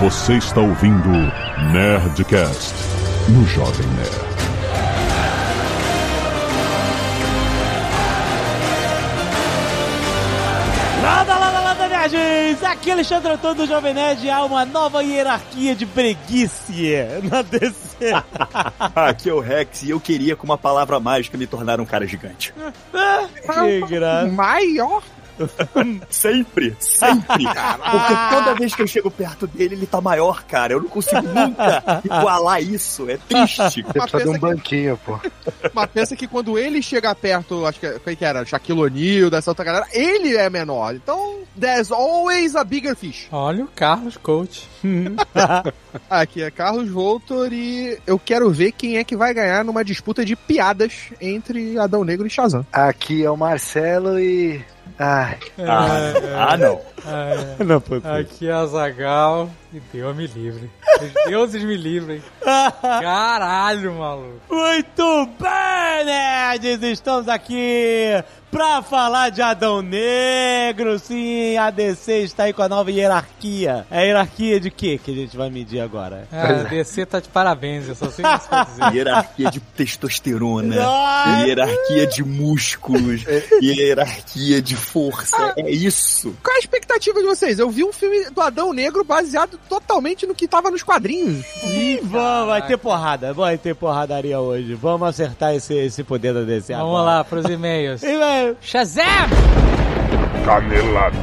[0.00, 1.10] Você está ouvindo
[1.74, 2.74] Nerdcast
[3.28, 4.30] no Jovem Nerd.
[11.02, 12.64] Lada, lada, lada, nerds!
[12.64, 14.30] Aqui é Alexandre Antônio do Jovem Nerd.
[14.30, 16.94] Há uma nova hierarquia de preguice
[17.30, 18.14] na DC.
[18.96, 22.06] Aqui é o Rex e eu queria com uma palavra mágica me tornar um cara
[22.06, 22.54] gigante.
[22.90, 24.32] que graça.
[24.32, 25.02] Maior?
[26.10, 27.44] Sempre, sempre.
[27.44, 30.72] Porque toda vez que eu chego perto dele, ele tá maior, cara.
[30.74, 33.08] Eu não consigo nunca igualar isso.
[33.08, 33.82] É triste.
[33.82, 35.18] Você precisa de um que- banquinho, pô.
[35.72, 38.44] Mas pensa que quando ele chega perto, acho que quem que era?
[38.44, 40.94] Shaquille O'Neal, dessa outra galera, ele é menor.
[40.94, 43.28] Então, there's always a bigger fish.
[43.32, 44.68] Olha o Carlos Coach.
[46.08, 50.24] Aqui é Carlos Voltor e eu quero ver quem é que vai ganhar numa disputa
[50.24, 52.66] de piadas entre Adão Negro e Shazam.
[52.72, 54.60] Aqui é o Marcelo e.
[55.02, 56.12] Ai, Ah,
[56.50, 56.78] ah, não.
[57.58, 57.94] É, Não, pô.
[58.04, 59.48] aqui é a Zagal
[59.92, 60.68] Deus me livre.
[61.00, 62.20] Os deuses me livrem.
[62.42, 64.40] Caralho, maluco.
[64.50, 66.82] Muito bem, nerds!
[66.82, 70.98] Estamos aqui pra falar de Adão Negro.
[70.98, 73.86] Sim, a DC está aí com a nova hierarquia.
[73.90, 76.26] É a hierarquia de quê que a gente vai medir agora?
[76.32, 78.90] Ah, DC tá de parabéns, eu só sei isso pra dizer.
[78.92, 80.74] Hierarquia de testosterona.
[80.74, 81.46] Nossa!
[81.46, 83.24] Hierarquia de músculos.
[83.62, 85.54] Hierarquia de força.
[85.56, 86.34] É isso.
[86.42, 87.58] Qual é a expectativa de vocês?
[87.58, 91.44] Eu vi um filme do Adão Negro baseado totalmente no que tava nos quadrinhos.
[91.64, 93.32] Ih, vamos, vai ter porrada.
[93.32, 94.74] Vai ter porradaria hoje.
[94.74, 97.04] Vamos acertar esse, esse poder da DC Vamos agora.
[97.04, 98.02] lá pros e-mails.
[98.10, 99.04] E, vai- Shazam!
[100.44, 101.16] Canelada.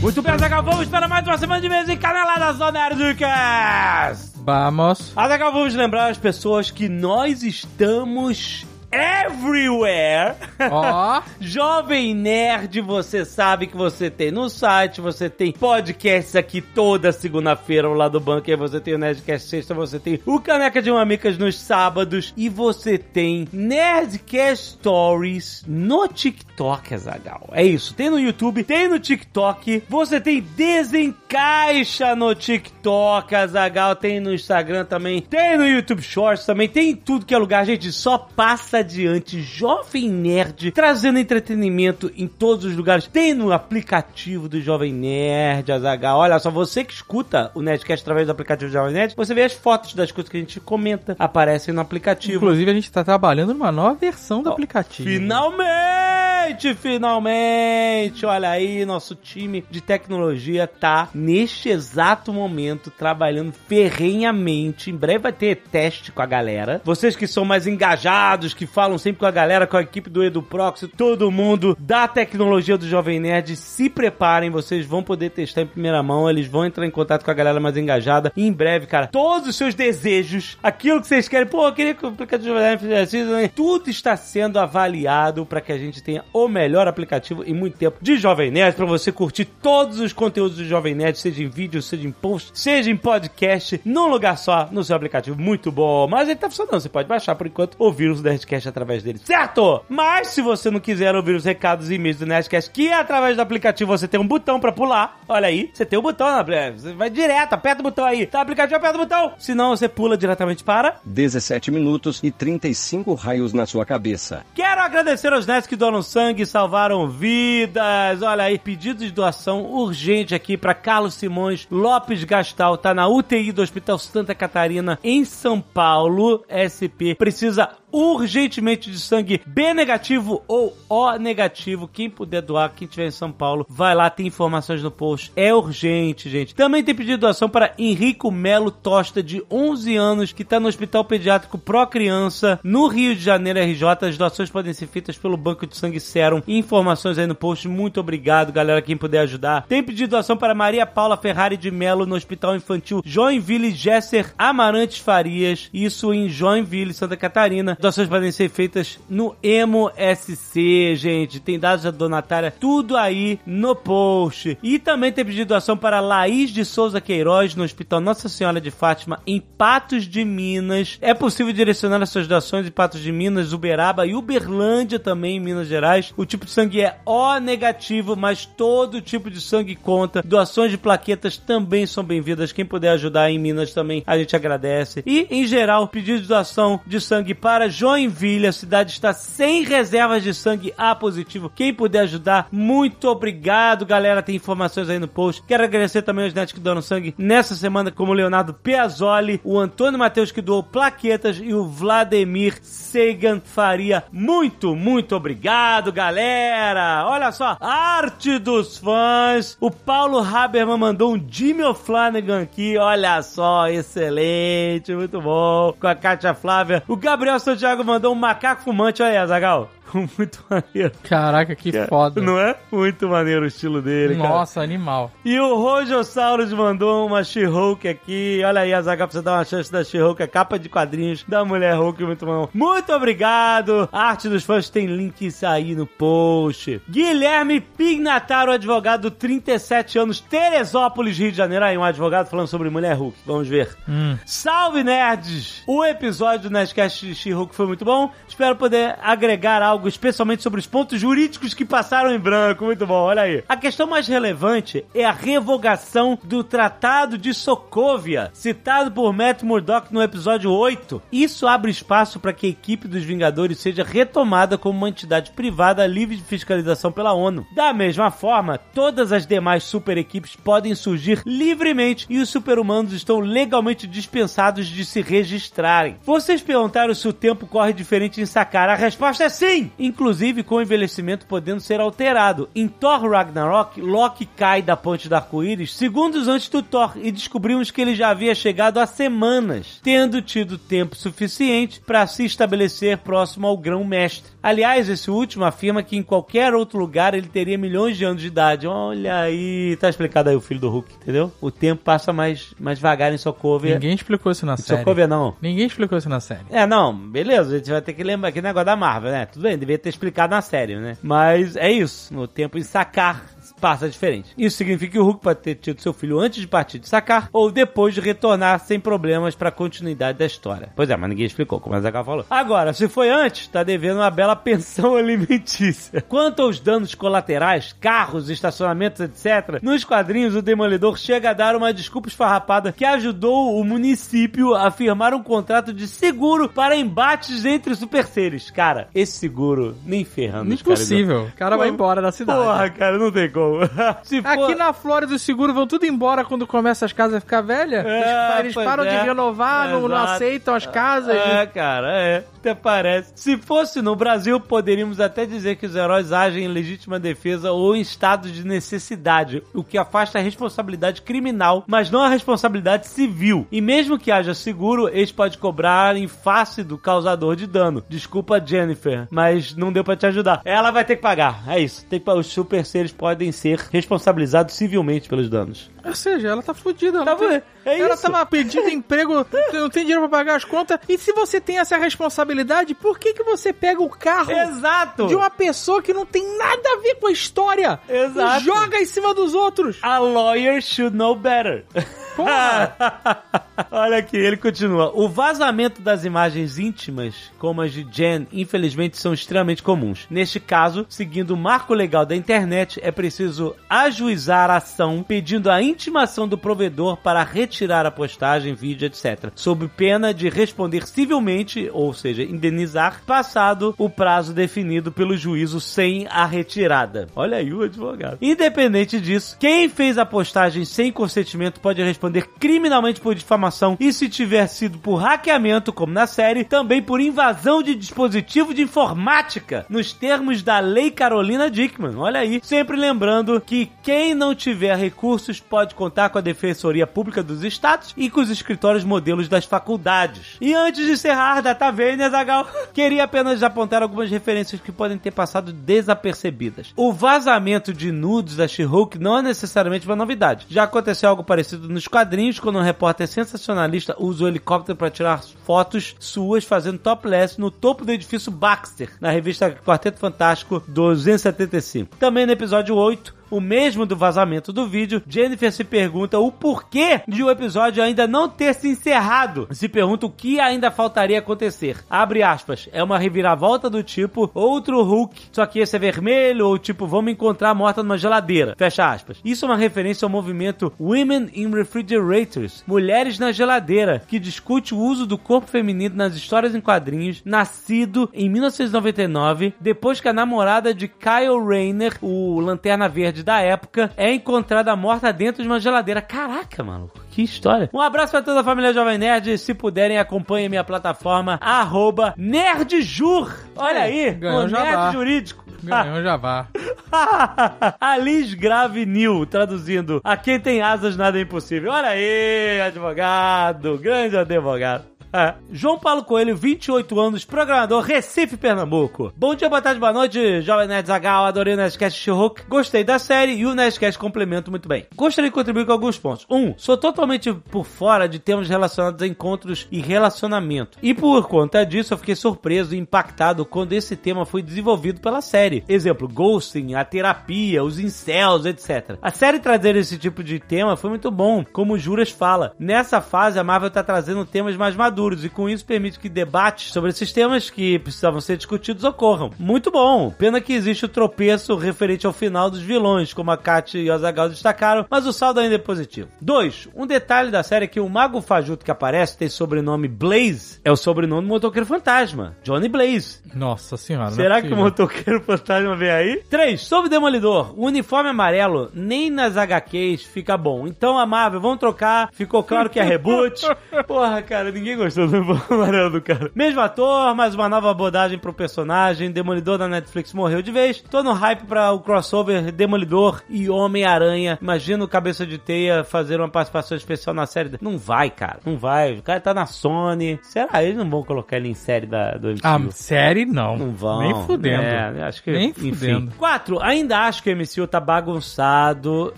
[0.00, 4.31] Muito bem, Azaghal, vamos para mais uma semana de mês em Caneladas do Nerdcast.
[4.44, 5.12] Vamos.
[5.16, 10.36] Azaghal, vamos lembrar as pessoas que nós estamos everywhere.
[10.70, 17.10] Ó, Jovem Nerd, você sabe que você tem no site, você tem podcasts aqui toda
[17.10, 20.82] segunda-feira ao lado do banco, aí você tem o Nerdcast sexta, você tem o Caneca
[20.82, 27.48] de Mamicas nos sábados e você tem Nerdcast Stories no TikTok, Azagal.
[27.52, 34.20] É isso, tem no YouTube, tem no TikTok, você tem Desencaixa no TikTok, Azagal, tem
[34.20, 37.90] no Instagram também, tem no YouTube Shorts também, tem em tudo que é lugar, gente,
[37.90, 43.06] só passa adiante, Jovem Nerd, trazendo entretenimento em todos os lugares.
[43.06, 46.18] Tem no aplicativo do Jovem Nerd, Azagal.
[46.18, 49.44] Olha só, você que escuta o Nerdcast através do aplicativo do Jovem Nerd, você vê
[49.44, 52.36] as fotos das coisas que a gente comenta, aparecem no aplicativo.
[52.36, 55.08] inclusive a gente tá trabalhando numa nova versão do aplicativo.
[55.08, 56.31] Finalmente,
[56.74, 58.26] finalmente!
[58.26, 64.90] Olha aí, nosso time de tecnologia tá neste exato momento trabalhando ferrenhamente.
[64.90, 66.80] Em breve vai ter teste com a galera.
[66.84, 70.22] Vocês que são mais engajados, que falam sempre com a galera, com a equipe do
[70.22, 75.62] Edu Proxy, todo mundo da tecnologia do Jovem Nerd, se preparem, vocês vão poder testar
[75.62, 78.32] em primeira mão, eles vão entrar em contato com a galera mais engajada.
[78.36, 81.94] E em breve, cara, todos os seus desejos, aquilo que vocês querem, pô, eu queria
[81.94, 83.48] que o aplicativo Jovem Nerd fizesse isso, né?
[83.48, 87.98] tudo está sendo avaliado para que a gente tenha o melhor aplicativo em muito tempo
[88.00, 91.82] de Jovem Nerd, para você curtir todos os conteúdos do Jovem Nerd, seja em vídeo,
[91.82, 95.40] seja em post, seja em podcast, num lugar só, no seu aplicativo.
[95.40, 96.08] Muito bom.
[96.08, 99.84] Mas ele tá funcionando, você pode baixar por enquanto, ouvir os Nerdcast através dele, certo?
[99.88, 103.36] Mas se você não quiser ouvir os recados e e-mails do Nerdcast, que é através
[103.36, 106.72] do aplicativo você tem um botão para pular, olha aí, você tem o botão, né?
[106.72, 109.88] você vai direto, aperta o botão aí, tá o aplicativo, aperta o botão, senão você
[109.88, 114.44] pula diretamente para 17 minutos e 35 raios na sua cabeça.
[114.54, 118.22] Quero agradecer aos nerds que doam sangue e salvaram vidas.
[118.22, 122.78] Olha aí, pedido de doação urgente aqui para Carlos Simões Lopes Gastal.
[122.78, 126.44] Tá na UTI do Hospital Santa Catarina, em São Paulo.
[126.48, 131.86] SP precisa urgentemente de sangue B negativo ou O negativo.
[131.86, 135.32] Quem puder doar, quem estiver em São Paulo, vai lá, tem informações no post.
[135.36, 136.54] É urgente, gente.
[136.54, 141.04] Também tem pedido doação para Henrico Melo Tosta, de 11 anos, que está no Hospital
[141.04, 144.08] Pediátrico Pro Criança, no Rio de Janeiro, RJ.
[144.08, 146.42] As doações podem ser feitas pelo Banco de Sangue Serum.
[146.46, 147.68] Informações aí no post.
[147.68, 149.66] Muito obrigado, galera, quem puder ajudar.
[149.66, 154.98] Tem pedido doação para Maria Paula Ferrari de Melo, no Hospital Infantil Joinville Gesser Amarantes
[154.98, 155.68] Farias.
[155.72, 157.76] Isso em Joinville, Santa Catarina.
[157.82, 161.40] Doações podem ser feitas no Emo SC, gente.
[161.40, 164.56] Tem dados da donatária, tudo aí no post.
[164.62, 168.70] E também tem pedido doação para Laís de Souza Queiroz, no Hospital Nossa Senhora de
[168.70, 170.96] Fátima, em Patos de Minas.
[171.00, 175.40] É possível direcionar as suas doações em Patos de Minas, Uberaba e Uberlândia também, em
[175.40, 176.14] Minas Gerais.
[176.16, 180.22] O tipo de sangue é O negativo, mas todo tipo de sangue conta.
[180.22, 182.52] Doações de plaquetas também são bem-vindas.
[182.52, 185.02] Quem puder ajudar em Minas também, a gente agradece.
[185.04, 188.46] E, em geral, pedido de doação de sangue para Joinville.
[188.46, 191.50] A cidade está sem reservas de sangue A positivo.
[191.54, 194.22] Quem puder ajudar, muito obrigado, galera.
[194.22, 195.42] Tem informações aí no post.
[195.46, 199.58] Quero agradecer também aos netos que doaram sangue nessa semana, como o Leonardo Piazzoli, o
[199.58, 204.04] Antônio Matheus que doou plaquetas e o Vladimir Sagan Faria.
[204.12, 207.06] Muito, muito obrigado, galera.
[207.06, 209.56] Olha só, arte dos fãs.
[209.60, 212.76] O Paulo Haberman mandou um Jimmy O'Flanagan aqui.
[212.76, 215.74] Olha só, excelente, muito bom.
[215.80, 216.82] Com a Kátia Flávia.
[216.86, 219.04] O Gabriel Santiago mandou um macaco fumante.
[219.04, 219.70] Olha aí, Azagal.
[219.94, 220.92] Muito maneiro.
[221.02, 222.20] Caraca, que foda.
[222.20, 222.56] Não é?
[222.70, 224.28] Muito maneiro o estilo dele, cara.
[224.28, 225.10] Nossa, animal.
[225.24, 228.42] E o Rojosaurus mandou uma She-Hulk aqui.
[228.44, 231.44] Olha aí, Azaghal, pra você dar uma chance da She-Hulk, a capa de quadrinhos da
[231.44, 232.48] Mulher Hulk, muito bom.
[232.52, 233.88] Muito obrigado.
[233.92, 236.80] A arte dos fãs tem links aí no post.
[236.88, 241.64] Guilherme Pignataro, advogado, 37 anos, Teresópolis, Rio de Janeiro.
[241.64, 243.18] Aí, um advogado falando sobre Mulher Hulk.
[243.26, 243.76] Vamos ver.
[243.88, 244.16] Hum.
[244.24, 245.62] Salve, nerds!
[245.66, 248.10] O episódio do Nerdcast de She-Hulk foi muito bom.
[248.28, 252.64] Espero poder agregar algo, especialmente sobre os pontos jurídicos que passaram em branco.
[252.64, 253.44] Muito bom, olha aí.
[253.48, 259.92] A questão mais relevante é a revogação do Tratado de Sokovia, citado por Matt Murdock
[259.92, 261.02] no episódio 8.
[261.10, 265.86] Isso abre espaço para que a equipe dos Vingadores seja retomada como uma entidade privada
[265.86, 267.46] livre de fiscalização pela ONU.
[267.54, 273.20] Da mesma forma, todas as demais super equipes podem surgir livremente e os super-humanos estão
[273.20, 275.96] legalmente dispensados de se registrarem.
[276.04, 278.68] Vocês perguntaram se o tempo corre diferente em Sakar.
[278.68, 279.70] A resposta é sim!
[279.78, 282.48] Inclusive com o envelhecimento podendo ser alterado.
[282.54, 287.70] Em Thor Ragnarok, Loki cai da ponte do arco-íris segundos antes do Thor e descobrimos
[287.70, 293.46] que ele já havia chegado há semanas, tendo tido tempo suficiente para se estabelecer próximo
[293.46, 294.30] ao grão-mestre.
[294.42, 298.28] Aliás, esse último afirma que em qualquer outro lugar ele teria milhões de anos de
[298.28, 298.66] idade.
[298.66, 301.32] Olha aí, tá explicado aí o filho do Hulk, entendeu?
[301.40, 303.74] O tempo passa mais, mais devagar em Sokovia.
[303.74, 304.80] Ninguém explicou isso na Em série.
[304.80, 305.34] Sokovia não.
[305.40, 306.44] Ninguém explicou isso na série.
[306.50, 309.26] É, não, beleza, a gente vai ter que lembrar aquele negócio da Marvel, né?
[309.26, 310.96] Tudo bem, devia ter explicado na série, né?
[311.02, 313.31] Mas é isso, no tempo em sacar
[313.62, 314.34] passa diferente.
[314.36, 317.28] Isso significa que o Hulk pode ter tido seu filho antes de partir de sacar
[317.32, 320.70] ou depois de retornar sem problemas para a continuidade da história.
[320.74, 322.26] Pois é, mas ninguém explicou, como a Zagal falou.
[322.28, 326.00] Agora, se foi antes, tá devendo uma bela pensão alimentícia.
[326.00, 331.72] Quanto aos danos colaterais, carros, estacionamentos, etc., nos quadrinhos o Demolidor chega a dar uma
[331.72, 337.76] desculpa esfarrapada que ajudou o município a firmar um contrato de seguro para embates entre
[337.76, 338.50] super seres.
[338.50, 340.52] Cara, esse seguro nem ferrando.
[340.52, 341.26] Impossível.
[341.26, 342.40] O cara vai Pô, embora da cidade.
[342.40, 343.51] Porra, cara, não tem como.
[344.02, 344.28] Se for...
[344.28, 347.84] Aqui na Flórida os seguros vão tudo embora quando começa as casas a ficar velhas.
[347.84, 348.98] É, eles param é.
[348.98, 351.14] de renovar, não, não aceitam as casas.
[351.16, 352.24] É, cara, é.
[352.42, 353.12] Até parece.
[353.14, 357.76] Se fosse no Brasil, poderíamos até dizer que os heróis agem em legítima defesa ou
[357.76, 363.46] em estado de necessidade, o que afasta a responsabilidade criminal, mas não a responsabilidade civil.
[363.52, 367.84] E mesmo que haja seguro, eles podem cobrar em face do causador de dano.
[367.88, 370.40] Desculpa, Jennifer, mas não deu pra te ajudar.
[370.44, 371.44] Ela vai ter que pagar.
[371.46, 371.86] É isso.
[371.86, 372.02] Tem.
[372.04, 375.70] Os super seres podem ser responsabilizados civilmente pelos danos.
[375.84, 377.04] Ou seja, ela tá fudida.
[377.04, 377.42] Tá não tem-?
[377.64, 378.02] É ela isso.
[378.02, 380.78] tava pedindo emprego, não tem- não tem dinheiro pra pagar as contas.
[380.88, 385.06] E se você tem essa responsabilidade, por que, que você pega o carro Exato!
[385.08, 388.40] de uma pessoa que não tem nada a ver com a história Exato.
[388.42, 389.78] e joga em cima dos outros?
[389.82, 391.64] A lawyer should know better.
[393.70, 394.92] Olha aqui, ele continua.
[394.94, 400.06] O vazamento das imagens íntimas, como as de Jen, infelizmente são extremamente comuns.
[400.10, 405.62] Neste caso, seguindo o marco legal da internet, é preciso ajuizar a ação pedindo a
[405.62, 409.30] intimação do provedor para retirar a postagem, vídeo, etc.
[409.34, 416.06] Sob pena de responder civilmente, ou seja, indenizar, passado o prazo definido pelo juízo sem
[416.08, 417.08] a retirada.
[417.14, 418.18] Olha aí o advogado.
[418.20, 422.01] Independente disso, quem fez a postagem sem consentimento pode responder
[422.38, 427.62] criminalmente por difamação e se tiver sido por hackeamento, como na série, também por invasão
[427.62, 431.96] de dispositivo de informática, nos termos da Lei Carolina Dickman.
[431.96, 437.22] Olha aí, sempre lembrando que quem não tiver recursos pode contar com a Defensoria Pública
[437.22, 440.36] dos Estados e com os escritórios modelos das faculdades.
[440.40, 445.10] E antes de encerrar, Data Vênia, Zagal, queria apenas apontar algumas referências que podem ter
[445.10, 446.72] passado desapercebidas.
[446.76, 450.46] O vazamento de nudes da She-Hulk não é necessariamente uma novidade.
[450.48, 455.22] Já aconteceu algo parecido nos quadrinhos, quando um repórter sensacionalista usa o helicóptero para tirar
[455.44, 461.96] fotos suas fazendo topless no topo do edifício Baxter, na revista Quarteto Fantástico 275.
[461.98, 467.00] Também no episódio 8, o mesmo do vazamento do vídeo, Jennifer se pergunta o porquê
[467.08, 469.48] de o episódio ainda não ter se encerrado.
[469.50, 471.78] Se pergunta o que ainda faltaria acontecer.
[471.88, 472.68] Abre aspas.
[472.74, 477.10] É uma reviravolta do tipo outro Hulk, só que esse é vermelho, ou tipo, vamos
[477.10, 478.54] encontrar morta numa geladeira.
[478.58, 479.18] Fecha aspas.
[479.24, 484.78] Isso é uma referência ao movimento Women in Refrigerators, Mulheres na Geladeira, que discute o
[484.78, 490.74] uso do corpo feminino nas histórias em quadrinhos, nascido em 1999, depois que a namorada
[490.74, 496.00] de Kyle Rayner, o Lanterna Verde da época, é encontrada morta dentro de uma geladeira.
[496.00, 497.00] Caraca, maluco.
[497.10, 497.68] Que história.
[497.72, 499.36] Um abraço pra toda a família Jovem Nerd.
[499.36, 503.30] Se puderem, acompanhem minha plataforma, arroba Nerdjur.
[503.54, 504.46] Olha aí, o.
[504.48, 505.42] Nerd Jurídico.
[505.62, 506.48] Ganhou um Javá.
[507.80, 511.70] Alice Grave New, traduzindo, a quem tem asas nada é impossível.
[511.70, 514.84] Olha aí, advogado, grande advogado.
[515.12, 515.34] É.
[515.50, 519.12] João Paulo Coelho, 28 anos, programador, Recife, Pernambuco.
[519.14, 522.98] Bom dia, boa tarde, boa noite, Jovem Nerd Zagal, adorei o Nerdcast She-Hulk, gostei da
[522.98, 524.86] série e o Nerdcast complemento muito bem.
[524.96, 526.26] Gostaria de contribuir com alguns pontos.
[526.30, 530.78] Um, sou totalmente por fora de temas relacionados a encontros e relacionamento.
[530.82, 535.20] E por conta disso, eu fiquei surpreso e impactado quando esse tema foi desenvolvido pela
[535.20, 535.62] série.
[535.68, 538.96] Exemplo, ghosting, a terapia, os incels, etc.
[539.02, 542.54] A série trazer esse tipo de tema foi muito bom, como o Juras fala.
[542.58, 546.72] Nessa fase, a Marvel está trazendo temas mais maduros e com isso permite que debates
[546.72, 549.30] sobre esses temas que precisavam ser discutidos ocorram.
[549.38, 550.10] Muito bom.
[550.10, 553.92] Pena que existe o tropeço referente ao final dos vilões, como a Kat e o
[553.92, 556.08] Azaghal destacaram, mas o saldo ainda é positivo.
[556.20, 556.68] 2.
[556.74, 560.70] Um detalhe da série é que o Mago Fajuto que aparece tem sobrenome Blaze, é
[560.70, 563.20] o sobrenome do motoqueiro fantasma, Johnny Blaze.
[563.34, 564.10] Nossa senhora.
[564.10, 566.22] é Será que o motoqueiro fantasma vem aí?
[566.30, 566.60] 3.
[566.60, 570.66] Sobre o Demolidor, o uniforme amarelo nem nas HQs fica bom.
[570.66, 572.10] Então a Marvel, vamos trocar.
[572.12, 573.42] Ficou claro que é reboot.
[573.86, 576.30] Porra, cara, ninguém gostou do uniforme amarelo do cara.
[576.34, 579.10] Mesmo ator, mais uma nova abordagem pro personagem.
[579.10, 580.80] Demolidor da Netflix morreu de vez.
[580.80, 584.38] Tô no hype pra o crossover Demolidor e Homem-Aranha.
[584.40, 587.52] Imagina o Cabeça de Teia fazer uma participação especial na série.
[587.60, 588.40] Não vai, cara.
[588.44, 588.94] Não vai.
[588.94, 590.18] O cara tá na Sony.
[590.22, 590.62] Será?
[590.62, 592.40] Eles não vão colocar ele em série da, do MCU.
[592.44, 593.56] Ah, série não.
[593.56, 594.00] Não vão.
[594.00, 594.62] Nem fudendo.
[594.62, 595.72] É, acho que, Nem enfim.
[595.72, 596.12] fudendo.
[596.16, 599.12] Quatro, ainda acho que o MCU tá bagunçado.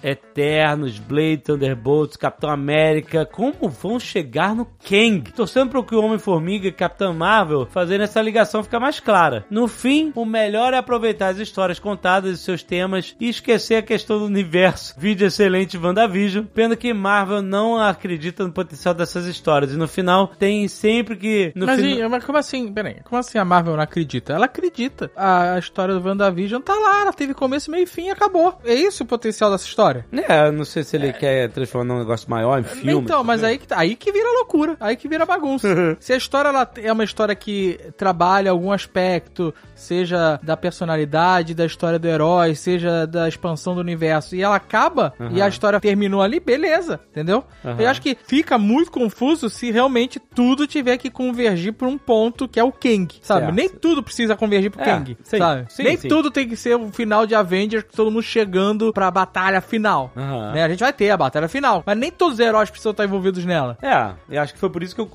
[0.03, 3.27] Eternos, Blade, Thunderbolts, Capitão América.
[3.27, 5.33] Como vão chegar no Kang?
[5.33, 9.45] Torcendo pro que o Homem-Formiga e Capitão Marvel fazerem essa ligação ficar mais clara.
[9.51, 13.83] No fim, o melhor é aproveitar as histórias contadas e seus temas e esquecer a
[13.83, 14.95] questão do universo.
[14.99, 16.45] Vídeo excelente WandaVision.
[16.47, 19.73] Pena que Marvel não acredita no potencial dessas histórias.
[19.73, 21.53] E no final, tem sempre que...
[21.55, 22.73] No Mas, fina- e- mas como assim?
[22.73, 24.33] Peraí, como assim a Marvel não acredita?
[24.33, 25.11] Ela acredita.
[25.17, 28.59] A, a história do WandaVision tá lá, ela teve começo, meio e fim e acabou.
[28.65, 30.07] É isso o potencial dessa história?
[30.13, 32.93] É, eu não sei se ele quer transformar num negócio maior em filme.
[33.05, 35.54] então, mas aí que, tá- aí que vira loucura, aí que vira bagunça.
[36.01, 41.65] Se a história ela é uma história que trabalha algum aspecto, seja da personalidade, da
[41.67, 46.23] história do herói, seja da expansão do universo, e ela acaba e a história terminou
[46.23, 47.45] ali, beleza, entendeu?
[47.65, 47.81] Aham.
[47.81, 52.47] Eu acho que fica muito confuso se realmente tudo tiver que convergir pra um ponto
[52.49, 53.53] que é o Kang, sabe?
[53.53, 55.67] Nem tudo precisa convergir pro É, Kang, sim, sabe?
[55.69, 59.61] sim, Nem tudo tem que ser o final de Avengers, todo mundo chegando pra batalha
[59.61, 60.13] final.
[60.17, 60.53] Aham.
[60.53, 60.65] Né?
[60.65, 63.45] A gente vai ter a batalha final, mas nem todos os heróis precisam estar envolvidos
[63.45, 63.77] nela.
[63.83, 65.07] É, eu acho que foi por isso que eu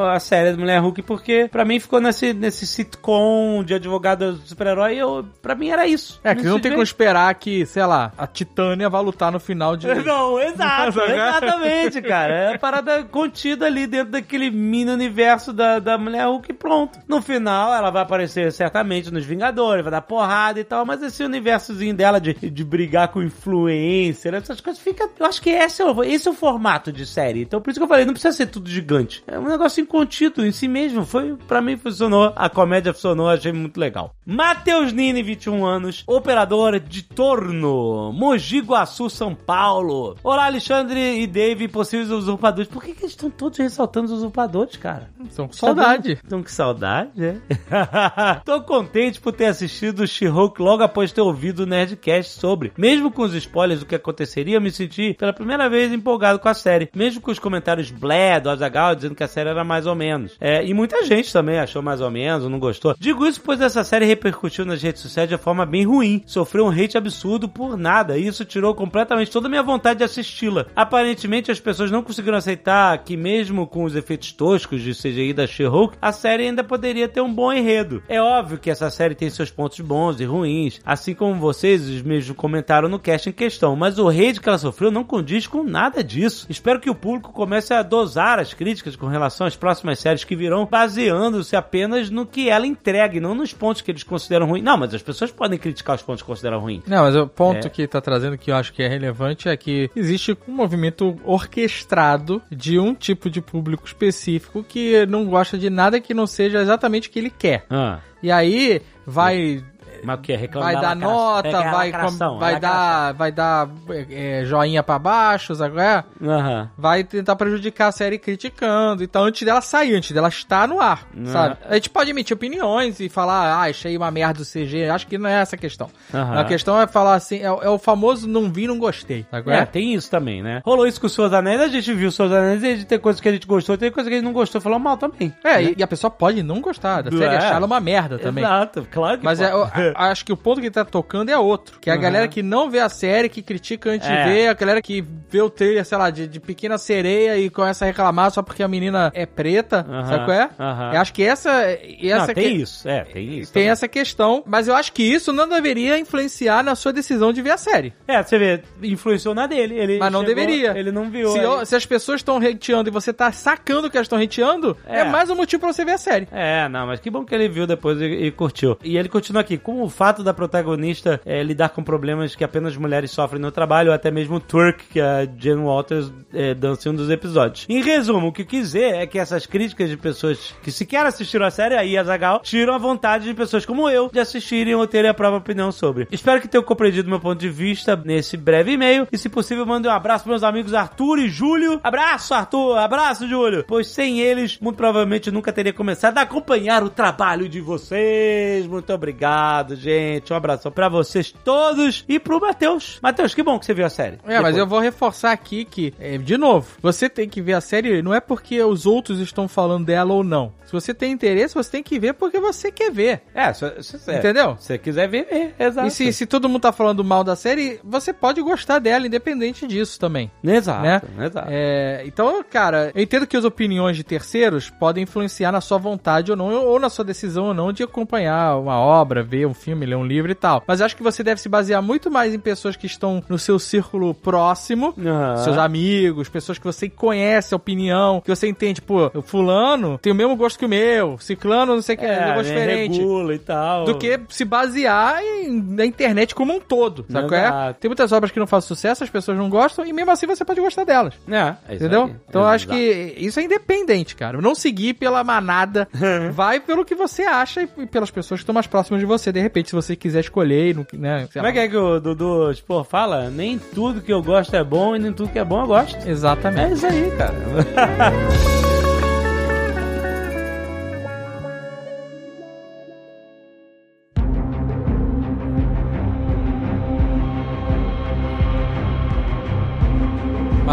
[0.00, 4.96] a série do Mulher Hulk, porque pra mim ficou nesse, nesse sitcom de advogado super-herói,
[4.96, 6.20] eu, pra mim era isso.
[6.22, 9.76] É, que não tem como esperar que, sei lá, a Titânia vai lutar no final
[9.76, 9.86] de.
[10.06, 12.34] Não, exato, exatamente, cara.
[12.34, 16.98] É a parada contida ali dentro daquele mini universo da, da Mulher Hulk e pronto.
[17.08, 21.24] No final, ela vai aparecer certamente nos Vingadores, vai dar porrada e tal, mas esse
[21.24, 25.08] universozinho dela de, de brigar com influencer, essas coisas, fica.
[25.18, 27.42] Eu acho que esse é, o, esse é o formato de série.
[27.42, 29.15] Então, por isso que eu falei, não precisa ser tudo gigante.
[29.26, 31.04] É um negocinho contido em si mesmo.
[31.04, 32.32] Foi, pra mim, funcionou.
[32.34, 34.14] A comédia funcionou, achei muito legal.
[34.24, 40.16] Matheus Nini, 21 anos, operador de torno, Mogi Guaçu, São Paulo.
[40.22, 42.68] Olá, Alexandre e Dave, possíveis usurpadores.
[42.68, 45.10] Por que, que eles estão todos ressaltando os usurpadores, cara?
[45.30, 46.12] São com saudade.
[46.12, 47.36] Estão com saudade, é?
[48.44, 52.72] Tô contente por ter assistido o She-Hulk logo após ter ouvido o Nerdcast sobre.
[52.76, 56.48] Mesmo com os spoilers do que aconteceria, eu me senti pela primeira vez empolgado com
[56.48, 56.90] a série.
[56.94, 60.36] Mesmo com os comentários blé do Azaghal dizendo que a série era mais ou menos.
[60.40, 62.94] É, e muita gente também achou mais ou menos, não gostou.
[62.98, 66.22] Digo isso pois essa série repercutiu nas redes sociais de forma bem ruim.
[66.26, 68.18] Sofreu um hate absurdo por nada.
[68.18, 70.66] E isso tirou completamente toda a minha vontade de assisti-la.
[70.74, 75.46] Aparentemente, as pessoas não conseguiram aceitar que, mesmo com os efeitos toscos de CGI da
[75.46, 78.02] She-Hulk, a série ainda poderia ter um bom enredo.
[78.08, 82.34] É óbvio que essa série tem seus pontos bons e ruins, assim como vocês mesmo
[82.34, 86.02] comentaram no cast em questão, mas o hate que ela sofreu não condiz com nada
[86.02, 86.46] disso.
[86.48, 90.34] Espero que o público comece a dosar as críticas com relação às próximas séries que
[90.34, 94.64] virão, baseando-se apenas no que ela entrega e não nos pontos que eles consideram ruins.
[94.64, 96.82] Não, mas as pessoas podem criticar os pontos que consideram ruins.
[96.86, 97.70] Não, mas o ponto É.
[97.70, 102.42] que tá trazendo que eu acho que é relevante é que existe um movimento orquestrado
[102.50, 107.08] de um tipo de público específico que não gosta de nada que não seja exatamente
[107.08, 107.64] o que ele quer.
[107.70, 109.62] Ah, E aí vai
[110.06, 110.36] mas o que?
[110.36, 113.68] Reclamar vai dar nota, pegar vai, lacração, vai dar, vai dar
[114.08, 115.80] é, joinha pra baixo, sabe?
[115.80, 116.04] é?
[116.22, 116.70] Aham.
[116.78, 119.02] Vai tentar prejudicar a série criticando.
[119.02, 121.56] Então, antes dela sair, antes dela estar no ar, sabe?
[121.68, 124.88] A gente pode emitir opiniões e falar, ah, achei uma merda o CG.
[124.88, 125.90] Acho que não é essa a questão.
[126.14, 126.38] Aham.
[126.40, 129.26] A questão é falar assim, é, é o famoso não vi, não gostei.
[129.30, 129.50] Sabe?
[129.50, 129.66] É, é?
[129.66, 130.62] tem isso também, né?
[130.64, 133.20] Rolou isso com os Seus Anéis, a gente viu os Seus Anéis e tem coisas
[133.20, 135.34] que a gente gostou, tem coisas que a gente não gostou, falou mal também.
[135.42, 137.38] É, e, e a pessoa pode não gostar da série, É.
[137.38, 138.44] achar ela uma merda também.
[138.44, 139.50] Exato, claro que Mas é,
[139.96, 141.78] acho que o ponto que tá tocando é outro.
[141.80, 142.02] Que é a Uhum.
[142.02, 144.24] galera que não vê a série, que critica antes É.
[144.24, 147.48] de ver, a galera que vê o trailer, sei lá, de, de Pequena Sereia e
[147.50, 150.50] começa a reclamar só porque a menina é preta, Aham, sabe qual é?
[150.58, 150.92] aham.
[150.94, 151.50] Eu acho que essa,
[152.02, 153.52] essa não, tem que- isso, é, tem isso.
[153.52, 153.70] Tem também.
[153.72, 157.50] essa questão, mas eu acho que isso não deveria influenciar na sua decisão de ver
[157.52, 157.92] a série.
[158.06, 159.74] É, você vê, influenciou na dele.
[159.78, 160.78] Ele Mas não chegou- deveria.
[160.78, 161.30] Ele não viu.
[161.30, 164.76] Se, eu- se as pessoas estão hateando e você tá sacando que elas estão hateando,
[164.86, 165.00] é.
[165.00, 165.04] É.
[165.04, 166.28] mais um motivo pra você ver a série.
[166.32, 168.76] É, não, mas que bom que ele viu depois e, e curtiu.
[168.82, 172.76] E ele continua aqui, com o fato da protagonista é, lidar com problemas que apenas
[172.76, 176.88] mulheres sofrem no trabalho, ou até mesmo o twerk que a Jen Walters é, dança
[176.88, 177.66] em um dos episódios.
[177.68, 181.06] Em resumo, o que eu quis dizer é que essas críticas de pessoas que sequer
[181.06, 184.74] assistiram a série, aí a Zagal, tiram a vontade de pessoas como eu de assistirem
[184.74, 186.06] ou terem a própria opinião sobre.
[186.10, 189.90] Espero que tenham compreendido meu ponto de vista nesse breve e-mail e, se possível, mandem
[189.90, 191.80] um abraço para meus amigos Arthur e Júlio.
[191.82, 192.78] Abraço, Arthur!
[192.78, 193.64] Abraço, Júlio!
[193.66, 198.66] Pois sem eles, muito provavelmente nunca teria começado a acompanhar o trabalho de vocês.
[198.66, 200.32] Muito obrigado, gente.
[200.32, 202.98] Um abração pra vocês todos e pro Matheus.
[203.02, 204.18] Matheus, que bom que você viu a série.
[204.26, 207.60] É, mas eu vou reforçar aqui que, é, de novo, você tem que ver a
[207.60, 210.52] série não é porque os outros estão falando dela ou não.
[210.64, 213.22] Se você tem interesse, você tem que ver porque você quer ver.
[213.34, 214.56] É, se, se, se, Entendeu?
[214.58, 215.86] Se você quiser ver, é, exato.
[215.86, 219.66] E se, se todo mundo tá falando mal da série, você pode gostar dela, independente
[219.66, 220.30] disso também.
[220.42, 221.00] Exato, né?
[221.24, 221.48] exato.
[221.50, 226.30] É, então, cara, eu entendo que as opiniões de terceiros podem influenciar na sua vontade
[226.30, 229.86] ou não, ou na sua decisão ou não de acompanhar uma obra, ver um filme,
[229.86, 230.62] ler um livro e tal.
[230.66, 233.38] Mas eu acho que você deve se basear muito mais em pessoas que estão no
[233.38, 235.36] seu círculo próximo, Aham.
[235.38, 240.12] seus amigos, pessoas que você conhece a opinião, que você entende, pô, o fulano tem
[240.12, 242.98] o mesmo gosto que o meu, ciclano não sei o que, é, um gosto diferente
[242.98, 243.84] regula e tal.
[243.84, 247.72] do que se basear em- na internet como um todo, sabe qual é?
[247.74, 250.44] Tem muitas obras que não fazem sucesso, as pessoas não gostam, e mesmo assim você
[250.44, 251.14] pode gostar delas.
[251.28, 252.04] É, Entendeu?
[252.04, 252.14] aí.
[252.28, 254.40] Então eu acho que isso é independente, cara.
[254.40, 255.88] Não seguir pela manada.
[256.32, 259.30] vai pelo que você acha e e pelas pessoas que estão mais próximas de você.
[259.30, 261.28] De repente, se você quiser escolher, não, né?
[261.32, 263.30] Como é que é que o Dudu tipo, fala?
[263.30, 266.08] Nem tudo que eu gosto é bom e nem tudo que é bom eu gosto.
[266.08, 266.70] Exatamente.
[266.70, 267.34] É isso aí, cara.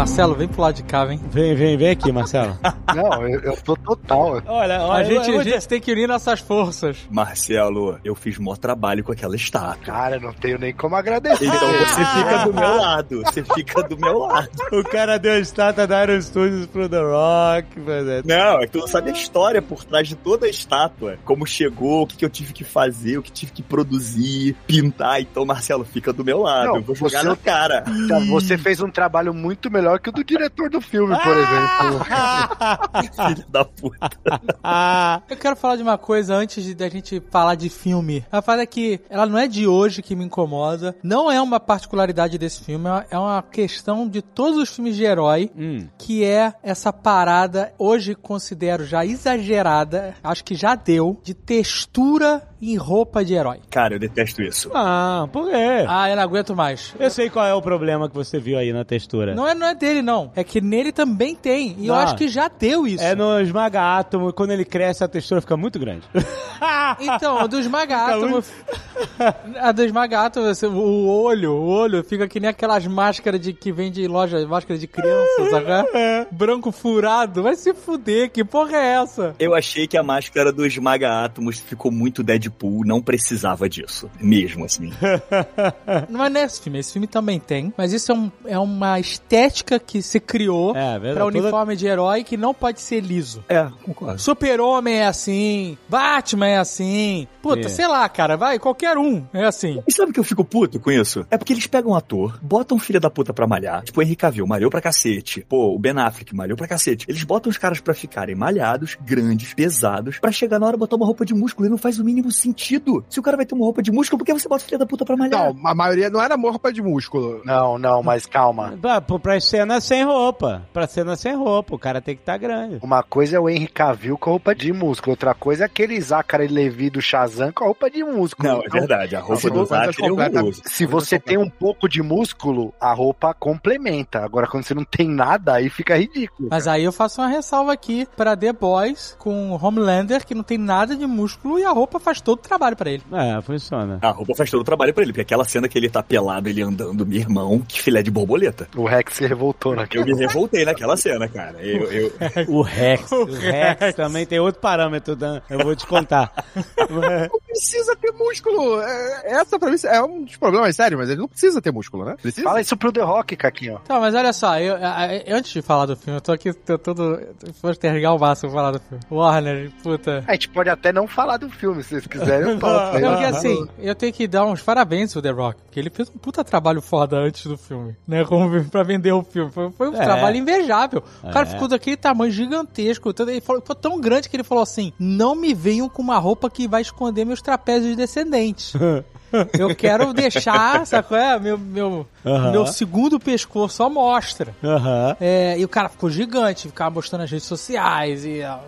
[0.04, 1.18] Marcelo, vem pro lado de cá, vem.
[1.30, 2.58] Vem, vem, vem aqui, Marcelo.
[2.94, 4.42] Não, eu, eu tô total.
[4.46, 6.98] Olha, olha, A gente, eu- eu- a gente tem que unir nossas forças.
[7.10, 9.82] Marcelo, eu fiz mó trabalho com aquela estátua.
[9.82, 11.46] Cara, não tenho nem como agradecer.
[11.46, 13.22] Então você fica do meu lado.
[13.24, 14.50] Você fica do meu lado.
[14.72, 18.72] o cara deu a estátua da Iron Studios pro The Rock, mas Não, é que
[18.72, 21.16] tu não sabe a história por trás de toda a estátua.
[21.24, 25.22] Como chegou, o que, que eu tive que fazer, o que tive que produzir, pintar.
[25.22, 26.66] Então, Marcelo, fica do meu lado.
[26.68, 27.82] Não, eu vou jogar você- na cara.
[28.06, 32.04] Tá, Você fez um trabalho muito melhor que o do diretor do filme, por exemplo.
[33.34, 34.10] Filho da puta.
[35.28, 38.24] Eu quero falar de uma coisa antes de da gente falar de filme.
[38.30, 41.60] A parada é que ela não é de hoje que me incomoda, não é uma
[41.60, 45.86] particularidade desse filme, é uma questão de todos os filmes de herói, Hum.
[45.98, 52.76] que é essa parada, hoje considero já exagerada, acho que já deu, de textura em
[52.76, 53.58] roupa de herói.
[53.70, 54.70] Cara, eu detesto isso.
[54.74, 55.84] Ah, por quê?
[55.88, 56.94] Ah, eu não aguento mais.
[56.98, 59.34] Eu sei qual é o problema que você viu aí na textura.
[59.34, 60.30] Não é, não é dele, não.
[60.34, 61.76] É que nele também tem.
[61.78, 62.00] E eu Não.
[62.00, 63.02] acho que já deu isso.
[63.02, 66.02] É no esmaga átomo, quando ele cresce a textura fica muito grande.
[67.00, 68.42] Então, a do esmagátomo.
[69.60, 73.72] a do esmagátomo, assim, o olho, o olho fica que nem aquelas máscaras de, que
[73.72, 75.66] vem de loja, máscara de criança, sabe?
[76.30, 77.42] Branco furado.
[77.42, 79.34] Vai se fuder, que porra é essa?
[79.38, 84.10] Eu achei que a máscara do Esmaga Átomos ficou muito Deadpool, não precisava disso.
[84.20, 84.90] Mesmo assim.
[86.08, 87.72] Não é nesse filme, esse filme também tem.
[87.76, 91.14] Mas isso é, um- é uma estética que se criou É, verdade.
[91.14, 93.44] pra Toda- uniforme de herói que não pode ser liso.
[93.48, 94.20] É, concordo.
[94.20, 97.26] Super-Homem é assim, Batman é assim.
[97.42, 97.68] Puta, É.
[97.68, 99.82] sei lá, cara, vai, qualquer um é assim.
[99.86, 101.26] E sabe que eu fico puto com isso?
[101.30, 103.82] É porque eles pegam um ator, botam filha da puta pra malhar.
[103.82, 105.44] Tipo, o Henry Cavill malhou pra cacete.
[105.48, 107.06] Pô, o Ben Affleck malhou pra cacete.
[107.08, 111.06] Eles botam os caras pra ficarem malhados, grandes, pesados, pra chegar na hora botar uma
[111.06, 113.04] roupa de músculo e não faz o mínimo sentido.
[113.08, 114.86] Se o cara vai ter uma roupa de músculo, por que você bota filha da
[114.86, 115.54] puta pra malhar?
[115.54, 117.40] Não, a maioria não era roupa de músculo.
[117.44, 118.76] Não, não, mas calma.
[118.80, 120.62] pra, pra cena sem roupa.
[120.72, 122.78] Pra cena sem roupa, o cara tem que estar grande.
[122.82, 126.00] Uma coisa é o Henry Cavill com a roupa de músculo, outra coisa é aquele
[126.00, 128.48] Zachary Levi do Shazam com a roupa de músculo.
[128.48, 129.16] Não, é Então, verdade.
[129.16, 130.42] A roupa Se do Zachary é completa-.
[130.64, 134.20] Se você tem um pouco de músculo, a roupa complementa.
[134.24, 136.48] Agora, quando você não tem nada, aí fica ridículo.
[136.50, 140.58] Mas aí eu faço uma ressalva aqui pra The Boys com Homelander, que não tem
[140.58, 143.02] nada de músculo e a roupa faz todo o trabalho pra ele.
[143.12, 143.98] É, funciona.
[144.02, 146.48] A roupa faz todo o trabalho pra ele, porque aquela cena que ele tá pelado,
[146.48, 148.66] ele andando, meu irmão, que filé de borboleta.
[148.76, 150.04] O Rex se revoltou Eu naquele.
[150.14, 151.56] me revoltei naquela cena, cara.
[151.60, 152.12] Eu, eu-
[152.48, 153.10] O Rex.
[153.12, 155.40] O Rex também tem outro parâmetro, Dan.
[155.48, 156.32] Eu vou te contar.
[156.88, 158.80] Não precisa ter músculo.
[158.80, 162.04] É- essa pra mim é um dos problemas sérios, mas ele não precisa ter músculo,
[162.04, 162.16] né?
[162.20, 162.44] Precisa?
[162.44, 163.80] Fala isso pro The Rock, Caquinho.
[163.86, 167.20] Tá, mas olha só, eu, a- antes de falar do filme, eu tô aqui tentando
[167.60, 169.02] postergar o máximo pra falar do filme.
[169.10, 170.24] Warner, puta.
[170.26, 172.56] A gente pode até não falar do filme, se quiserem, eu.
[173.00, 176.08] Não, porque assim, eu tenho que dar uns parabéns pro The Rock, porque ele fez
[176.08, 178.24] um puta trabalho foda antes do filme, né?
[178.24, 179.50] Como pra vender o filme.
[179.50, 180.04] Foi, foi um É.
[180.04, 181.02] trabalho invejável.
[181.22, 181.50] O cara É.
[181.50, 183.12] ficou daquele tamanho gigantesco.
[183.18, 186.48] Ele falou, foi tão grande que ele falou assim: não me venham com uma roupa
[186.50, 188.72] que vai esconder meus trapézios descendentes.
[189.58, 191.16] Eu quero deixar, sacou?
[191.18, 192.52] É, meu, meu, Aham.
[192.52, 194.54] meu segundo pescoço à mostra.
[194.62, 195.16] Aham.
[195.20, 198.60] É, e o cara ficou gigante, ficava mostrando nas redes sociais, e ah,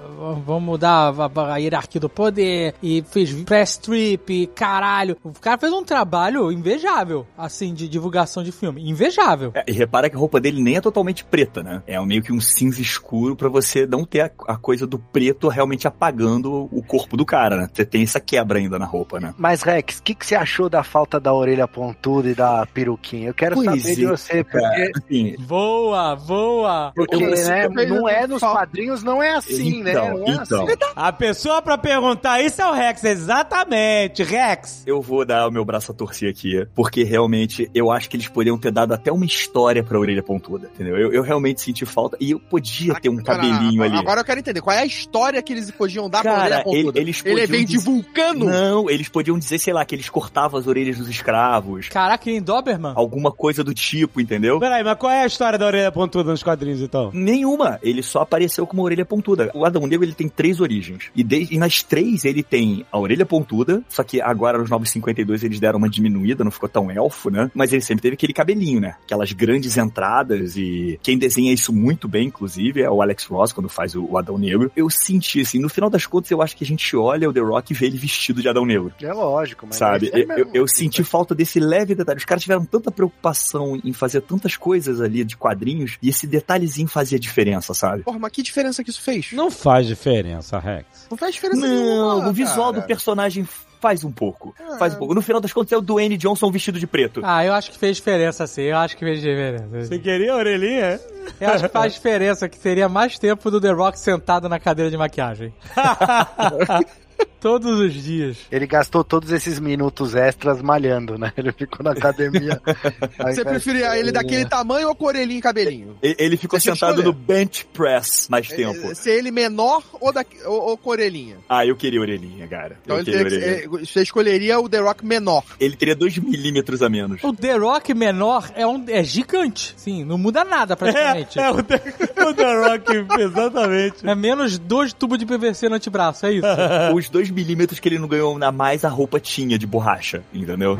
[0.44, 5.16] vamos mudar a, a hierarquia do poder, e fez press trip, caralho.
[5.24, 8.88] O cara fez um trabalho invejável, assim, de divulgação de filme.
[8.88, 9.52] Invejável.
[9.54, 11.82] É, e repara que a roupa dele nem é totalmente preta, né?
[11.86, 15.48] É meio que um cinza escuro pra você não ter a, a coisa do preto
[15.48, 17.70] realmente apagando o corpo do cara, né?
[17.72, 19.34] Você tem essa quebra ainda na roupa, né?
[19.36, 23.28] Mas, Rex, o que, que você achou da falta da orelha pontuda e da peruquinha?
[23.28, 26.92] Eu quero Pois saber de é, você, porque, Assim, Voa, voa!
[26.94, 29.90] porque eu- né, não é nos quadrinhos, não é assim, né?
[29.92, 30.76] então, Não é então, assim.
[30.94, 34.82] A pessoa pra perguntar isso é o Rex, exatamente, Rex.
[34.86, 38.28] eu vou dar o meu braço a torcer aqui, porque realmente eu acho que eles
[38.28, 40.96] poderiam ter dado até uma história pra orelha pontuda, entendeu?
[40.96, 43.98] Eu, eu realmente senti falta, e eu podia ter um Agora- cabelinho agora, ali.
[43.98, 46.64] Agora eu quero entender, qual é a história que eles podiam dar pra Cara, orelha
[46.64, 46.98] pontuda?
[46.98, 48.44] ele- eles Ele podiam vem de dizer- vulcano?
[48.46, 52.40] Não, eles podiam dizer, sei lá, que eles cortavam as orelhas dos escravos, Caraca, em
[52.40, 52.92] Doberman?
[52.96, 54.58] alguma coisa do tipo, entendeu?
[54.60, 57.10] Peraí, mas qual é a história da orelha pontuda nos quadrinhos, então?
[57.12, 57.78] Nenhuma.
[57.82, 59.50] Ele só apareceu com uma orelha pontuda.
[59.54, 61.04] O Adão Negro ele tem três origens.
[61.14, 65.44] E, de- e nas três ele tem a orelha pontuda, só que agora nos 952
[65.44, 67.50] eles deram uma diminuída, não ficou tão elfo, né?
[67.54, 68.96] Mas ele sempre teve aquele cabelinho, né?
[69.04, 73.68] Aquelas grandes entradas e quem desenha isso muito bem, inclusive, é o Alex Ross, quando
[73.68, 74.70] faz o, Adão Negro.
[74.76, 77.40] Eu senti, assim, no final das contas, eu acho que a gente olha o The
[77.40, 78.92] Rock e vê ele vestido de Adão Negro.
[79.00, 79.76] É lógico, mas.
[79.76, 80.10] Sabe?
[80.12, 82.18] é Eu, eu- eu senti falta desse leve detalhe.
[82.18, 86.88] Os caras tiveram tanta preocupação em fazer tantas coisas ali de quadrinhos e esse detalhezinho
[86.88, 88.02] fazia diferença, sabe?
[88.02, 89.30] Porra, mas que diferença que isso fez?
[89.32, 90.86] Não faz diferença, Rex.
[91.10, 92.82] Não faz diferença Não, nenhuma, o visual cara.
[92.82, 93.05] do personagem
[93.80, 94.54] faz um pouco.
[94.58, 94.78] Ah.
[94.78, 95.14] Faz um pouco.
[95.14, 97.20] No final das contas é o Dwayne Johnson vestido de preto.
[97.22, 98.62] Ah, eu acho que fez diferença, sim.
[98.62, 99.66] Eu acho que fez diferença.
[99.68, 101.00] Você queria a orelhinha?
[101.40, 104.90] Eu acho que faz diferença que seria mais tempo do The Rock sentado na cadeira
[104.90, 105.54] de maquiagem.
[107.46, 108.38] Todos os dias.
[108.50, 111.32] Ele gastou todos esses minutos extras malhando, né?
[111.36, 112.60] Ele ficou na academia.
[113.24, 115.96] Você preferia ele daquele tamanho ou com orelhinha e cabelinho?
[116.02, 118.90] E- Ele ficou Você sentado no bench press mais tempo.
[118.90, 121.36] É, Ser ele menor ou, da, ou, ou com orelhinha?
[121.48, 122.78] Ah, eu queria orelhinha, cara.
[122.84, 123.80] Então Eu ele queria teria que- orelhinha.
[123.82, 125.44] é, você escolheria o The Rock menor.
[125.60, 127.22] Ele teria 2 milímetros a menos.
[127.22, 129.72] O The Rock menor é, um, é gigante.
[129.76, 131.38] Sim, não muda nada praticamente.
[131.38, 131.82] É, é o, The,
[132.28, 134.08] o The Rock, exatamente.
[134.08, 136.46] É menos dois tubos de PVC no antebraço, é isso?
[136.94, 140.78] Os 2 milímetros que ele não ganhou na mais a roupa tinha de borracha, entendeu?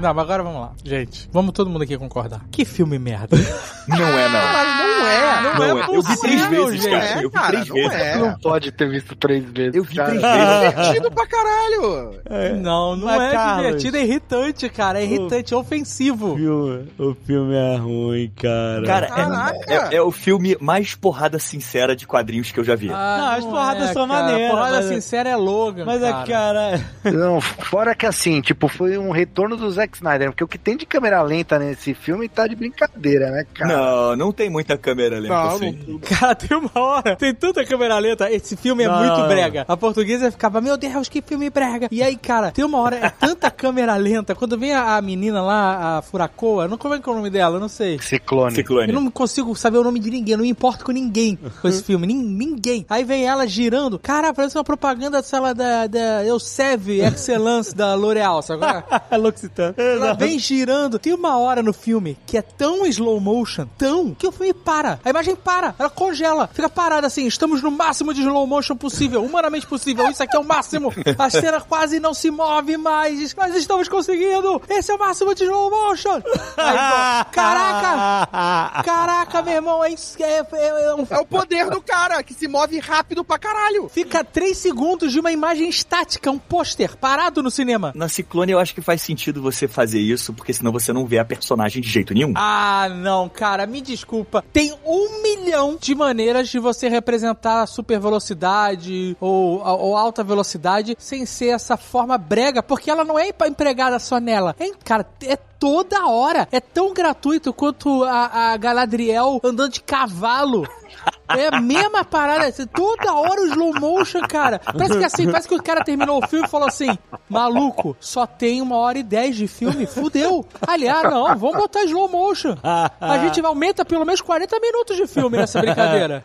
[0.00, 0.72] Não, mas agora vamos lá.
[0.84, 2.40] Gente, vamos todo mundo aqui concordar.
[2.50, 3.36] Que filme merda.
[3.88, 4.52] Não é, não.
[4.52, 5.42] Mas não Não é.
[5.42, 5.96] Não, Não é é.
[5.96, 6.90] Eu vi três possível, vezes, gente.
[6.92, 7.22] cara.
[7.22, 7.92] Eu vi cara, três não vezes.
[7.94, 8.18] é.
[8.18, 9.74] Não pode ter visto três vezes.
[9.74, 10.08] Eu vi cara.
[10.10, 10.74] três vezes.
[10.76, 12.20] Divertido pra caralho.
[12.60, 15.00] Não, não Mas, é Carlos, divertido, é irritante, cara.
[15.00, 16.32] É irritante, é ofensivo.
[16.32, 18.82] O filme, o filme é ruim, cara.
[18.86, 22.90] Cara, é, é, é o filme mais porrada sincera de quadrinhos que eu já vi.
[22.92, 24.22] Ah, Não, as porradas são cara.
[24.22, 26.20] maneiras, Porrada mas- sincera é Logan, Mas cara.
[26.20, 26.80] é, cara.
[27.16, 30.76] Não, fora que assim, tipo, foi um retorno do Zack Snyder, porque o que tem
[30.76, 33.76] de câmera lenta nesse filme tá de brincadeira, né, cara?
[33.76, 35.98] Não, não tem muita câmera lenta Não, assim.
[36.08, 38.30] Cara, tem uma hora, tem tanta câmera lenta.
[38.30, 39.28] Esse filme é Não, muito não.
[39.28, 39.64] brega.
[39.68, 41.88] A portuguesa ficava, meu Deus, que filme brega.
[41.90, 44.34] E aí, cara, tem uma hora, é tanta câmera lenta.
[44.34, 47.30] Quando vem a, a menina lá, a Furacoa, não como é que é o nome
[47.30, 47.56] dela?
[47.56, 47.98] Eu não sei.
[48.00, 48.54] Ciclone.
[48.54, 48.92] Ciclone.
[48.92, 51.82] Eu não consigo saber o nome de ninguém, não me importo com ninguém com esse
[51.84, 52.84] filme, nin- ninguém.
[52.88, 57.94] Aí vem ela girando, cara, parece uma propaganda, sei lá, da, da Elseve Excellence da
[57.94, 58.64] L'Oreal, sabe?
[59.10, 59.16] é?
[59.16, 59.74] L'Occitane.
[59.78, 60.98] Ela vem girando.
[60.98, 64.98] Tem uma hora no filme que é tão slow motion, tão, que o filme para.
[65.04, 67.26] A imagem para, ela congela, fica parada assim.
[67.26, 70.08] Estamos no máximo de slow motion possível, humanamente possível.
[70.10, 70.92] Isso aqui é o máximo.
[71.18, 73.34] A cena quase não se move mais.
[73.34, 74.60] Nós estamos conseguindo.
[74.68, 76.20] Esse é o máximo de slow motion.
[76.56, 78.82] Aí, caraca!
[78.82, 82.48] Caraca, meu irmão, é, é, é- é um É o poder do cara, que se
[82.48, 83.88] move rápido pra caralho.
[83.88, 87.92] Fica 3 segundos de uma imagem estática, um pôster parado no cinema.
[87.94, 91.18] Na Ciclone eu acho que faz sentido você fazer isso, porque senão você não vê
[91.18, 92.32] a personagem de jeito nenhum.
[92.36, 94.44] Ah, não, cara, me desculpa.
[94.52, 101.24] Tem um milhão de maneiras de você representar super velocidade ou, ou alta velocidade sem
[101.26, 104.54] ser essa forma brega, porque ela não é emp- empregada só nela.
[104.58, 106.46] É, cara, é toda hora.
[106.52, 110.66] É tão gratuito quanto a, a Galadriel andando de cavalo.
[111.28, 114.58] É a mesma parada, assim, toda hora o slow motion, cara.
[114.58, 116.96] Parece que assim, parece que o cara terminou o filme e falou assim:
[117.28, 120.46] maluco, só tem uma hora e dez de filme, fudeu.
[120.66, 122.56] Aliás, não, vamos botar slow motion.
[122.62, 126.24] A gente aumenta pelo menos 40 minutos de filme nessa brincadeira.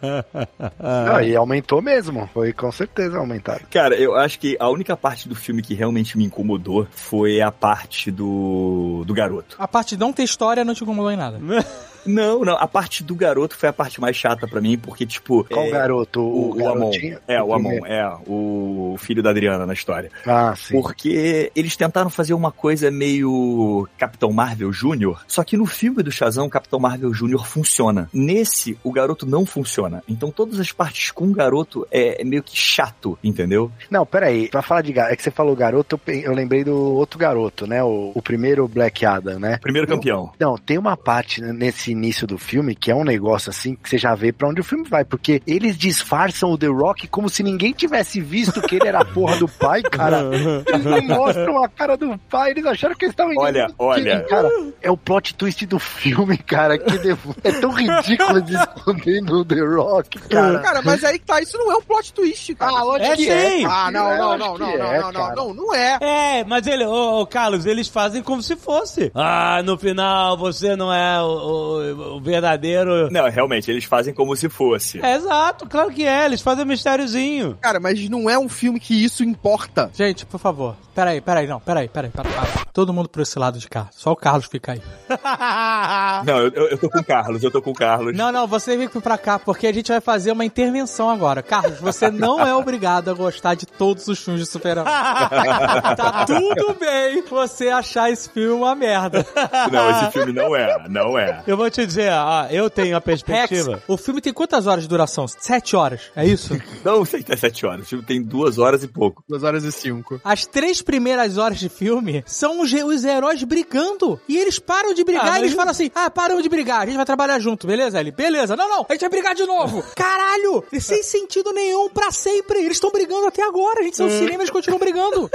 [0.80, 2.30] Não, e aumentou mesmo.
[2.34, 3.62] Foi com certeza aumentado.
[3.70, 7.52] Cara, eu acho que a única parte do filme que realmente me incomodou foi a
[7.52, 9.56] parte do, do garoto.
[9.60, 11.40] A parte de não ter história não te incomodou em nada.
[12.06, 15.44] Não, não, a parte do garoto foi a parte mais chata pra mim, porque, tipo.
[15.46, 16.22] Qual é, garoto?
[16.22, 16.80] O, o Amon.
[16.80, 17.20] garotinho?
[17.28, 17.86] É, o Amon, primeiro.
[17.86, 20.12] é, o filho da Adriana na história.
[20.26, 20.82] Ah, sim.
[20.82, 26.12] Porque eles tentaram fazer uma coisa meio Capitão Marvel Júnior, só que no filme do
[26.12, 28.10] Shazam, Capitão Marvel Júnior funciona.
[28.14, 30.04] Nesse, o garoto não funciona.
[30.08, 33.72] Então todas as partes com o garoto é, é meio que chato, entendeu?
[33.90, 34.50] Não, peraí.
[34.50, 37.68] Pra falar de garoto, é que você falou garoto, eu eu lembrei do outro garoto,
[37.68, 37.84] né?
[37.84, 39.58] O, o primeiro Black Adam, né?
[39.62, 40.32] Primeiro campeão.
[40.40, 43.98] Não, tem uma parte nesse início do filme que é um negócio assim que você
[43.98, 47.42] já vê pra onde o filme vai, porque eles disfarçam o The Rock como se
[47.44, 50.22] ninguém tivesse visto que ele era a porra do pai, cara.
[50.68, 54.22] Eles não mostram a cara do pai, eles acharam que eles estavam Olha, olha.
[54.30, 54.50] Cara,
[54.82, 59.46] é o plot twist do filme, cara, que devo- é tão ridículo de esconder no
[59.46, 60.60] The Rock, cara.
[60.60, 62.72] Cara, mas aí que tá, isso não é um plot twist, cara.
[62.78, 63.64] Ah, lógico É que sim.
[63.64, 63.66] é.
[63.66, 65.98] Ah, não, não, não, que não, é, não, não, não, não, não é.
[66.02, 69.12] É, mas ele, ô, ô, Carlos, eles fazem como se fosse.
[69.14, 73.10] Ah, no final você não é o, o- o verdadeiro.
[73.12, 75.04] Não, realmente, eles fazem como se fosse.
[75.04, 77.58] É, exato, claro que é, eles fazem um mistériozinho.
[77.62, 79.90] Cara, mas não é um filme que isso importa.
[79.94, 80.76] Gente, por favor.
[80.94, 82.66] Peraí, peraí, não, peraí, peraí, para, para.
[82.72, 83.88] Todo mundo por esse lado de cá.
[83.92, 84.82] Só o Carlos fica aí.
[86.26, 88.16] Não, eu, eu tô com o Carlos, eu tô com o Carlos.
[88.16, 91.42] Não, não, você vem pra cá, porque a gente vai fazer uma intervenção agora.
[91.42, 94.86] Carlos, você não é obrigado a gostar de todos os filmes de super-herói.
[95.98, 99.26] tá tudo bem você achar esse filme uma merda.
[99.72, 101.44] Não, esse filme não é, não é.
[101.46, 103.82] Eu vou te dizer, ó, eu tenho a Rex, perspectiva.
[103.88, 105.28] o filme tem quantas horas de duração?
[105.28, 106.60] Sete horas, é isso?
[106.84, 107.86] Não sei até sete horas.
[107.86, 109.24] O filme tem duas horas e pouco.
[109.28, 110.22] Duas horas e cinco.
[110.24, 114.20] As três primeiras horas de filme são os, os heróis brigando.
[114.28, 116.82] E eles param de brigar Ah, e eles mas- falam assim: ah, paramos de brigar,
[116.82, 118.00] a gente vai trabalhar junto, beleza?
[118.00, 118.56] Ele, beleza.
[118.56, 119.84] Não, não, a gente vai brigar de novo.
[119.96, 120.64] Caralho!
[120.72, 122.60] E sem sentido nenhum, pra sempre.
[122.60, 123.80] Eles estão brigando até agora.
[123.80, 125.30] A gente saiu do cinema e eles continuam brigando.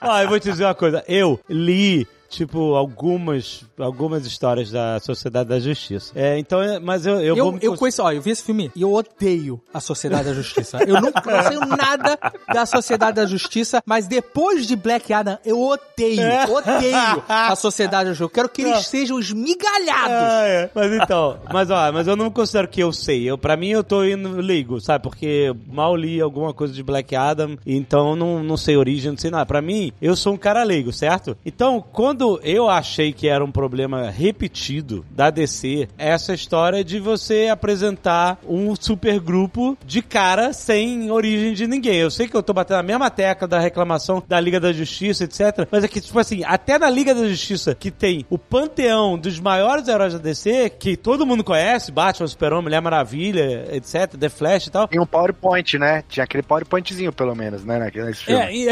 [0.00, 5.48] Ó, eu vou te dizer uma coisa, eu li tipo, algumas, algumas histórias da Sociedade
[5.48, 6.12] da Justiça.
[6.14, 7.58] É, então, é- mas eu, eu, Eu, vou...
[7.60, 10.78] eu conheço, ó, eu vi esse filme e eu odeio a Sociedade da Justiça.
[10.86, 12.18] Eu não, não sei nada
[12.52, 16.20] da Sociedade da Justiça, mas depois de Black Adam, eu odeio,
[16.52, 18.24] odeio a Sociedade da Justiça.
[18.24, 20.12] Eu quero que eles sejam esmigalhados.
[20.12, 20.70] Ah, é.
[20.74, 23.28] Mas então, mas ó, mas eu não considero que eu sei.
[23.28, 25.02] Eu, pra mim, eu tô indo ligo, sabe?
[25.02, 29.10] Porque eu mal li alguma coisa de Black Adam, então eu não, não sei origem,
[29.12, 29.46] não sei nada.
[29.46, 31.36] Pra mim, eu sou um cara leigo, certo?
[31.44, 36.98] Então, quando quando eu achei que era um problema repetido da DC, essa história de
[36.98, 41.94] você apresentar um supergrupo de cara sem origem de ninguém.
[41.98, 45.22] Eu sei que eu tô batendo a mesma tecla da reclamação da Liga da Justiça,
[45.22, 45.68] etc.
[45.70, 49.38] Mas é que, tipo assim, até na Liga da Justiça, que tem o panteão dos
[49.38, 54.66] maiores heróis da DC, que todo mundo conhece, Batman, Super-Homem, Mulher Maravilha, etc., The Flash
[54.66, 54.88] e tal.
[54.88, 56.02] Tem um PowerPoint, né?
[56.08, 57.78] Tinha aquele PowerPointzinho, pelo menos, né?
[57.94, 58.42] Nesse filme.
[58.42, 58.66] É, e-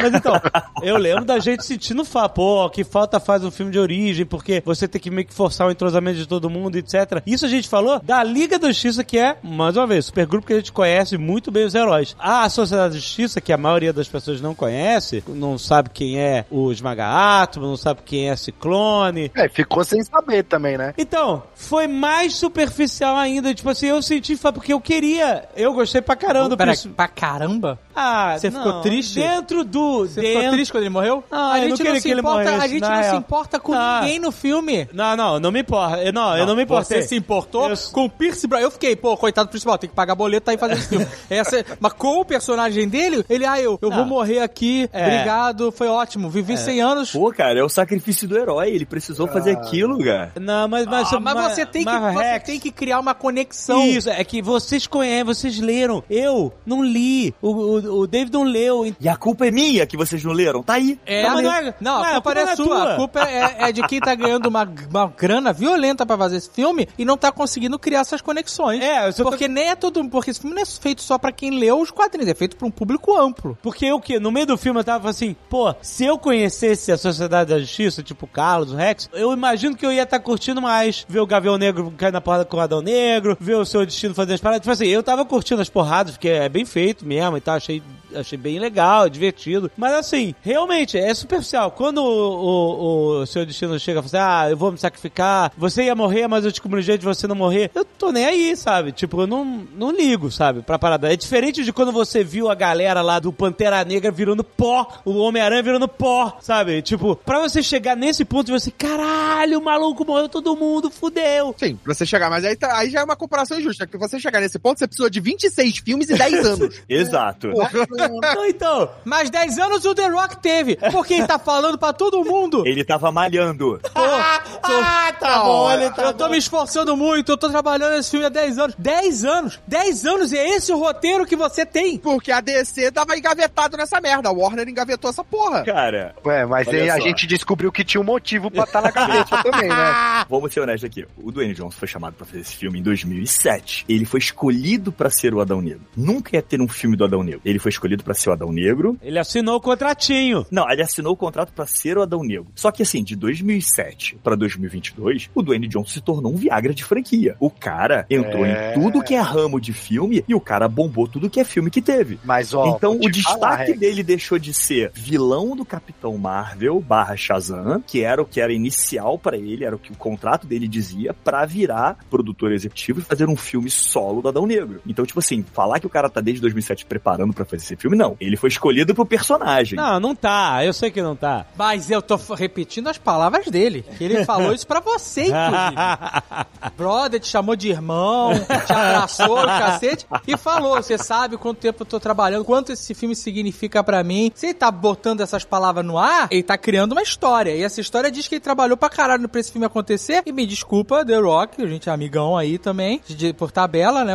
[0.00, 0.40] mas então,
[0.82, 4.88] eu lembro da gente sentindo pô, que falta faz um filme de origem, porque você
[4.88, 7.22] tem que meio que forçar o entrosamento de todo mundo, etc.
[7.26, 10.52] Isso a gente falou da Liga da Justiça, que é, mais uma vez, supergrupo que
[10.52, 12.16] a gente conhece muito bem os heróis.
[12.18, 16.44] A Sociedade da Justiça, que a maioria das pessoas não conhece, não sabe quem é
[16.50, 20.94] o Esmaga Átomo, não sabe quem é Ciclone, É, ficou sem saber também, né?
[20.96, 23.52] então, foi mais superficial ainda.
[23.54, 25.48] Tipo assim, eu senti porque eu queria.
[25.56, 27.78] Eu gostei pra caramba do Pera, pra caramba?
[27.96, 29.14] Ah, Você não, ficou triste?
[29.18, 30.00] Dentro do.
[30.06, 30.38] Você dentro...
[30.40, 31.24] ficou triste quando ele morreu?
[31.30, 33.58] Não, a eu não gente não, se que importa, morresse, a gente não se importa
[33.58, 34.00] com Não.
[34.02, 34.88] ninguém no filme.
[34.92, 36.02] Não, não, não me importa.
[36.02, 37.00] Eu, não, eu não me importei.
[37.02, 38.66] Você se importou Eu- com o Pierce Brosnan.
[38.66, 41.06] Eu fiquei, pô, coitado do principal, tem que pagar boleto, tá aí fazendo esse filme.
[41.30, 43.96] Essa, mas com o personagem dele, ele, ah, eu, eu Não.
[43.98, 45.04] vou morrer aqui, É.
[45.06, 47.12] obrigado, foi ótimo, vivi 100 anos.
[47.12, 48.68] Pô, cara, é o sacrifício do herói.
[48.70, 50.32] Ele precisou fazer aquilo, cara.
[50.38, 53.14] Não, mas, mas, Ah, mas você, tem que, mas, você Rex, tem que criar uma
[53.14, 53.84] conexão.
[53.86, 56.02] Isso, é que vocês conhecem, vocês leram.
[56.10, 57.34] Eu não li.
[57.40, 58.94] O, o, o David não leu.
[59.00, 60.62] E a culpa é minha que vocês não leram.
[60.62, 60.98] Tá aí.
[61.06, 62.92] É, mas não é- não, não, a culpa é é sua.
[62.92, 66.50] A culpa é, é de quem tá ganhando uma, uma grana violenta pra fazer esse
[66.50, 68.82] filme e não tá conseguindo criar essas conexões.
[68.82, 70.04] É, eu só tô- porque nem é todo.
[70.08, 72.66] Porque esse filme não é feito só pra quem leu os quadrinhos, é feito pra
[72.66, 73.56] um público amplo.
[73.62, 76.96] Porque eu que no meio do filme eu tava assim, pô, se eu conhecesse a
[76.98, 80.60] Sociedade da Justiça, tipo o Carlos, o Rex, eu imagino que eu ia estar curtindo
[80.60, 83.84] mais ver o Gavião Negro cair na porrada com o Adão Negro, ver o seu
[83.84, 84.62] destino fazer as paradas.
[84.62, 87.75] Tipo assim, eu tava curtindo as porradas, porque é bem feito mesmo e tal, achei,
[88.14, 89.70] achei bem legal, divertido.
[89.76, 91.70] Mas assim, realmente, é superficial.
[91.72, 95.52] Quando o, o, o seu destino chega e fala assim, ah, eu vou me sacrificar,
[95.56, 98.24] você ia morrer, mas eu te comuniquei jeito de você não morrer, eu tô nem
[98.26, 98.92] aí, sabe?
[98.92, 101.12] Tipo, eu não, não ligo, sabe, pra parada.
[101.12, 105.16] É diferente de quando você viu a galera lá do Pantera Negra virando pó, o
[105.16, 106.80] Homem-Aranha virando pó, sabe?
[106.82, 111.54] Tipo, pra você chegar nesse ponto de você, caralho, o maluco morreu todo mundo, fudeu.
[111.58, 114.20] Sim, pra você chegar, mas aí, tá- aí já é uma comparação injusta, porque você
[114.20, 116.82] chegar nesse ponto, você precisou de 26 filmes e 10 anos.
[116.88, 117.48] Exato.
[117.70, 120.76] Então, então, Mas 10 anos o The Rock teve.
[120.92, 122.66] Porque ele tá falando pra todo mundo.
[122.66, 123.80] Ele tava malhando.
[123.82, 126.30] Pô, tô- ah, tá bom, ele tá eu tô bom.
[126.30, 128.74] me esforçando muito, eu tô trabalhando nesse filme há 10 anos.
[128.78, 129.60] 10 anos!
[129.66, 131.98] 10 anos e é esse o roteiro que você tem!
[131.98, 134.28] Porque a DC tava engavetado nessa merda.
[134.28, 135.64] A Warner engavetou essa porra.
[135.64, 139.42] Cara, Ué, mas aí a gente descobriu que tinha um motivo pra estar na gaveta
[139.42, 140.24] também, né?
[140.28, 141.06] vamos ser honestos aqui.
[141.22, 143.84] O Dwayne Johnson foi chamado pra fazer esse filme em 2007.
[143.88, 145.82] Ele foi escolhido pra ser o Adão Negro.
[145.96, 147.40] Nunca ia ter um filme do Adão Negro.
[147.46, 148.98] Ele foi escolhido pra ser o Adão Negro.
[149.02, 150.44] ele assinou o contratinho.
[150.50, 152.48] Não, ele assinou o contrato pra ser o Adão Negro.
[152.54, 156.84] Só que assim, de 2007 pra 2022, o Dwayne Johnson se tornou um Viagra de
[156.84, 157.36] franquia.
[157.40, 158.72] O cara entrou É.
[158.74, 161.70] em tudo que é ramo de filme e o cara bombou tudo que é filme
[161.70, 162.18] que teve.
[162.24, 162.66] Mas, ó.
[162.76, 167.80] então o falar, destaque Rex, dele deixou de ser vilão do Capitão Marvel barra Shazam,
[167.86, 171.14] que era o que era inicial pra ele, era o que o contrato dele dizia,
[171.14, 174.80] pra virar produtor executivo e fazer um filme solo do Adão Negro.
[174.86, 177.96] Então, tipo assim, falar que o cara tá desde 2007 preparando pra fazer esse filme,
[177.96, 178.16] não.
[178.20, 179.76] Ele foi escolhido pro personagem.
[179.76, 181.46] Não, não tá, eu sei que não tá.
[181.56, 183.84] Mas eu tô repetindo as palavras dele.
[183.96, 185.76] Que ele falou isso pra você, inclusive.
[186.76, 188.32] Brother, te chamou de irmão,
[188.66, 192.94] te abraçou, o cacete, e falou: Você sabe quanto tempo eu tô trabalhando, quanto esse
[192.94, 194.32] filme significa pra mim.
[194.34, 197.54] Se ele tá botando essas palavras no ar, ele tá criando uma história.
[197.54, 200.22] E essa história diz que ele trabalhou pra caralho pra esse filme acontecer.
[200.26, 204.14] E me desculpa, The Rock, a gente é amigão aí também, de- por tabela, né?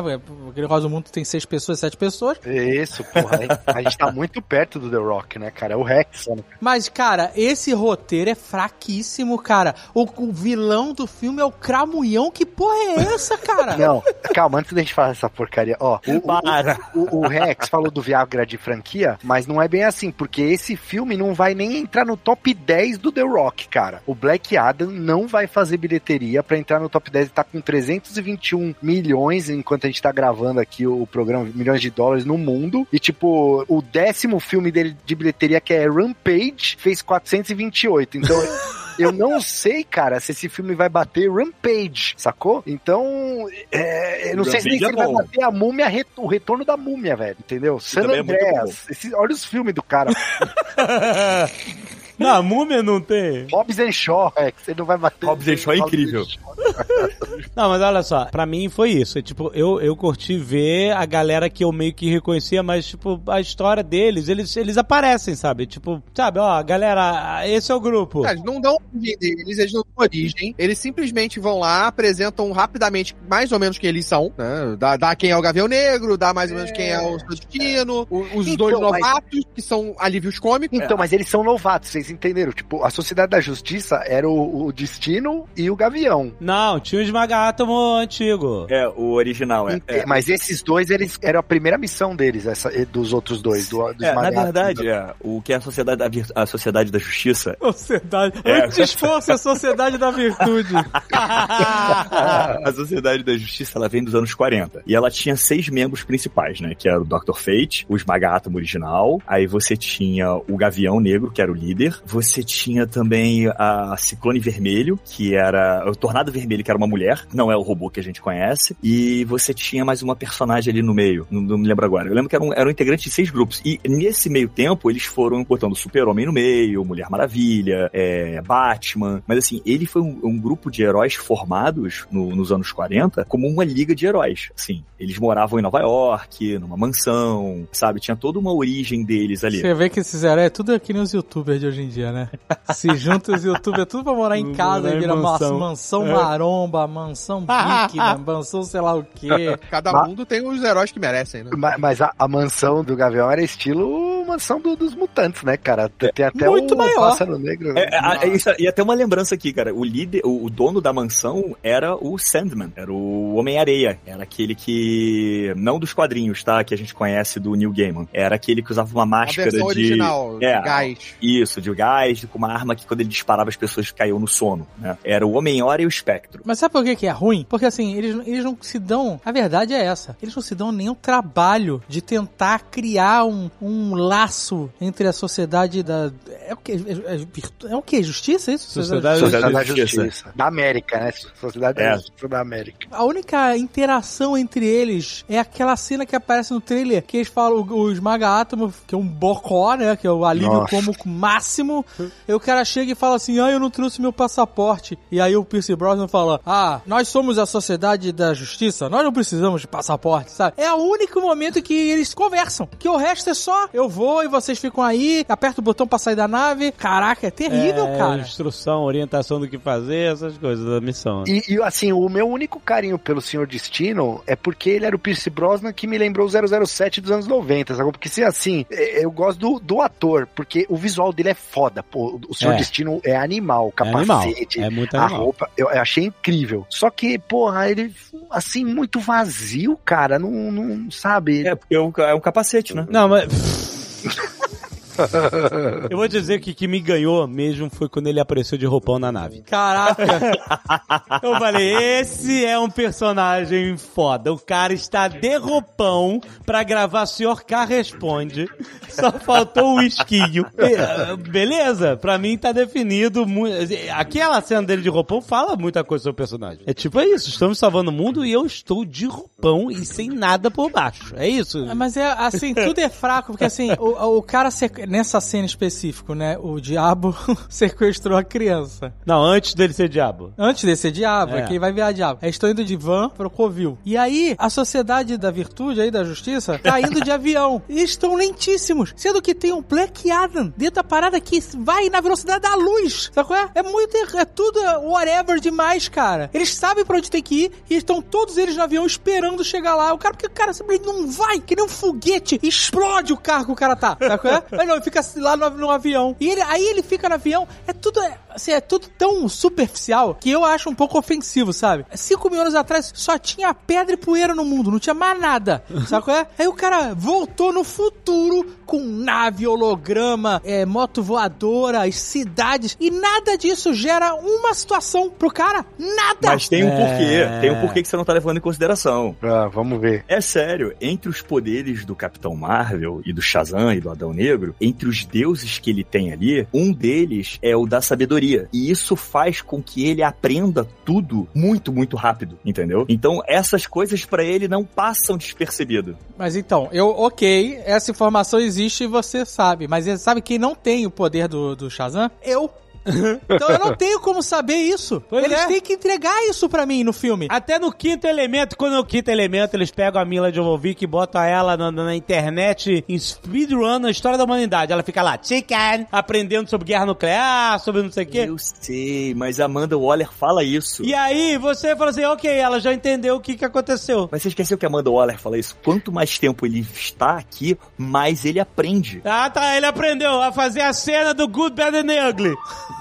[0.49, 2.37] Aquele Rosa Mundo tem seis pessoas, sete pessoas.
[2.45, 3.39] Isso, porra.
[3.67, 5.73] A gente tá muito perto do The Rock, né, cara?
[5.73, 6.37] É o Rex, né?
[6.59, 9.75] Mas, cara, esse roteiro é fraquíssimo, cara.
[9.93, 12.31] O, o vilão do filme é o Cramunhão.
[12.31, 13.75] Que porra é essa, cara?
[13.77, 14.01] Não,
[14.33, 15.99] calma, antes da gente falar essa porcaria, ó.
[16.07, 16.77] O, o- Para.
[16.95, 20.75] o, o Rex falou do Viagra de franquia, mas não é bem assim, porque esse
[20.75, 24.01] filme não vai nem entrar no top 10 do The Rock, cara.
[24.05, 27.59] O Black Adam não vai fazer bilheteria pra entrar no top 10 e tá com
[27.61, 32.87] 321 milhões enquanto a gente tá gravando aqui o programa, milhões de dólares no mundo.
[32.91, 38.17] E tipo, o décimo filme dele de bilheteria, que é Rampage, fez 428.
[38.17, 38.37] Então.
[38.99, 42.61] Eu não sei, cara, se esse filme vai bater Rampage, sacou?
[42.67, 46.27] Então, é, eu não sei nem se Rampage é ele vai bater a múmia, o
[46.27, 47.79] retorno da múmia, velho, entendeu?
[47.79, 48.87] San é muito Andreas.
[48.89, 50.11] Esse- olha os filmes do cara.
[52.21, 53.47] Não, a múmia não tem.
[53.51, 55.25] Hobbs and Shaw, é, que você não vai bater.
[55.25, 56.25] Hobbs and Shaw é incrível.
[57.55, 59.17] Não, mas olha só, pra mim foi isso.
[59.17, 63.21] É, tipo, eu, eu curti ver a galera que eu meio que reconhecia, mas, tipo,
[63.27, 65.65] a história deles, eles, eles aparecem, sabe?
[65.65, 68.25] Tipo, sabe, ó, galera, esse é o grupo.
[68.27, 70.55] Eles não dão origem deles, eles não dão origem.
[70.57, 74.75] Eles simplesmente vão lá, apresentam rapidamente mais ou menos quem eles são, né?
[74.77, 77.29] Dá, dá quem é o Gavião Negro, dá mais ou menos quem é o seu
[77.29, 80.77] destino, o- os Então, dois mas- novatos, que são alívios cômicos.
[80.79, 82.51] Então, mas eles são novatos, vocês entenderam?
[82.51, 86.31] Tipo, a Sociedade da Justiça era o, o Destino e o Gavião.
[86.39, 88.67] Não, tinha o Esmagátomo antigo.
[88.69, 89.75] É, o original, é.
[89.75, 93.93] Ente- Mas esses dois, eles eram a primeira missão deles, essa, dos outros dois, do,
[93.93, 97.55] dos É, na verdade, é, o que é a sociedade da, a sociedade da justiça
[97.61, 98.39] Sociedade.
[98.43, 98.65] É.
[98.65, 100.73] Antes fosse a sociedade da virtude.
[101.11, 104.83] a Sociedade da Justiça ela vem dos anos 40.
[104.85, 106.73] E ela tinha seis membros principais, né?
[106.75, 107.33] Que era o Dr.
[107.35, 109.21] Fate, o Esmaga Átomo original.
[109.27, 112.00] Aí você tinha o Gavião Negro, que era o líder.
[112.05, 117.25] Você tinha também a Ciclone Vermelho, que era o Tornado Vermelho, que era uma mulher.
[117.33, 118.75] Não é o robô que a gente conhece.
[118.83, 121.25] E você tinha mais uma personagem ali no meio.
[121.29, 122.07] Não, não me lembro agora.
[122.09, 123.61] Eu lembro que eram, eram integrantes de seis grupos.
[123.65, 129.21] E nesse meio tempo, eles foram botando Super-Homem no meio, Mulher Maravilha, é, Batman.
[129.27, 133.47] Mas assim, ele foi um, um grupo de heróis formados no- nos anos 40 como
[133.47, 134.49] uma liga de heróis.
[134.57, 137.99] Assim, eles moravam em Nova York, numa mansão, sabe?
[137.99, 139.59] Tinha toda uma origem deles ali.
[139.59, 142.11] Você vê que esses heróis é tudo que nem os youtubers de hoje em dia,
[142.11, 142.29] né?
[142.73, 146.07] Se junta os youtubers, tudo pra morar em casa morar e vira mansão, mansão.
[146.07, 146.13] É.
[146.13, 149.57] maromba, mansão bíquida, mansão sei lá o quê.
[149.69, 151.51] Cada Mas- mundo tem os heróis que merecem, né?
[151.55, 155.89] Ma- Mas a, a mansão do Gavião era estilo mansão do- dos mutantes, né, cara?
[156.13, 157.09] Tem até Muito o maior.
[157.09, 157.77] pássaro negro.
[157.77, 159.73] É, é, é isso, e até uma lembrança aqui, cara.
[159.73, 163.99] O líder, o, o dono da mansão era o Sandman, era o Homem-Areia.
[164.05, 165.53] Era aquele que.
[165.57, 166.63] Não dos quadrinhos, tá?
[166.63, 168.07] Que a gente conhece do Neil Gaiman.
[168.13, 169.79] Era aquele que usava uma A máscara versão de.
[169.79, 170.57] original, É.
[170.59, 171.15] de gás.
[171.21, 174.67] Isso, de gás, com uma arma que quando ele disparava as pessoas caíam no sono,
[174.77, 174.97] né?
[175.03, 176.41] Era o Homem-Hora e o Espectro.
[176.45, 177.45] Mas sabe por que, que é ruim?
[177.49, 179.19] Porque assim, eles, eles não se dão.
[179.25, 180.15] A verdade é essa.
[180.21, 185.83] Eles não se dão nenhum trabalho de tentar criar um, um laço entre a sociedade
[185.83, 186.11] da.
[186.47, 186.71] É o que?
[186.73, 186.75] É,
[187.15, 188.01] é, é o que?
[188.03, 188.51] Justiça?
[188.51, 188.69] Isso?
[188.71, 190.03] Sociedade- Sociedade da Justiça.
[190.05, 190.31] Justiça.
[190.35, 191.11] Da América, né?
[191.39, 191.89] Sociedade É.
[191.91, 192.87] da Justiça da América.
[192.91, 197.59] A única interação entre eles é aquela cena que aparece no trailer, que eles falam
[197.61, 199.95] o, o Esmaga Átomo, que é um bocó, né?
[199.95, 200.69] Que é o alívio Nossa.
[200.69, 201.60] como máximo.
[202.27, 204.97] E o cara chega e fala assim: Ah, eu não trouxe meu passaporte.
[205.11, 209.13] E aí o Pierce Brosnan fala: Ah, nós somos a sociedade da justiça, nós não
[209.13, 210.55] precisamos de passaporte, sabe?
[210.57, 212.67] É o único momento que eles conversam.
[212.79, 215.99] Que o resto é só eu vou e vocês ficam aí, aperta o botão pra
[215.99, 216.71] sair da nave.
[216.71, 218.21] Caraca, é terrível, É, cara.
[218.21, 221.23] Instrução, orientação do que fazer, essas coisas da missão.
[221.27, 224.99] E, e, assim, o meu único carinho pelo Senhor Destino é porque ele era o
[224.99, 227.91] Pierce Brosnan que me lembrou o 007 dos anos 90, sabe?
[227.91, 231.83] Porque se assim, é, eu gosto do, do ator, porque o visual dele é foda,
[231.83, 232.19] pô.
[232.29, 232.57] O Senhor É.
[232.57, 235.23] Destino é animal, o É animal, capacete, é muito a animal.
[235.25, 236.65] roupa, eu, eu achei incrível.
[236.69, 237.93] Só que, porra, ele,
[238.29, 241.45] assim, muito vazio, cara, não, não sabe?
[241.45, 242.85] É, porque é um, é um capacete, né?
[242.89, 243.27] Não, mas.
[245.89, 248.99] Eu vou dizer que o que me ganhou mesmo foi quando ele apareceu de roupão
[248.99, 249.41] na nave.
[249.41, 250.01] Caraca.
[251.23, 254.31] Eu falei, esse é um personagem foda.
[254.33, 258.47] O cara está de roupão pra gravar Senhor K Responde.
[258.89, 260.45] Só faltou o esquinho.
[261.29, 263.25] Beleza, pra mim tá definido.
[263.95, 266.63] Aquela cena dele de roupão fala muita coisa sobre o personagem.
[266.65, 270.09] É tipo, é isso, estamos salvando o mundo e eu estou de roupão e sem
[270.09, 271.13] nada por baixo.
[271.15, 271.65] É isso.
[271.75, 276.13] Mas é assim, tudo é fraco, porque assim, o, o cara, sequ- nessa cena específica,
[276.15, 277.15] né, o diabo
[277.49, 278.93] sequestrou a criança.
[279.05, 280.33] Não, antes dele ser diabo.
[280.37, 281.41] Antes de ser diabo, É.
[281.41, 281.45] é.
[281.47, 282.19] que vai virar diabo.
[282.21, 283.77] Eles estão indo de van pro Covil.
[283.85, 287.61] E aí, a sociedade da virtude aí, da justiça, tá indo de avião.
[287.69, 288.93] E estão lentíssimos.
[288.95, 293.09] Sendo que tem um Black Adam dentro da parada que vai na velocidade da luz.
[293.13, 293.49] Sabe qual é?
[293.55, 296.29] É muito, é tudo whatever demais, cara.
[296.33, 299.75] Eles sabem pra onde tem que ir e estão todos eles no avião esperando chegar
[299.75, 299.93] lá.
[299.93, 303.45] O cara, porque o cara simplesmente não vai, que nem um foguete, explode o carro
[303.45, 303.97] que o cara tá.
[303.99, 304.43] Sabe qual é?
[304.51, 306.15] Mas não, ele fica lá no, no avião.
[306.19, 307.47] E ele, aí ele fica no avião.
[307.67, 311.85] É tudo, é, assim, é tudo tão superficial que eu acho um pouco ofensivo, sabe?
[311.93, 315.63] Cinco mil anos atrás só tinha pedra e poeira no mundo, não tinha mais nada.
[315.87, 316.27] Sabe qual é?
[316.39, 322.89] Aí o cara voltou no futuro com nave, holograma, é, moto voadora, as cidades, e
[322.89, 325.65] nada disso gera uma situação pro cara.
[325.77, 326.29] Nada!
[326.29, 326.77] Mas tem um É.
[326.77, 327.41] porquê.
[327.41, 329.15] Tem um porquê que você não tá levando em consideração.
[329.21, 330.05] Ah, vamos ver.
[330.07, 334.55] É sério, entre os poderes do Capitão Marvel e do Shazam e do Adão Negro,
[334.61, 338.47] entre os deuses que ele tem ali, um deles é o da sabedoria.
[338.53, 342.85] E isso faz com que ele aprenda tudo muito, muito rápido, entendeu?
[342.87, 345.97] Então essas coisas pra ele não passam despercebido.
[346.17, 349.67] Mas então, eu, ok, essa informação existe e você sabe.
[349.67, 352.09] Mas você sabe quem não tem o poder do, do Shazam?
[352.23, 352.49] Eu.
[353.29, 355.01] então eu não tenho como saber isso.
[355.09, 355.47] Pois Eles é.
[355.47, 357.27] têm que entregar isso pra mim no filme.
[357.29, 361.23] Até no quinto elemento, quando no quinto elemento eles pegam a Mila Jovovich e botam
[361.23, 364.71] ela na, na internet em speedrun na história da humanidade.
[364.71, 368.25] Ela fica lá, chicken, aprendendo sobre guerra nuclear, sobre não sei o quê.
[368.27, 370.83] Eu sei, mas a Amanda Waller fala isso.
[370.83, 374.09] E aí você fala assim, ok, ela já entendeu o que, que aconteceu.
[374.11, 375.55] Mas você esqueceu que a Amanda Waller fala isso?
[375.63, 379.01] Quanto mais tempo ele está aqui, mais ele aprende.
[379.05, 382.35] Ah, tá, ele aprendeu a fazer a cena do Good, Bad and Ugly.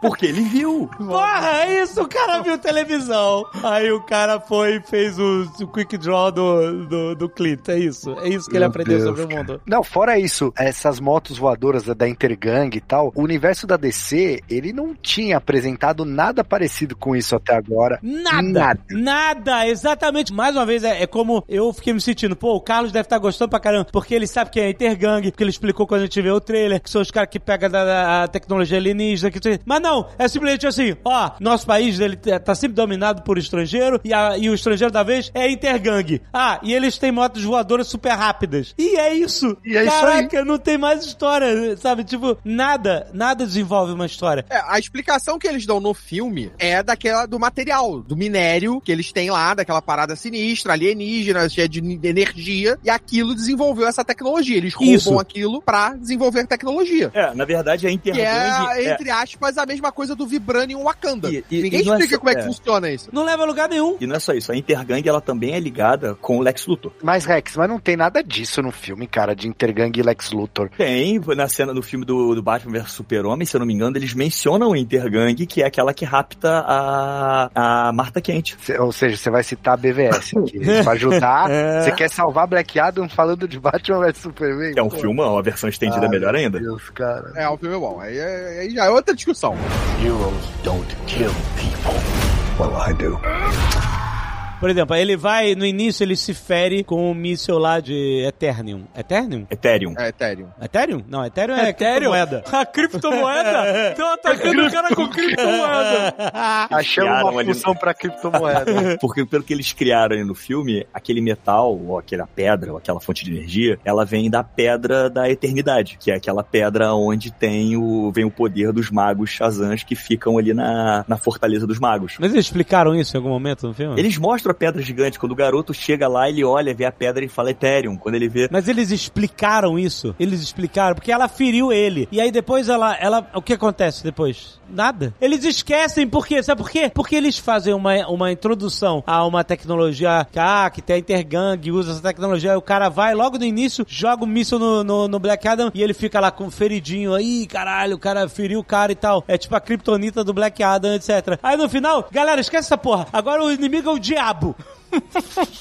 [0.00, 0.88] Porque ele viu.
[0.96, 3.44] Porra, é isso, o cara viu televisão.
[3.64, 7.78] Aí o cara foi e fez o, o quick draw do, do, do Clint, é
[7.78, 8.12] isso.
[8.20, 9.40] É isso que ele Meu aprendeu Deus, sobre o cara.
[9.42, 9.60] mundo.
[9.66, 14.40] Não, fora isso, essas motos voadoras da- da Intergang e tal, o universo da DC,
[14.48, 17.98] ele não tinha apresentado nada parecido com isso até agora.
[18.02, 18.80] Nada, Nada.
[18.90, 20.32] nada, exatamente.
[20.32, 22.36] Mais uma vez, é, é como eu fiquei me sentindo.
[22.36, 25.42] Pô, o Carlos deve estar gostando pra caramba, porque ele sabe que é Intergang, porque
[25.42, 27.84] ele explicou quando a gente vê o trailer, que são os caras que pegam da,
[28.22, 29.30] da tecnologia alienígena.
[29.30, 29.38] Que...
[29.64, 29.87] Mas não,
[30.18, 34.48] é simplesmente assim, ó, nosso país ele tá sempre dominado por estrangeiro, e, a- e
[34.50, 36.20] o estrangeiro da vez é Intergang.
[36.32, 38.74] Ah, e eles têm motos voadoras super rápidas.
[38.78, 39.56] E é isso.
[39.64, 40.00] E é isso aí.
[40.28, 42.04] Caraca, não tem mais história, sabe?
[42.04, 44.44] Tipo, nada, nada desenvolve uma história.
[44.50, 48.90] É, a explicação que eles dão no filme é daquela do material, do minério que
[48.92, 54.56] eles têm lá, daquela parada sinistra, alienígena, cheia de energia, e aquilo desenvolveu essa tecnologia.
[54.56, 55.18] Eles roubam Isso.
[55.18, 57.10] aquilo pra desenvolver tecnologia.
[57.14, 60.82] É, na verdade a Que Intergang é, é- entre aspas, a mesma coisa do Vibranium
[60.84, 61.30] Wakanda.
[61.30, 62.44] E- e- Ninguém e é explica só- como é que é.
[62.44, 63.08] funciona isso.
[63.12, 63.96] Não leva a lugar nenhum.
[64.00, 66.92] E não é só isso, a Intergang ela também é ligada com o Lex Luthor.
[67.02, 70.68] Mas, Rex, mas não tem nada disso no filme, cara, de Intergang e Lex Luthor.
[70.76, 73.96] Tem, na cena do filme do, do Batman vs Super-Homem, se eu não me engano,
[73.96, 78.54] eles mencionam a Intergang, que é aquela que rapta a, a Marta Kent.
[78.60, 81.48] Cê- ou seja, você vai citar a BVS aqui pra ajudar.
[81.82, 84.72] Você quer salvar Black Adam falando de Batman vs Superman?
[84.76, 84.96] É um Pô.
[84.98, 86.58] filmão, a versão estendida Ai, melhor ainda.
[86.60, 87.32] Meu Deus, cara.
[87.36, 88.00] É, o filme é bom.
[88.00, 89.54] Aí, é- aí já é outra discussão.
[89.98, 91.94] Heroes don't kill people.
[92.58, 93.87] Well, I do.
[94.60, 98.84] Por exemplo, ele vai, no início ele se fere com o míssil lá de Eternium.
[98.96, 99.46] Eternium?
[99.50, 99.94] Ethereum.
[99.96, 100.48] É, Ethereum.
[100.60, 101.02] Ethereum?
[101.08, 102.08] Não, Ethereum é Ethereum?
[102.10, 102.42] moeda.
[102.52, 103.90] A criptomoeda?
[103.90, 106.14] Estão atacando o cara com criptomoeda.
[106.70, 108.98] Achamos uma ali- função pra criptomoeda.
[109.00, 112.98] Porque pelo que eles criaram aí no filme, aquele metal, ou aquela pedra, ou aquela
[113.00, 117.76] fonte de energia, ela vem da pedra da eternidade, que é aquela pedra onde tem
[117.76, 122.16] o vem o poder dos magos Shazams que ficam ali na, na fortaleza dos magos.
[122.18, 123.98] Mas eles explicaram isso em algum momento no filme?
[123.98, 125.18] Eles mostram a pedra gigante.
[125.18, 127.96] Quando o garoto chega lá, ele olha, vê a pedra e fala Ethereum.
[127.96, 128.48] Quando ele vê.
[128.50, 130.14] Mas eles explicaram isso.
[130.18, 132.08] Eles explicaram, porque ela feriu ele.
[132.10, 132.96] E aí depois ela.
[132.96, 134.58] ela o que acontece depois?
[134.68, 135.14] Nada.
[135.20, 136.42] Eles esquecem por quê?
[136.42, 136.90] Sabe por quê?
[136.94, 141.70] Porque eles fazem uma, uma introdução a uma tecnologia que, ah, que tem a Intergang,
[141.70, 142.52] usa essa tecnologia.
[142.52, 145.70] Aí o cara vai logo no início, joga o míssil no, no, no Black Adam
[145.74, 147.14] e ele fica lá com feridinho.
[147.14, 149.24] Aí, caralho, o cara feriu o cara e tal.
[149.26, 151.38] É tipo a kriptonita do Black Adam, etc.
[151.42, 153.06] Aí no final, galera, esquece essa porra.
[153.12, 154.37] Agora o inimigo é o diabo.
[154.40, 154.54] diabo.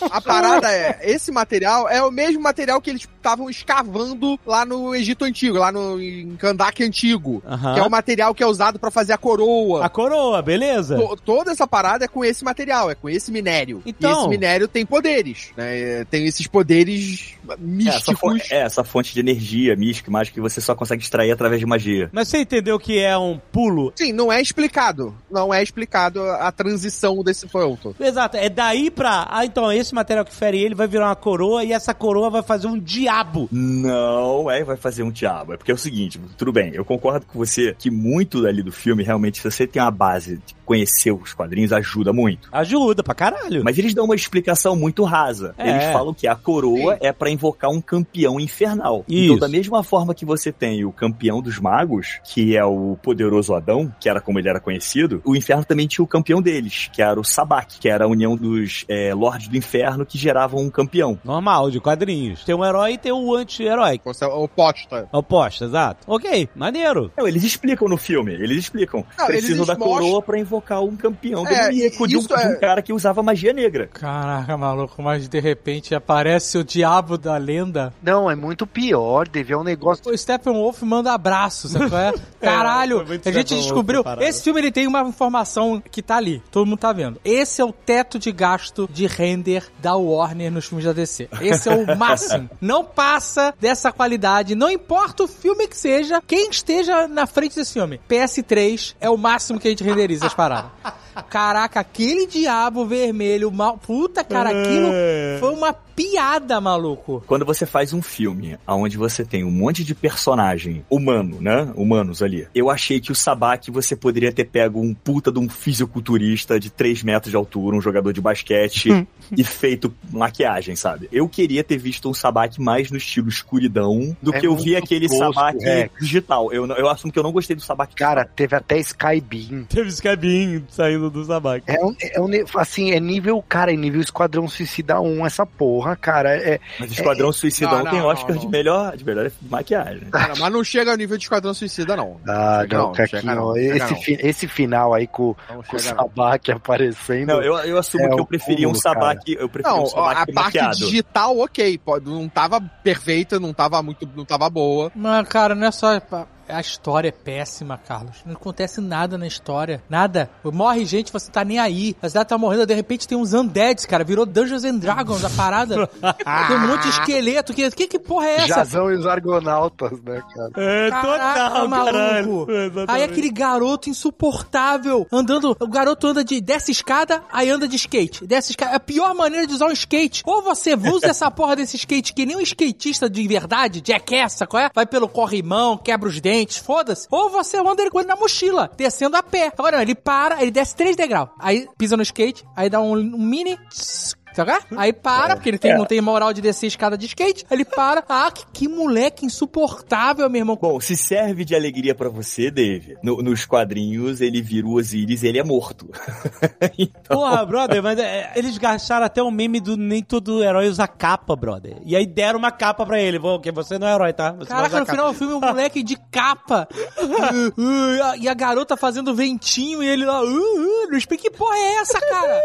[0.09, 4.95] A parada é, esse material é o mesmo material que eles estavam escavando lá no
[4.95, 7.41] Egito Antigo, lá no em Kandak Antigo.
[7.73, 9.85] Que é o material que é usado pra fazer a coroa.
[9.85, 10.95] A coroa, beleza?
[10.97, 13.81] To- toda essa parada é com esse material, é com esse minério.
[13.85, 15.77] Então- E esse minério tem poderes, né?
[15.77, 18.19] É, Tem esses poderes É, essa, místicos.
[18.19, 21.65] fonte, é, essa fonte de energia mística, mágica que você só consegue extrair através de
[21.65, 22.09] magia.
[22.13, 25.13] Mas você entendeu que é um pulo Sim, não é explicado.
[25.29, 27.93] Não é explicado a a transição desse ponto.
[27.99, 29.16] Exato, é daí pra.
[29.29, 32.43] Ah, então, esse material que fere ele vai virar uma coroa e essa coroa vai
[32.43, 33.47] fazer um diabo.
[33.51, 35.53] Não, é, vai fazer um diabo.
[35.53, 38.71] É porque é o seguinte, tudo bem, eu concordo com você que muito dali do
[38.71, 42.49] filme, realmente, se você tem uma base de conhecer os quadrinhos, ajuda muito.
[42.51, 43.63] Ajuda pra caralho.
[43.63, 45.55] Mas eles dão uma explicação muito rasa.
[45.57, 45.69] É.
[45.69, 49.05] Eles falam que a coroa é pra invocar um campeão infernal.
[49.07, 49.33] Isso.
[49.33, 53.53] Então, da mesma forma que você tem o campeão dos magos, que é o poderoso
[53.53, 57.01] Adão, que era como ele era conhecido, o inferno também tinha o campeão deles, que
[57.01, 60.69] era o Sabak, que era a união dos é, lordes do inferno que geravam um
[60.69, 61.17] campeão.
[61.23, 62.43] Normal, de quadrinhos.
[62.43, 63.99] Tem um herói e tem um anti-herói.
[64.05, 65.07] Você é oposta.
[65.11, 65.99] Oposto, exato.
[66.07, 67.11] Ok, maneiro.
[67.17, 69.05] Não, eles explicam no filme, eles explicam.
[69.17, 72.47] Não, Precisam eles da mostram- coroa pra invocar um campeão É, demoníaco de um, é-
[72.47, 73.87] de um cara que usava magia negra.
[73.87, 77.93] Caraca, maluco, mas de repente aparece o diabo da lenda.
[78.01, 80.11] Não, é muito pior, deve é um negócio.
[80.11, 82.13] O Steppenwolf manda abraço, sabe qual é?
[82.41, 84.03] Caralho, muito a gente descobriu.
[84.19, 87.19] Esse filme ele tem uma informação que tá ali, todo mundo tá vendo.
[87.23, 91.29] Esse é o teto de gasto de render da Warner nos filmes da DC.
[91.39, 92.49] Esse é o máximo.
[92.59, 97.73] Não passa dessa qualidade, não importa o filme que seja, quem esteja na frente desse
[97.73, 98.01] filme.
[98.09, 100.71] PS3 é o máximo que a gente renderiza as paradas.
[101.23, 103.77] Caraca, aquele diabo vermelho, mal...
[103.77, 104.89] puta, cara, aquilo
[105.39, 107.23] foi uma piada, maluco.
[107.25, 111.71] Quando você faz um filme onde você tem um monte de personagem humano, né?
[111.75, 112.47] Humanos ali.
[112.53, 116.69] Eu achei que o Sabak você poderia ter pego um puta de um fisiculturista de
[116.69, 121.07] 3 metros de altura, um jogador de basquete e feito maquiagem, sabe?
[121.11, 124.75] Eu queria ter visto um Sabak mais no estilo escuridão do É que eu vi
[124.75, 125.89] aquele tosco, Sabak é.
[125.99, 126.51] digital.
[126.51, 127.95] Eu, eu assumo que eu não gostei do Sabak.
[127.95, 129.65] Cara, teve até Skybeam.
[129.65, 131.63] Teve Skybeam saindo do Sabak.
[131.67, 135.95] É, um, é um, assim, é nível, cara, é nível Esquadrão Suicida 1 essa porra,
[135.95, 136.35] cara.
[136.35, 140.09] É, Mas Esquadrão Suicidão não, tem não, Oscar não, de melhor, de melhor maquiagem.
[140.09, 142.19] Cara, mas não chega ao nível de Esquadrão Suicida, não.
[142.27, 145.63] ah, Chega não, não, chega Caquinho, não, chega esse, fi- esse final aí com, Não
[145.63, 145.79] com o.
[145.79, 147.27] Sabak aparecendo.
[147.27, 148.81] Não, eu, eu assumo É que eu preferia um cúmulo,
[149.17, 150.75] Sabak, eu preferia Não, um a parte maquiado.
[150.77, 154.91] digital, ok, pode, não tava perfeita, não tava muito, não tava boa.
[154.95, 155.99] Mas, cara, não é só.
[156.47, 158.17] A história é péssima, Carlos.
[158.25, 159.81] Não acontece nada na história.
[159.89, 160.29] Nada.
[160.43, 161.95] Morre gente, você tá nem aí.
[162.01, 164.03] A cidade tá morrendo, de repente tem uns undeads, cara.
[164.03, 165.87] Virou Dungeons and Dragons a parada.
[166.47, 167.53] tem um monte de esqueleto.
[167.53, 168.47] Que, que, que porra é essa?
[168.47, 170.51] Jazão e os Argonautas, né, cara?
[170.57, 172.47] É, Caraca, maluco.
[172.87, 175.55] Aí aquele garoto insuportável andando.
[175.59, 176.39] O garoto anda de.
[176.39, 178.25] desce escada, aí anda de skate.
[178.25, 178.73] Desce escada.
[178.73, 180.23] É a pior maneira de usar um skate.
[180.25, 184.63] Ou você usa essa porra desse skate que nem um skatista de verdade, jackass, qual
[184.63, 184.69] é?
[184.73, 187.07] Vai pelo corrimão, quebra os dentes, foda-se.
[187.09, 189.51] Ou você anda ele com ele na mochila, descendo a pé.
[189.57, 191.29] Agora não, ele para, ele desce três degraus.
[191.39, 193.57] Aí pisa no skate, aí dá um, um mini.
[194.37, 194.51] Sabe?
[194.77, 197.45] Aí para, porque ele tem, não tem moral de descer escada de skate.
[197.49, 198.03] Ele para.
[198.09, 200.57] Ah, que, que moleque insuportável, meu irmão.
[200.59, 205.23] Bom, se serve de alegria pra você, Dave, no- nos quadrinhos ele vira o Osiris
[205.23, 205.89] ele é morto.
[206.77, 210.87] então, Porra, brother, mas é, eles gastaram até o meme do nem todo herói usa
[210.87, 211.77] capa, brother.
[211.85, 213.19] E aí deram uma capa pra ele.
[213.19, 214.31] Vou, que você não é herói, tá?
[214.33, 214.91] Você Caraca, no capa.
[214.91, 216.67] final do filme, o moleque de capa.
[216.97, 220.21] Uh, uh, e a- e garota fazendo ventinho e ele lá.
[220.23, 222.41] Uh, uh, que porra é essa, cara?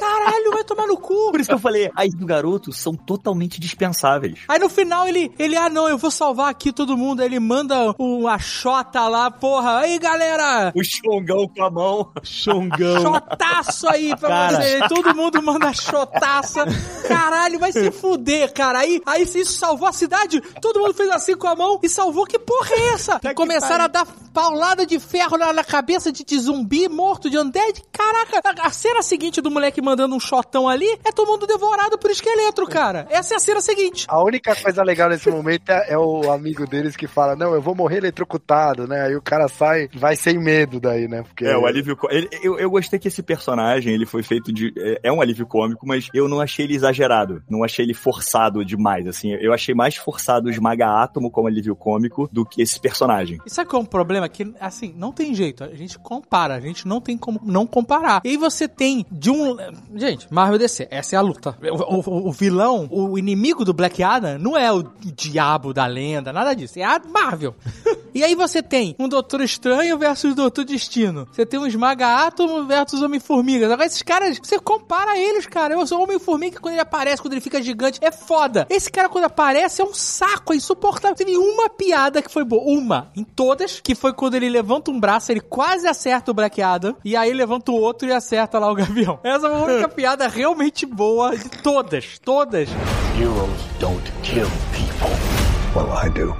[0.00, 1.30] Caralho, vai tomar no cu.
[1.34, 4.42] Por isso que eu falei, as do garoto são totalmente dispensáveis.
[4.46, 7.22] Aí no final ele, ele, ah não, eu vou salvar aqui todo mundo.
[7.22, 9.78] Aí ele manda uma xota lá, porra.
[9.78, 12.12] Aí galera, O Xongão com a mão.
[12.22, 13.02] Xongão.
[13.02, 14.62] Chotaço aí pra Cara.
[14.62, 14.78] você.
[14.88, 16.64] Todo mundo manda chotaça.
[17.08, 18.78] Caralho, vai se fuder, cara.
[18.78, 21.88] Aí, aí se isso salvou a cidade, todo mundo fez assim com a mão e
[21.88, 22.26] salvou.
[22.26, 23.18] Que porra é essa?
[23.18, 27.38] que Começaram a dar paulada de ferro na, na cabeça de, de zumbi morto, de
[27.38, 27.80] undead.
[27.92, 31.96] Caraca, a, a cena seguinte do moleque mandando um shotão ali é todo mundo devorado
[31.96, 33.06] por esqueleto, cara.
[33.10, 34.06] Essa é a cena seguinte.
[34.08, 37.62] A única coisa legal nesse momento é, é o amigo deles que fala, não, eu
[37.62, 39.02] vou morrer eletrocutado, né?
[39.06, 41.22] Aí o cara sai, vai sem medo daí, né?
[41.22, 44.72] Porque É, o alívio ele- eu, eu gostei que esse personagem, ele foi feito de...
[44.76, 47.40] É, é um alívio cômico, mas eu não achei ele exagerado.
[47.48, 49.32] Não achei ele forçado demais, assim.
[49.40, 53.38] Eu achei mais forçado o Esmaga Átomo como alívio cômico do que esse personagem.
[53.46, 54.23] E sabe qual é o problema?
[54.28, 55.64] Que, assim, não tem jeito.
[55.64, 56.54] A gente compara.
[56.54, 58.20] A gente não tem como não comparar.
[58.24, 59.56] E aí você tem de um...
[59.94, 61.56] Gente, Marvel DC, essa é a luta.
[61.62, 65.86] O, o- o vilão, o inimigo do Black Adam não é o, o diabo da
[65.86, 66.78] lenda, nada disso.
[66.78, 67.54] É a Marvel.
[68.14, 71.26] E aí você tem um Doutor Estranho versus Doutor Destino.
[71.32, 73.66] Você tem um Esmaga Átomo versus Homem-Formiga.
[73.66, 75.74] Agora esses caras, você compara eles, cara.
[75.74, 78.68] Eu sou Homem-Formiga quando ele aparece, quando ele fica gigante, é foda.
[78.70, 81.16] Esse cara quando aparece é um saco, é insuportável.
[81.16, 82.62] Teve uma piada que foi boa.
[82.62, 83.10] Uma.
[83.16, 86.96] Em todas, que foi quando ele levanta um braço, ele quase acerta o Adam.
[87.04, 89.18] E aí levanta o outro e acerta lá o Gavião.
[89.22, 92.18] Essa foi a única piada realmente boa de todas.
[92.18, 92.68] Todas.
[93.18, 95.10] Heroes don't kill people.
[95.74, 96.34] Well, I do.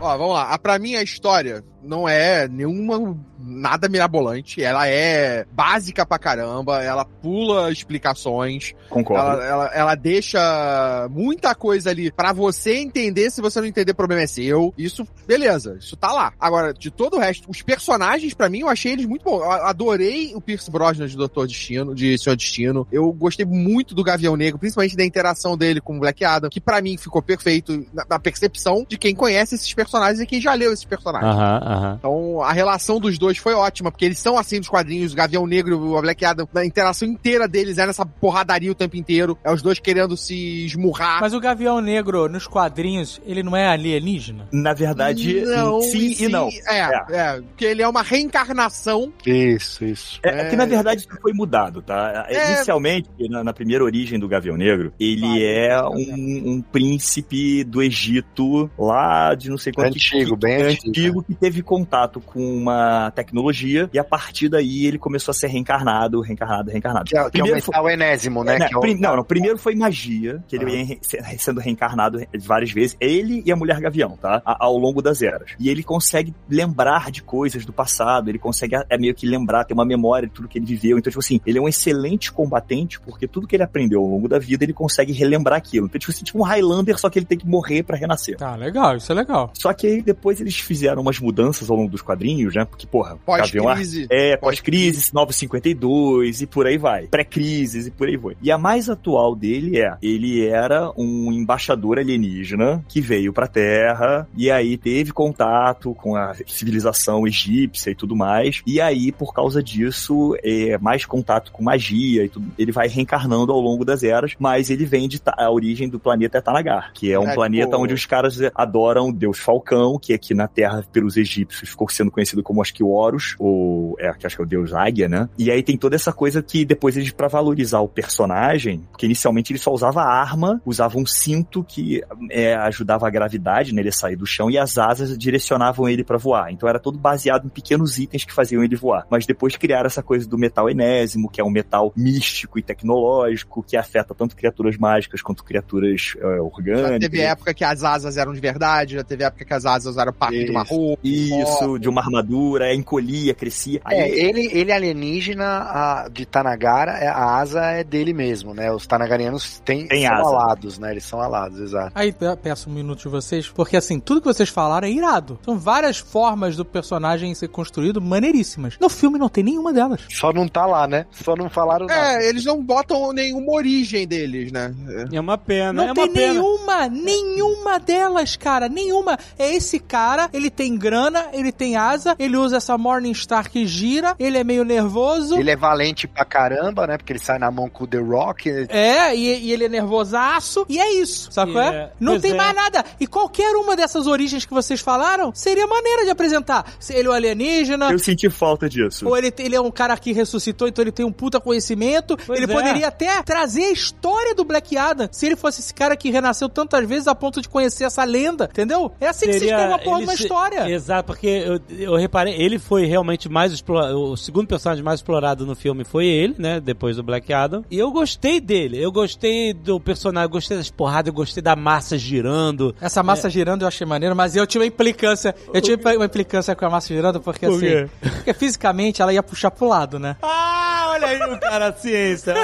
[0.00, 0.50] Ó, vamos lá.
[0.50, 3.16] A, pra mim, a história não é nenhuma.
[3.38, 4.62] Nada mirabolante.
[4.62, 6.82] Ela é básica pra caramba.
[6.82, 8.74] Ela pula explicações.
[8.88, 9.24] Concordo.
[9.24, 13.30] Ela, ela, ela deixa muita coisa ali pra você entender.
[13.30, 14.74] Se você não entender, o problema é seu.
[14.76, 15.76] Isso, beleza.
[15.78, 16.32] Isso tá lá.
[16.40, 19.40] Agora, de todo o resto, os personagens, pra mim, eu achei eles muito bons.
[19.40, 22.86] Eu adorei o Pierce Brosnan de Doutor Destino, de Senhor Destino.
[22.90, 26.60] Eu gostei muito do Gavião Negro, principalmente da interação dele com o Black Adam, que
[26.60, 30.54] pra mim ficou perfeito na, na percepção de quem conhece esses personagens e quem já
[30.54, 31.32] leu esses personagens.
[31.32, 31.75] Aham, aham.
[31.98, 35.46] Então, a relação dos dois foi ótima, porque eles são assim nos quadrinhos, o Gavião
[35.46, 39.38] Negro e o Black Adam, a interação inteira deles é nessa porradaria o tempo inteiro,
[39.44, 41.20] é os dois querendo se esmurrar.
[41.20, 44.48] Mas o Gavião Negro, nos quadrinhos, ele não é alienígena?
[44.52, 45.44] Na verdade,
[45.82, 46.48] sim e, não.
[46.66, 49.12] É, é, porque ele é uma reencarnação.
[49.24, 50.20] Isso, isso.
[50.24, 52.26] É, é que na verdade isso foi mudado, tá?
[52.28, 52.52] É.
[52.52, 58.70] Inicialmente, na, na primeira origem do Gavião Negro, ele é um, um príncipe do Egito,
[58.78, 61.22] lá de não sei quanto Antigo, bem antigo.
[61.22, 66.20] que teve contato com uma tecnologia e a partir daí ele começou a ser reencarnado,
[66.22, 67.04] reencarnado, reencarnado.
[67.06, 68.56] Que é, que é o Primeiro foi- enésimo, né?
[68.72, 70.68] É o- prim- não, não, primeiro foi magia, que ele Ah.
[70.68, 74.40] vem re- se- sendo reencarnado várias vezes, ele e a Mulher Gavião, tá?
[74.44, 75.50] A- ao longo das eras.
[75.58, 79.74] E ele consegue lembrar de coisas do passado, ele consegue é, meio que lembrar, ter
[79.74, 80.98] uma memória de tudo que ele viveu.
[80.98, 84.28] Então, tipo assim, ele é um excelente combatente, porque tudo que ele aprendeu ao longo
[84.28, 85.86] da vida, ele consegue relembrar aquilo.
[85.86, 88.36] Então, tipo assim, tipo um Highlander, só que ele tem que morrer pra renascer.
[88.36, 89.50] Tá, legal, isso é legal.
[89.54, 92.64] Só que aí depois eles fizeram umas mudanças ao longo dos quadrinhos, né?
[92.64, 94.06] Porque, porra, Pós-crise.
[94.10, 97.06] é, pós-crise, 952 e por aí vai.
[97.06, 98.36] Pré-crises e por aí vai.
[98.42, 104.26] E a mais atual dele é, ele era um embaixador alienígena que veio pra Terra
[104.36, 108.62] e aí teve contato com a civilização egípcia e tudo mais.
[108.66, 112.46] E aí, por causa disso, é mais contato com magia e tudo.
[112.58, 116.38] Ele vai reencarnando ao longo das eras, mas ele vem de a origem do planeta
[116.38, 119.98] é Tanagar, que é um É, planeta tipo- onde os caras adoram o deus Falcão,
[119.98, 123.96] que aqui na Terra, pelos egípcios, ficou sendo conhecido como acho que o Horus, ou
[123.98, 125.28] é, que acho que é o deus Águia, né?
[125.38, 129.52] E aí tem toda essa coisa que depois eles, pra valorizar o personagem, porque inicialmente
[129.52, 133.82] ele só usava arma, usava um cinto que é, ajudava a gravidade, né?
[133.82, 136.52] Ele a sair do chão, e as asas direcionavam ele pra voar.
[136.52, 139.06] Então era todo baseado em pequenos itens que faziam ele voar.
[139.10, 143.62] Mas depois criaram essa coisa do metal enésimo, que é um metal místico e tecnológico,
[143.62, 146.98] que afeta tanto criaturas mágicas quanto criaturas é, Já orgânicas.
[147.00, 150.12] teve época que as asas eram de verdade, já teve época que as asas eram
[150.12, 150.74] parte de uma Isso.
[150.74, 151.00] roupa.
[151.32, 153.80] Isso, de uma armadura, encolhia, crescia.
[153.84, 158.70] Aí É, ele, ele alienígena a- de Tanagara, é- a asa é dele mesmo, né?
[158.72, 160.28] Os Tanagarianos têm, Tem são asa.
[160.28, 160.90] alados, né?
[160.92, 161.92] Eles são alados, exato.
[161.94, 165.38] Aí pe- peço um minuto de vocês, porque assim, tudo que vocês falaram é irado.
[165.44, 168.76] São várias formas do personagem ser construído maneiríssimas.
[168.80, 170.00] No filme não tem nenhuma delas.
[170.10, 171.06] Só não tá lá, né?
[171.10, 172.22] Só não falaram nada.
[172.22, 174.74] É, eles não botam nenhuma origem deles, né?
[175.12, 176.32] É uma pena, Não é tem uma pena.
[176.32, 179.18] nenhuma, nenhuma delas, cara, nenhuma.
[179.38, 184.14] É esse cara, ele tem grana, ele tem asa, ele usa essa Morningstar que gira,
[184.18, 185.36] ele é meio nervoso.
[185.38, 186.96] Ele é valente pra caramba, né?
[186.96, 188.48] Porque ele sai na mão com o The Rock.
[188.68, 191.60] É, e, e ele é nervosaço, e é isso, sacou?
[191.60, 191.68] É?
[191.68, 192.34] é, Não pois tem é.
[192.34, 192.84] mais nada.
[193.00, 196.64] E qualquer uma dessas origens que vocês falaram seria maneira de apresentar.
[196.78, 199.06] Se ele é um alienígena, eu senti falta disso.
[199.08, 202.16] ou ele, ele é um cara que ressuscitou, então ele tem um puta conhecimento.
[202.26, 202.54] Pois ele é.
[202.54, 206.48] poderia até trazer a história do Black Adam, se ele fosse esse cara que renasceu
[206.48, 208.92] tantas vezes a ponto de conhecer essa lenda, entendeu?
[209.00, 210.68] É assim que se escreve uma porra uma se- história.
[210.70, 215.46] Exato, porque eu, eu reparei, ele foi realmente mais explorado, o segundo personagem mais explorado
[215.46, 217.64] no filme foi ele, né, depois do Black Adam.
[217.70, 221.54] E eu gostei dele, eu gostei do personagem, eu gostei das porradas, eu gostei da
[221.56, 222.74] massa girando.
[222.80, 225.34] Essa massa girando eu achei maneiro, mas eu tive uma implicância.
[225.54, 227.88] Eu tive uma implicância com a massa girando porque Por assim.
[228.00, 230.16] Porque fisicamente ela ia puxar pro lado, né?
[230.22, 232.34] Ah, olha aí o cara, a ciência.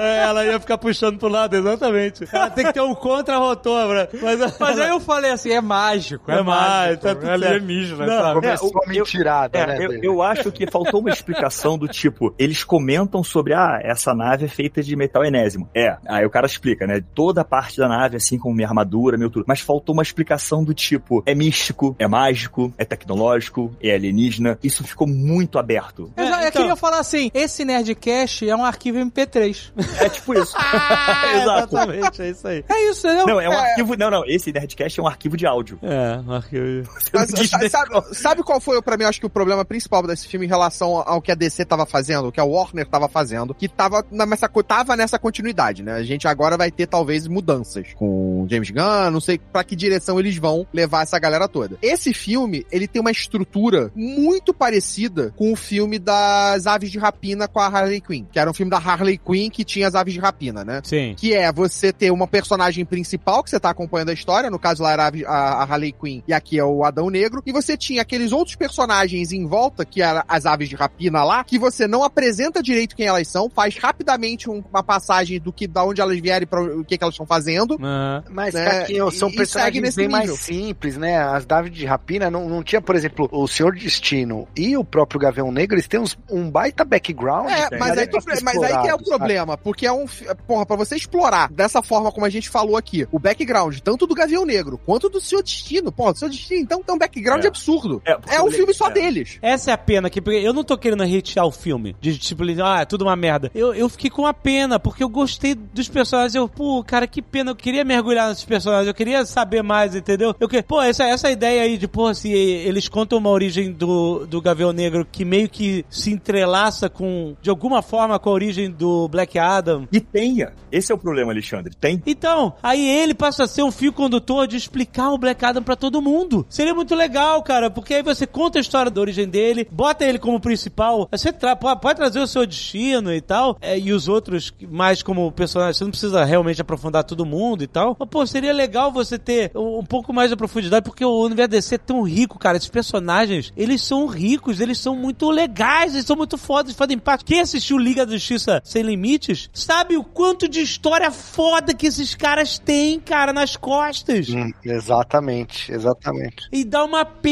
[0.00, 2.26] É, ela ia ficar puxando pro lado, exatamente.
[2.32, 4.58] Ela tem que ter um contra-rotor, pra- mas...
[4.58, 7.58] Mas aí eu falei assim, é mágico, é, É mágico, mágico, tá tudo é
[8.00, 8.40] alienígena, Não, sabe?
[8.40, 9.78] Começou É, a mentirada, É, né?
[9.84, 14.44] eu, eu acho que faltou uma explicação do tipo, eles comentam sobre, ah, essa nave
[14.44, 15.68] é feita de metal enésimo.
[15.74, 19.16] É, aí o cara explica, né, toda a parte da nave, assim como minha armadura,
[19.18, 19.44] meu tudo.
[19.46, 24.58] Mas faltou uma explicação do tipo, é místico, é mágico, é tecnológico, é alienígena.
[24.62, 26.10] Isso ficou muito aberto.
[26.16, 26.62] Eu, já- eu É, então.
[26.62, 29.72] queria falar assim, esse Nerdcast é um arquivo MP3.
[30.00, 30.54] É tipo isso.
[30.56, 30.62] Ah,
[31.42, 31.76] Exato.
[31.76, 32.64] exatamente, é isso aí.
[32.68, 33.26] É isso, entendeu?
[33.26, 33.70] Não, é um É.
[33.70, 33.96] arquivo.
[33.96, 34.24] Não, não.
[34.26, 35.78] Esse Nerdcast é um arquivo de áudio.
[35.82, 36.88] É, um arquivo...
[36.94, 37.81] Mas, Você não diz sabe, decor.
[37.90, 41.02] Sabe- sabe qual foi, pra mim, acho que o problema principal desse filme em relação
[41.06, 44.48] ao que a DC tava fazendo, o que a Warner tava fazendo, que tava nessa,
[44.48, 45.92] tava nessa continuidade, né?
[45.94, 50.18] A gente agora vai ter, talvez, mudanças com James Gunn, não sei pra que direção
[50.18, 51.78] eles vão levar essa galera toda.
[51.82, 57.46] Esse filme, ele tem uma estrutura muito parecida com o filme das Aves de Rapina
[57.48, 60.14] com a Harley Quinn, que era um filme da Harley Quinn que tinha as Aves
[60.14, 60.80] de Rapina, né?
[60.84, 61.14] Sim.
[61.16, 64.82] Que é você ter uma personagem principal que você tá acompanhando a história, no caso
[64.82, 68.02] lá era a, a Harley Quinn e aqui é o Adão Negro, e você tinha
[68.02, 72.02] aqueles outros personagens em volta, que eram as aves de rapina lá, que você não
[72.04, 76.18] apresenta direito quem elas são, faz rapidamente um- uma passagem do que da onde elas
[76.20, 77.78] vieram e pra o que, que elas estão fazendo.
[77.82, 80.26] Ah, Mas, né, Caquinho, são e personagens nesse bem nível.
[80.26, 81.18] mais simples, né?
[81.18, 85.20] As David de Rapina não, não tinha, por exemplo, o Senhor Destino e o próprio
[85.20, 87.50] Gavião Negro, eles têm uns- um baita background.
[87.50, 89.18] É, mas aí, tu- pra ser mas aí que é o explorado, sabe?
[89.18, 90.06] problema, porque é um.
[90.46, 94.14] Porra, pra você explorar dessa forma como a gente falou aqui, o background, tanto do
[94.14, 97.48] Gavião Negro quanto do Seu Destino, porra, do Seu Destino, então tem um background É.
[97.52, 98.02] absurdo.
[98.04, 98.92] É, É um filme só é.
[98.92, 99.38] deles.
[99.40, 101.94] Essa é a pena, que porque eu não tô querendo hatear o filme.
[102.00, 103.50] De tipo, ah, é tudo uma merda.
[103.54, 106.34] Eu, eu fiquei com uma pena, porque eu gostei dos personagens.
[106.34, 107.50] Eu, pô, cara, que pena.
[107.50, 108.88] Eu queria mergulhar nesses personagens.
[108.88, 110.34] Eu queria saber mais, entendeu?
[110.40, 114.26] Eu que, pô, essa, essa ideia aí de, pô, se eles contam uma origem do,
[114.26, 118.70] do Gavião Negro que meio que se entrelaça com, de alguma forma com a origem
[118.70, 119.86] do Black Adam.
[119.92, 120.52] E tenha.
[120.70, 121.74] Esse é o problema, Alexandre.
[121.74, 122.02] Tem.
[122.06, 125.76] Então, aí ele passa a ser um fio condutor de explicar o Black Adam pra
[125.76, 126.46] todo mundo.
[126.48, 130.18] Seria muito legal, cara, porque aí você conta a história da origem dele, bota ele
[130.18, 134.52] como principal, você tra pode trazer o seu destino e tal, é, e os outros
[134.70, 137.96] mais como personagens, você não precisa realmente aprofundar todo mundo e tal.
[137.98, 141.50] Mas, pô, seria legal você ter um, um pouco mais de profundidade, porque o universo
[141.50, 142.56] DC é tão rico, cara.
[142.56, 147.24] Esses personagens, eles são ricos, eles são muito legais, eles são muito fodas, fazem parte.
[147.24, 152.14] Quem assistiu Liga da Justiça Sem Limites, sabe o quanto de história foda que esses
[152.14, 154.28] caras têm, cara, nas costas.
[154.28, 156.48] Hum, exatamente, exatamente.
[156.52, 157.31] E dá uma pena.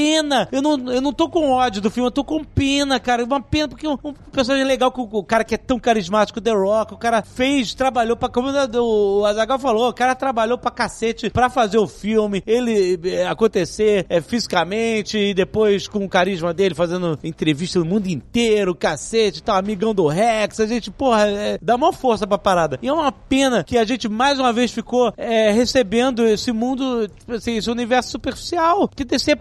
[0.53, 3.25] Eu não, eu não tô com ódio do filme, eu tô com pena, cara.
[3.25, 6.53] Uma pena, porque um, um personagem legal, com o cara que é tão carismático, The
[6.53, 8.29] Rock, o cara fez, trabalhou pra.
[8.29, 13.27] Como o Azagal falou, o cara trabalhou pra cacete pra fazer o filme, ele é,
[13.27, 19.43] acontecer é, fisicamente, e depois com o carisma dele, fazendo entrevista no mundo inteiro, cacete,
[19.43, 20.61] tal, amigão do Rex.
[20.61, 22.79] A gente, porra, é, dá uma força pra parada.
[22.83, 27.09] E é uma pena que a gente mais uma vez ficou é, recebendo esse mundo,
[27.09, 28.89] tipo assim, esse universo superficial.
[28.89, 29.37] Que DC é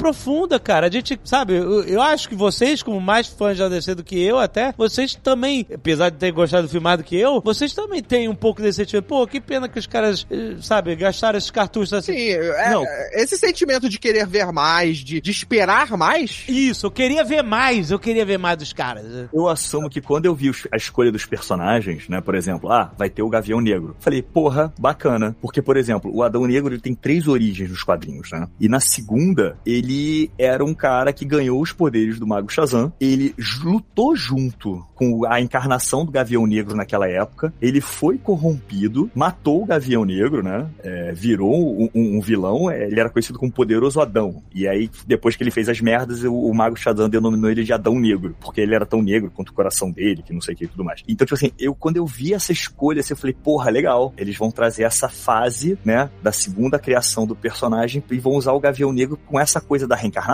[0.57, 0.87] cara.
[0.87, 4.17] A gente, sabe, eu, eu acho que vocês, como mais fãs da DC do que
[4.17, 7.73] eu até, vocês também, apesar de terem gostado do filme mais do que eu, vocês
[7.73, 11.37] também têm um pouco desse tipo, pô, que pena que os caras, eh, sabe, gastaram
[11.37, 12.13] esses cartuchos assim.
[12.13, 12.85] Sim, é, Não.
[13.11, 17.91] esse sentimento de querer ver mais, de, de esperar mais, Isso, eu queria ver mais,
[17.91, 19.27] eu queria ver mais dos caras.
[19.33, 23.09] Eu assumo que quando eu vi a escolha dos personagens, né, por exemplo, ah, vai
[23.09, 23.95] ter o Gavião Negro.
[23.99, 25.35] Falei, porra, bacana.
[25.41, 28.47] Porque, por exemplo, o Adão Negro ele tem três origens nos quadrinhos, né?
[28.59, 32.91] E na segunda, ele era um cara que ganhou os poderes do Mago Shazam.
[32.99, 37.53] Ele lutou junto com a encarnação do Gavião Negro naquela época.
[37.61, 40.67] Ele foi corrompido, matou o Gavião Negro, né?
[40.83, 42.69] É, virou um, um- um vilão.
[42.71, 44.41] é, ele era conhecido como Poderoso Adão.
[44.53, 47.73] E aí, depois que ele fez as merdas, o, o Mago Shazam denominou ele de
[47.73, 50.57] Adão Negro, porque ele era tão negro quanto o coração dele, que não sei o
[50.57, 51.01] que e tudo mais.
[51.07, 54.13] Então, tipo assim, eu quando eu vi essa escolha, assim, eu falei, porra, legal.
[54.17, 58.59] Eles vão trazer essa fase, né, da segunda criação do personagem e vão usar o
[58.59, 60.28] Gavião Negro com essa coisa da reencarnação,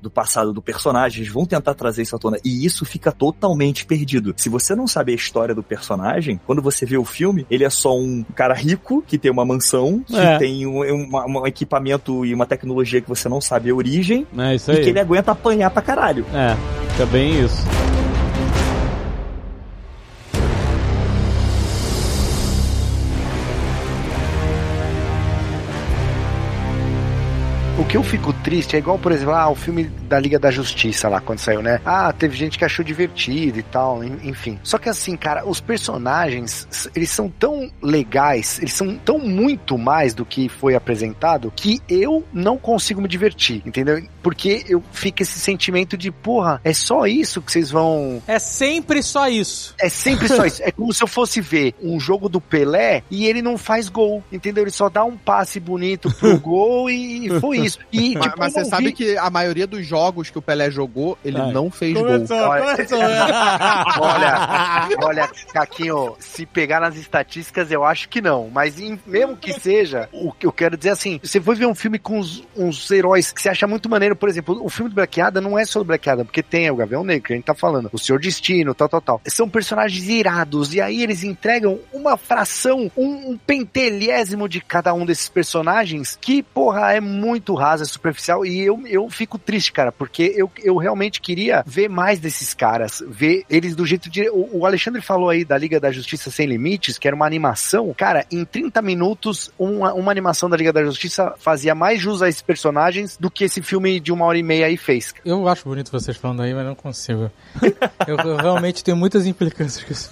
[0.00, 1.22] do passado do personagem.
[1.22, 2.38] Eles vão tentar trazer isso à tona.
[2.44, 4.34] E isso fica totalmente perdido.
[4.36, 7.70] Se você não sabe a história do personagem, quando você vê o filme, ele é
[7.70, 10.38] só um cara rico que tem uma mansão, que É.
[10.38, 14.54] tem um, uma- um equipamento e uma tecnologia que você não sabe a origem, É
[14.54, 16.24] e que ele aguenta apanhar pra caralho.
[16.32, 16.56] É,
[16.92, 17.62] fica bem isso.
[27.84, 30.50] O que eu fico triste é igual, por exemplo, ah, o filme da Liga da
[30.50, 31.80] Justiça lá, quando saiu, né?
[31.84, 34.58] Ah, teve gente que achou divertido e tal, en- enfim.
[34.64, 36.66] Só que assim, cara, os personagens,
[36.96, 42.24] eles são tão legais, eles são tão muito mais do que foi apresentado, que eu
[42.32, 44.02] não consigo me divertir, entendeu?
[44.22, 49.02] Porque eu fico esse sentimento de, porra, é só isso que vocês vão É sempre
[49.04, 49.74] só isso.
[49.78, 50.62] é sempre só isso.
[50.64, 54.24] É como se eu fosse ver um jogo do Pelé e ele não faz gol,
[54.32, 54.64] entendeu?
[54.64, 57.73] Ele só dá um passe bonito pro gol e foi isso.
[57.92, 60.70] E, mas, tipo, mas eu você sabe que a maioria dos jogos que o Pelé
[60.70, 61.52] jogou, ele Ai.
[61.52, 62.48] não fez Começou, gol.
[62.48, 62.98] Olha- começou.
[64.00, 68.48] Olha, olha, Caquinho, se pegar nas estatísticas, eu acho que não.
[68.52, 71.66] Mas em- mesmo que seja, o que eu quero dizer é assim: você foi ver
[71.66, 74.90] um filme com uns, uns heróis que você acha muito maneiro, por exemplo, o filme
[74.90, 77.32] do Black Adam não é só do Black Adam, porque tem o Gavião Negro, que
[77.32, 79.20] a gente tá falando, o Senhor Destino, tal, tal, tal.
[79.26, 85.04] São personagens irados, e aí eles entregam uma fração, um, um pentelhésimo de cada um
[85.04, 90.32] desses personagens que, porra, é muito rasa, superficial, e eu, eu fico triste, cara, porque
[90.36, 94.28] eu, eu realmente queria ver mais desses caras, ver eles do jeito de.
[94.28, 97.92] O, o Alexandre falou aí da Liga da Justiça Sem Limites, que era uma animação.
[97.96, 102.28] Cara, em 30 minutos, uma, uma animação da Liga da Justiça fazia mais jus a
[102.28, 105.14] esses personagens do que esse filme de uma hora e meia aí fez.
[105.24, 107.30] Eu acho bonito vocês falando aí, mas não consigo.
[108.06, 110.10] Eu, eu realmente tenho muitas implicâncias com isso.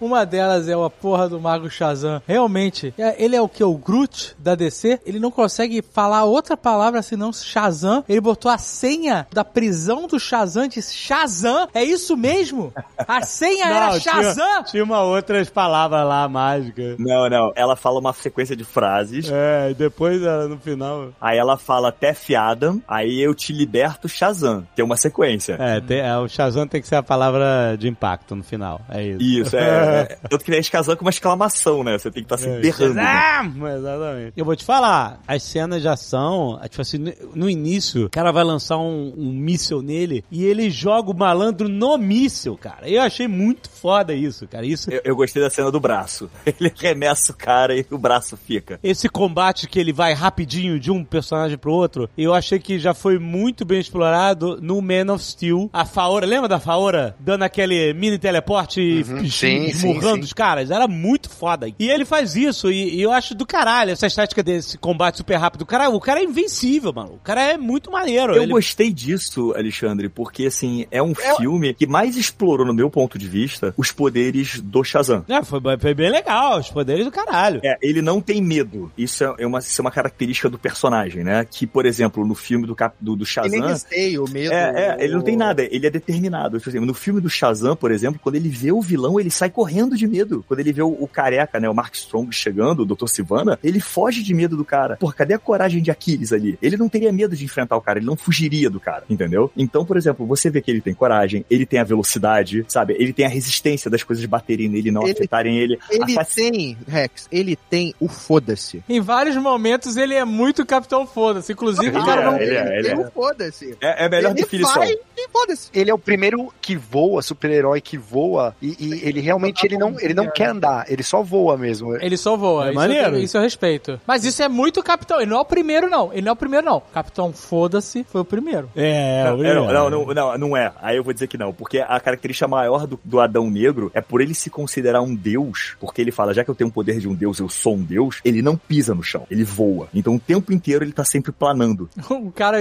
[0.00, 2.22] Uma delas é a porra do Mago Shazam.
[2.26, 3.62] Realmente, é- ele é o que?
[3.62, 5.00] O Groot da DC?
[5.04, 6.69] Ele não consegue falar outra palavra
[7.02, 8.04] senão Shazam.
[8.08, 11.68] Ele botou a senha da prisão do Shazam de Shazam.
[11.74, 12.72] É isso mesmo?
[12.96, 14.34] A senha era Shazam?
[14.34, 16.96] Tinha, tinha uma outras palavras lá, mágica.
[16.98, 17.52] Não, não.
[17.54, 19.30] Ela fala uma sequência de frases.
[19.30, 21.08] É, e depois ela, no final.
[21.20, 24.66] Aí ela fala Tef Adam, aí eu te liberto Shazam.
[24.74, 25.56] Tem uma sequência.
[25.58, 28.80] É, tem- é, o Shazam tem que ser a palavra de impacto no final.
[28.88, 29.22] É isso.
[29.22, 29.60] Isso, é.
[30.10, 30.18] é.
[30.28, 31.98] Tanto que esse Shazam com uma exclamação, né?
[31.98, 32.94] Você tem que estar se É, berrando.
[32.94, 33.68] Shazam!
[33.76, 34.32] Exatamente.
[34.36, 36.98] Eu vou te falar, as cenas de ação, tipo assim,
[37.34, 41.68] no- início, o cara vai lançar um, um míssil nele e ele joga o malandro
[41.68, 42.88] no míssil, cara.
[42.88, 44.64] Eu achei muito foda isso, cara.
[44.66, 46.30] Isso, Eu, eu gostei da cena do braço.
[46.46, 48.78] Ele arremessa o cara e o braço fica.
[48.82, 52.92] esse combate que ele vai rapidinho de um personagem pro outro, eu achei que já
[52.94, 55.70] foi muito bem explorado no Man of Steel.
[55.72, 57.14] A Faora, lembra da Faora?
[57.20, 60.24] Dando aquele mini teleporte e Uhum, e esmurrando sim.
[60.24, 60.70] os caras.
[60.70, 61.68] Era muito foda.
[61.78, 65.36] E ele faz isso, e, e eu acho do caralho essa estética desse combate super
[65.36, 65.62] rápido.
[65.62, 66.49] O cara, o cara é invencível,
[66.92, 67.14] mano.
[67.14, 68.34] O cara é muito maneiro.
[68.34, 72.90] Eu Ele- gostei disso, Alexandre, porque assim, é um filme que mais explorou, no meu
[72.90, 75.24] ponto de vista, os poderes do Shazam.
[75.28, 77.60] É, foi, foi bem legal, os poderes do caralho.
[77.64, 78.90] É, ele não tem medo.
[78.96, 81.44] Isso é uma, isso é uma característica do personagem, né?
[81.44, 83.68] Que, por exemplo, no filme do, cap, do, do E nem Shazam.
[83.68, 84.52] receio, medo.
[84.52, 86.58] É, é, ele não tem nada, ele é determinado.
[86.58, 89.50] Tipo assim, No filme do Shazam, por exemplo, quando ele vê o vilão, ele sai
[89.50, 90.44] correndo de medo.
[90.48, 93.06] Quando ele vê o, o careca, né, o Mark Strong chegando, o Dr.
[93.06, 94.96] Sivana, ele foge de medo do cara.
[94.96, 96.39] Pô, cadê a coragem de Aquiles ali?
[96.60, 99.50] Ele não teria medo de enfrentar o cara, ele não fugiria do cara, entendeu?
[99.56, 102.96] Então, por exemplo, você vê que ele tem coragem, ele tem a velocidade, sabe?
[102.98, 105.78] Ele tem a resistência das coisas baterem nele e não Ele- afetarem ele.
[105.90, 108.82] Ele A faci- tem, Rex, ele tem o foda-se.
[108.88, 111.52] Em vários momentos ele é muito Capitão Foda-se.
[111.52, 112.38] Inclusive, Ele cara, é, não.
[112.38, 113.06] ele é, ele tem é.
[113.06, 113.76] o foda-se.
[113.80, 114.74] É, é melhor ele definição.
[114.74, 115.68] vai e foda-se.
[115.74, 119.98] Ele é o primeiro que voa, super-herói que voa, e, e ele realmente ele não,
[120.00, 121.96] ele não quer andar, ele só voa mesmo.
[121.96, 122.66] Ele só voa.
[122.66, 123.16] É isso, maneiro.
[123.16, 124.00] Eu, isso eu respeito.
[124.06, 125.20] Mas isso é muito Capitão.
[125.20, 126.12] Ele não é o primeiro, não.
[126.12, 126.82] Ele não é o primeiro, não.
[126.92, 128.70] Capitão Foda-se foi o primeiro.
[128.76, 130.72] É, Não, é, não, não, não, não, não é.
[130.80, 131.52] Aí eu vou dizer que não.
[131.52, 135.76] Porque a característica maior do, do Adão Negro é por ele se considerar um deus.
[135.80, 137.82] Porque ele fala, já que eu tenho o poder de um deus, eu sou um
[137.82, 138.20] deus.
[138.24, 139.88] Ele não pisa no chão, ele voa.
[139.92, 141.88] Então o tempo inteiro ele tá sempre planando.
[142.20, 142.58] O cara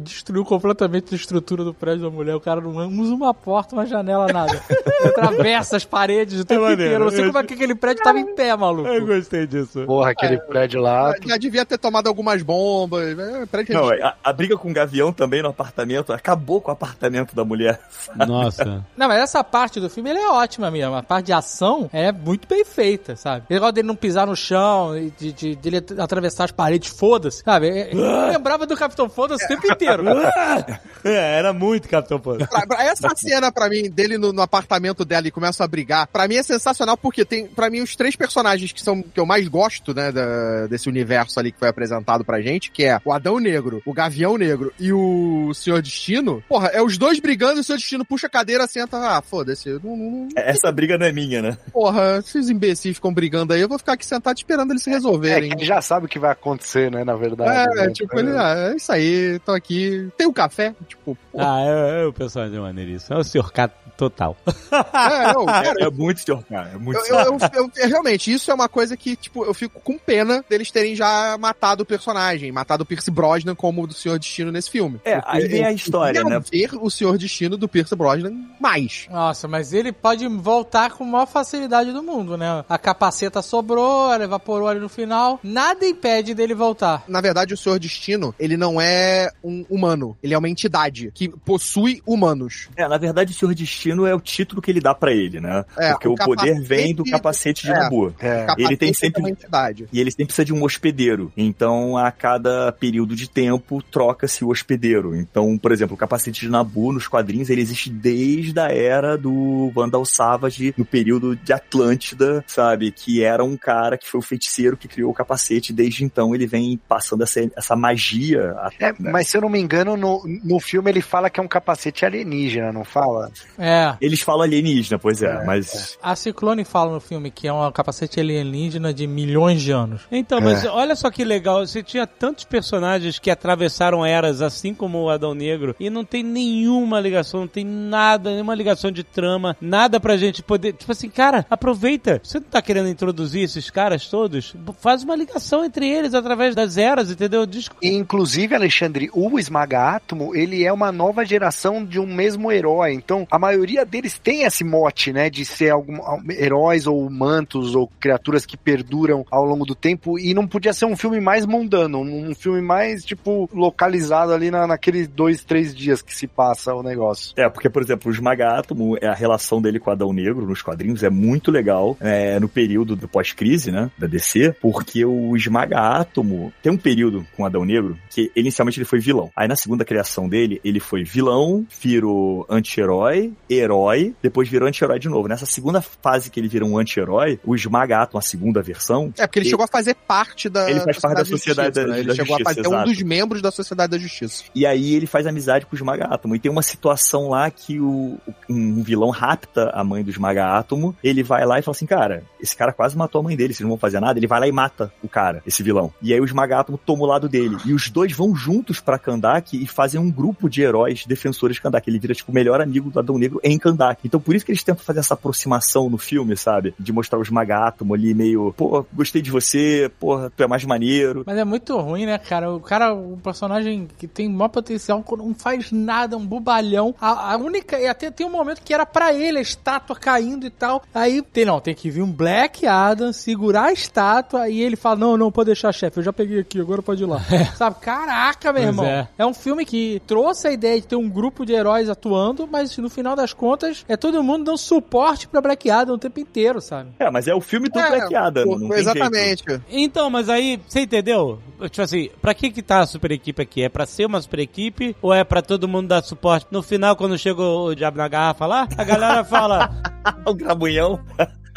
[0.00, 2.34] destruiu completamente a estrutura do prédio da mulher.
[2.34, 4.60] O cara não usa uma porta, uma janela, nada.
[4.68, 6.82] Ele atravessa as paredes o tempo maneiro.
[6.82, 7.04] inteiro.
[7.04, 8.88] Não sei como é que aquele prédio tava em pé, maluco.
[8.88, 9.84] Eu gostei disso.
[9.86, 11.14] Porra, aquele prédio lá.
[11.24, 13.05] Já devia ter tomado algumas bombas.
[13.12, 17.34] É, Não, a, a briga com o Gavião também no apartamento acabou com o apartamento
[17.34, 17.80] da mulher.
[18.26, 18.84] Nossa.
[18.96, 20.94] Não, mas essa parte do filme ele é ótima mesmo.
[20.94, 23.44] A parte de ação é muito bem feita, sabe?
[23.48, 26.90] O negócio dele não pisar no chão, e de, de, dele at- atravessar as paredes,
[26.96, 27.42] foda-se.
[27.44, 27.68] Sabe?
[27.68, 30.04] É- Eu lembrava do Capitão Foda-se o tempo inteiro.
[31.04, 32.48] é, era muito Capitão Foda.
[32.78, 36.36] Essa cena, pra mim, dele no, no apartamento dela e começam a brigar, pra mim
[36.36, 39.94] é sensacional porque tem, pra mim, os três personagens que são que eu mais gosto,
[39.94, 43.82] né, da- desse universo ali que foi apresentado pra gente, que é o Adão Negro,
[43.84, 46.42] o Gavião Negro e o Senhor Destino.
[46.48, 49.68] Porra, é os dois brigando e o Senhor Destino puxa a cadeira, senta, ah, foda-se,
[49.82, 51.58] não, não- Essa briga não é minha, né?
[51.72, 54.94] porra, esses imbecis ficam brigando aí, eu vou ficar aqui sentado esperando eles se É,
[54.94, 55.56] resolverem.
[55.56, 57.50] que já sabe o que vai acontecer, né, na verdade.
[57.50, 57.90] É, né?
[57.92, 60.08] tipo, ele, ah, é isso aí, tô aqui.
[60.16, 60.74] Tem um café?
[60.88, 63.16] Tipo, pô, Ah, é, é o personagem maneiríssimo.
[63.16, 63.50] É o Sr.
[63.52, 64.36] K total.
[64.46, 66.70] é, não, cara, É, é muito senhor, cara.
[66.74, 69.80] É muito Eu, eu- eu- eu- realmente, isso é uma coisa que, tipo, eu fico
[69.80, 73.94] com pena deles terem já matado o personagem, matado o Pierce Brosnan como o do
[73.94, 75.00] Senhor Destino nesse filme.
[75.04, 76.40] É, Porque aí vem a história, né?
[76.50, 79.06] ver o Senhor Destino do Pierce Brosnan mais.
[79.10, 82.64] Nossa, mas ele pode voltar com a maior facilidade do mundo, né?
[82.68, 85.38] A capaceta sobrou, ela evaporou ali no final.
[85.42, 87.04] Nada impede dele voltar.
[87.08, 91.28] Na verdade, o Senhor Destino, ele não é um humano, ele é uma entidade que
[91.28, 92.68] possui humanos.
[92.76, 95.64] É, na verdade, o Senhor Destino é o título que ele dá pra ele, né?
[95.78, 97.78] É, Porque o o, poder vem do capacete- de é.
[97.78, 98.14] Nabu.
[98.20, 98.46] É.
[98.58, 99.86] Ele tem é sempre- uma entidade.
[99.92, 101.32] E ele sempre precisa de um hospedeiro.
[101.36, 105.14] Então, a cada período de tempo, troca-se o hospedeiro.
[105.14, 109.70] Então, por exemplo, o capacete de Nabu nos quadrinhos, ele existe desde a era do
[109.74, 112.90] Vandal Savage, no período de Atlântida, sabe?
[112.90, 115.72] Que era um cara que foi o feiticeiro que criou o capacete.
[115.72, 118.54] Desde então, ele vem passando essa, essa magia.
[118.80, 121.48] É, mas se eu não me engano, no, no filme ele fala que é um
[121.48, 123.30] capacete alienígena, não fala?
[123.58, 123.96] É.
[124.00, 125.98] Eles falam alienígena, pois é, mas...
[126.02, 130.02] A Ciclone fala no filme que é um capacete alienígena de milhões de anos.
[130.10, 135.02] Então, mas olha só que legal, você tinha tantos personagens que atravessaram eras, assim como
[135.02, 139.54] o Adão Negro, e não tem nenhuma ligação, não tem nada, nenhuma ligação de trama,
[139.60, 140.72] nada pra gente poder.
[140.72, 142.18] Tipo assim, cara, aproveita.
[142.24, 144.56] Você não tá querendo introduzir esses caras todos?
[144.80, 147.46] Faz uma ligação entre eles através das eras, entendeu?
[147.82, 152.94] E, Inclusive, Alexandre, o Esmaga Átomo, ele é uma nova geração de um mesmo herói.
[152.94, 155.98] Então, a maioria deles tem esse mote, né, de ser algum,
[156.30, 160.18] heróis ou mantos ou criaturas que perduram ao longo do tempo.
[160.18, 164.66] E não podia ser um filme mais mundano, um filme mais, tipo, localizado ali na,
[164.66, 167.32] naqueles dois, três dias que se passa o negócio.
[167.36, 170.62] É, porque, por exemplo, o Esmaga-Átomo, é a relação dele com o Adão Negro nos
[170.62, 176.52] quadrinhos é muito legal é, no período do pós-crise, né, da DC, porque o Esmaga-Átomo
[176.62, 179.30] tem um período com o Adão Negro que inicialmente ele foi vilão.
[179.36, 185.08] Aí na segunda criação dele, ele foi vilão, viro anti-herói herói, depois virou anti-herói de
[185.08, 185.28] novo.
[185.28, 189.38] Nessa segunda fase que ele vira um anti-herói, o Esmagato, a segunda versão, É, porque
[189.38, 191.98] ele, Ele- chegou a fazer parte da Ele faz parte da Sociedade da- né?
[192.00, 192.90] Ele da chegou Justiça, a fazer um exato.
[192.90, 194.44] dos membros da Sociedade da Justiça.
[194.54, 196.34] E aí ele faz amizade com o Esmaga Átomo.
[196.34, 200.56] E tem uma situação lá que o, o- um vilão rapta a mãe do Esmaga
[200.58, 200.94] Átomo.
[201.02, 203.60] Ele vai lá e fala assim, cara, esse cara quase matou a mãe dele, vocês
[203.62, 204.18] não vão fazer nada.
[204.18, 205.92] Ele vai lá e mata o cara, esse vilão.
[206.02, 207.56] E aí o Esmaga Átomo toma o lado dele.
[207.64, 211.62] E os dois vão juntos pra Kandak e fazem um grupo de heróis defensores de
[211.62, 211.88] Kandak.
[211.88, 214.00] Ele vira, tipo, o melhor amigo do Adão Negro em Kandak.
[214.04, 216.74] Então por isso que eles tentam fazer essa aproximação no filme, sabe?
[216.78, 220.64] De mostrar o Esmaga Átomo ali meio, pô, gostei de você, porra, tu é mais
[220.64, 221.22] maneiro.
[221.26, 222.52] Mas é muito ruim, né, cara?
[222.52, 226.94] O cara, o personagem que tem maior potencial, não faz nada, um bobalhão.
[227.00, 227.78] A, a única.
[227.78, 230.82] E até tem um momento que era pra ele a estátua caindo e tal.
[230.94, 234.96] Aí tem, não, tem que vir um Black Adam, segurar a estátua e ele fala:
[234.96, 237.20] Não, não, pode deixar, chefe, eu já peguei aqui, agora pode ir lá.
[237.56, 237.76] Sabe?
[237.80, 238.84] Caraca, meu Pois irmão.
[238.86, 239.08] é.
[239.18, 239.26] É.
[239.26, 242.90] um filme que trouxe a ideia de ter um grupo de heróis atuando, mas no
[242.90, 246.90] final das contas é todo mundo dando suporte pra Black Adam o tempo inteiro, sabe?
[246.98, 248.44] É, mas é o filme do É, Black Adam.
[248.44, 248.80] pô, tem jeito.
[248.80, 249.44] exatamente.
[249.70, 251.38] Então, mas aí, você entendeu?
[251.70, 253.62] Tipo assim, pra que que tá a super equipe aqui?
[253.62, 256.46] É pra ser uma super equipe ou é pra todo mundo dar suporte?
[256.50, 259.70] No final, quando chega o diabo na garrafa lá, a galera fala,
[260.26, 261.00] o grabunhão.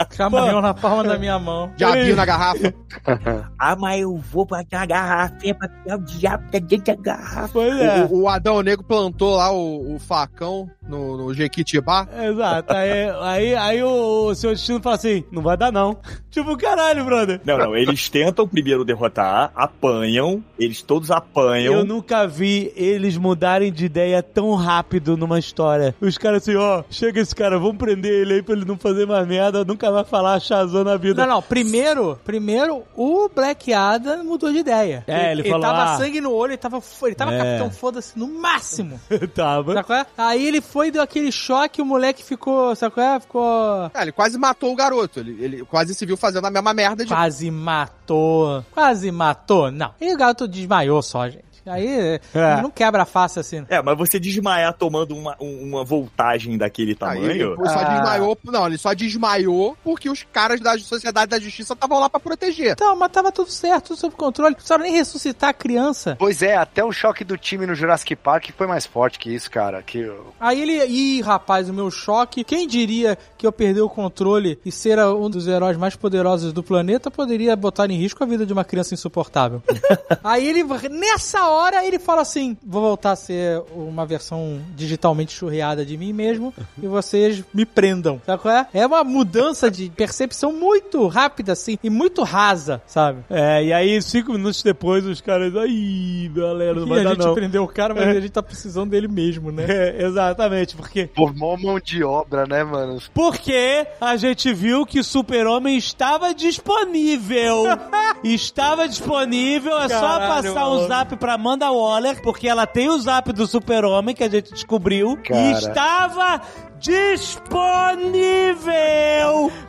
[0.05, 1.71] Caminhão na palma da minha mão.
[1.75, 2.73] Diabinho na garrafa.
[3.57, 7.01] Ah, mas eu vou botar a garrafinha pra pegar o diabo que tá dentro da
[7.01, 7.49] garrafa.
[7.51, 8.05] pois é.
[8.09, 12.07] O, o Adão Negro plantou lá o, o facão no, no Jequitibá.
[12.21, 15.97] Exato, aí, aí, aí o, o seu destino fala assim, não vai dar não.
[16.29, 17.41] Tipo, caralho, brother.
[17.43, 21.73] Não, não, eles tentam primeiro derrotar, apanham, eles todos apanham.
[21.73, 25.95] Eu nunca vi eles mudarem de ideia tão rápido numa história.
[25.99, 29.07] Os caras assim, ó, chega esse cara, vamos prender ele aí pra ele não fazer
[29.07, 31.25] mais merda, nunca vai falar Shazam na vida.
[31.25, 35.03] Não, não, primeiro, primeiro, o Black Adam mudou de ideia.
[35.07, 35.97] É, ele falou, tava ah.
[35.97, 37.37] sangue no olho, ele tava, ele tava É.
[37.37, 38.99] capitão foda-se no máximo.
[39.33, 39.73] Tava.
[39.73, 40.05] Sabe qual é?
[40.17, 43.19] Aí ele foi, deu aquele choque, o moleque ficou, sabe qual é?
[43.19, 43.91] Ficou...
[43.93, 45.19] É, ele quase matou o garoto.
[45.19, 47.09] Ele, ele quase se viu fazendo a mesma merda de.
[47.11, 48.63] Quase matou.
[48.71, 49.71] Quase matou.
[49.71, 49.93] Não.
[50.01, 51.48] E o garoto desmaiou só, gente.
[51.70, 52.61] Aí É.
[52.61, 53.65] não quebra a face assim.
[53.70, 57.55] É, mas você desmaiar tomando uma, um- uma voltagem daquele ele tamanho.
[57.65, 57.84] só Ah.
[57.84, 58.38] desmaiou.
[58.45, 62.72] Não, ele só desmaiou porque os caras da Sociedade da Justiça estavam lá pra proteger.
[62.74, 64.49] Então, mas tava tudo certo, tudo sob controle.
[64.51, 66.15] Não precisava nem ressuscitar a criança.
[66.17, 69.49] Pois é, até o choque do time no Jurassic Park foi mais forte que isso,
[69.51, 69.82] cara.
[69.84, 70.09] Que
[70.39, 72.43] Aí ele, ih, rapaz, o meu choque.
[72.43, 76.63] Quem diria que eu perder o controle e ser um dos heróis mais poderosos do
[76.63, 79.61] planeta poderia botar em risco a vida de uma criança insuportável?
[80.24, 85.86] Aí ele, nessa hora, ele fala assim: vou voltar a ser uma versão digitalmente churreada
[85.86, 88.22] de mim mesmo e vocês me prendam.
[88.26, 88.68] Sabe qual é?
[88.74, 93.24] É uma mudança de percepção muito rápida, assim, e muito rasa, sabe?
[93.30, 97.10] É, e aí, cinco minutos depois, os caras, ai, galera, não E vai a dar
[97.12, 97.34] gente não.
[97.34, 99.66] prendeu o cara, mas a gente tá precisando dele mesmo, né?
[99.80, 102.99] É, exatamente, porque formou mão de obra, né, mano?
[103.14, 107.64] Porque a gente viu que Super-Homem estava disponível.
[108.24, 110.88] estava disponível, é só Caralho, passar um mano.
[110.88, 115.17] zap pra Amanda Waller, porque ela tem o zap do Super-Homem que a gente descobriu.
[115.27, 115.41] Cara.
[115.41, 116.41] E estava
[116.79, 117.49] disponível.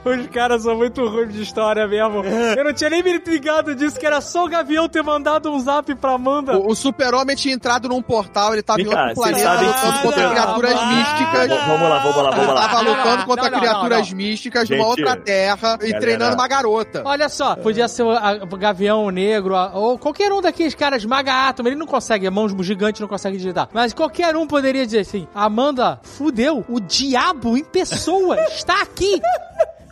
[0.04, 2.22] Os caras são muito ruins de história mesmo.
[2.56, 5.58] Eu não tinha nem me ligado disso, que era só o Gavião ter mandado um
[5.58, 6.56] zap pra Amanda.
[6.56, 10.30] O, o Super-Homem tinha entrado num portal, ele tava em outro planeta lutando contra Não,
[10.30, 11.48] criaturas não, místicas.
[11.66, 12.68] Vamos lá, vamos lá, vamos lá.
[12.68, 17.02] tava lutando contra criaturas místicas de uma outra terra e treinando uma garota.
[17.04, 21.02] Olha só, podia ser o, a- o Gavião Negro, a- ou qualquer um daqueles caras
[21.02, 23.68] esmaga átomo, ele não consegue, a mão gigante não consegue digitar.
[23.72, 29.20] Mas qualquer um poderia dizer assim: Amanda, fudeu, o diabo em pessoa está aqui.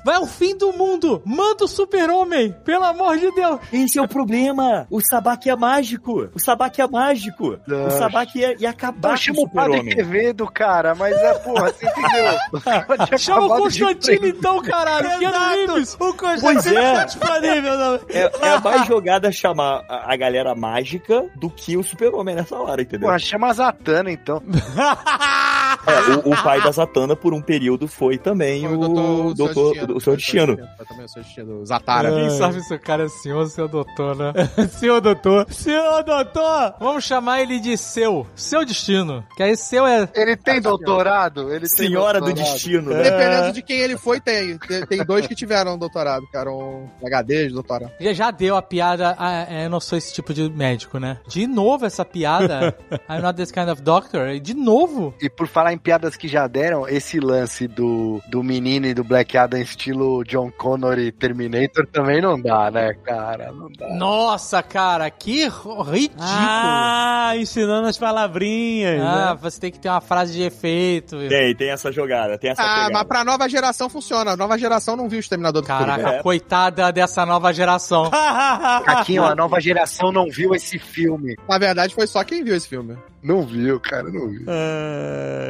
[0.08, 1.20] Vai ao fim do mundo.
[1.22, 3.60] Manda o super-homem, pelo amor de Deus.
[3.70, 4.86] Esse é o problema.
[4.90, 6.30] O Sabaki é mágico.
[6.34, 7.58] O Sabaki é mágico.
[7.68, 7.90] O.
[7.90, 9.94] Sabaki ia, ia acabar Então com o super-homem.
[9.94, 13.18] Quevedo, cara, mas é porra, você entendeu?
[13.18, 15.18] Chama o Constantino então, caralho.
[15.18, 15.72] Keanu Exato.
[15.72, 15.94] Reeves.
[16.00, 16.94] O Constantino Pois é.
[16.94, 17.76] tá disponível.
[17.76, 17.94] Não.
[18.08, 22.80] É, é mais jogada chamar a, a galera mágica do que o super-homem nessa hora,
[22.80, 23.08] entendeu?
[23.08, 24.42] Porra, chama a Zatanna, então.
[25.86, 30.00] É, o, o pai da Zatanna, por um período, foi também Foi o, doutor, o,
[30.00, 30.56] seu destino.
[30.76, 32.10] Foi também o seu destino, o Zatara.
[32.12, 34.32] Quem sabe se o cara é senhor ou seu doutor, né?
[34.78, 35.46] Senhor doutor.
[35.50, 36.74] Senhor doutor.
[36.78, 38.26] Vamos chamar ele de seu.
[38.34, 39.24] Seu destino.
[39.36, 40.08] Que aí seu é.
[40.14, 41.50] Ele tem doutorado?
[41.50, 42.52] Ele tem Senhora do doutorado.
[42.52, 43.02] destino, né?
[43.02, 44.58] Dependendo de quem ele foi, tem.
[44.88, 47.92] Tem, dois que tiveram doutorado, que eram HD de doutorado.
[48.00, 49.14] Já, já deu a piada.
[49.18, 51.18] Ah, é, eu não sou esse tipo de médico, né?
[51.26, 52.76] De novo essa piada.
[53.08, 54.38] I'm not this kind of doctor.
[54.40, 55.14] De novo.
[55.20, 58.94] E por falar falar em piadas que já deram, esse lance do, do menino e
[58.94, 63.52] do Black Adam estilo John Connor e Terminator também não dá, né, cara?
[63.52, 63.88] Não dá.
[63.94, 66.18] Nossa, cara, que ridículo.
[66.20, 69.00] Ah, ensinando as palavrinhas.
[69.02, 69.38] Ah, né?
[69.40, 71.16] você tem que ter uma frase de efeito.
[71.28, 72.92] Tem, tem essa jogada, tem essa Ah, pegada.
[72.94, 74.32] mas pra nova geração funciona.
[74.32, 75.86] A nova geração não viu o Exterminador do Futuro.
[75.90, 76.22] Caraca, É.
[76.22, 78.10] coitada dessa nova geração.
[78.84, 81.36] Caquinho, a nova geração não viu esse filme.
[81.48, 82.96] Na verdade, foi só quem viu esse filme.
[83.20, 84.44] Não viu, cara, não viu.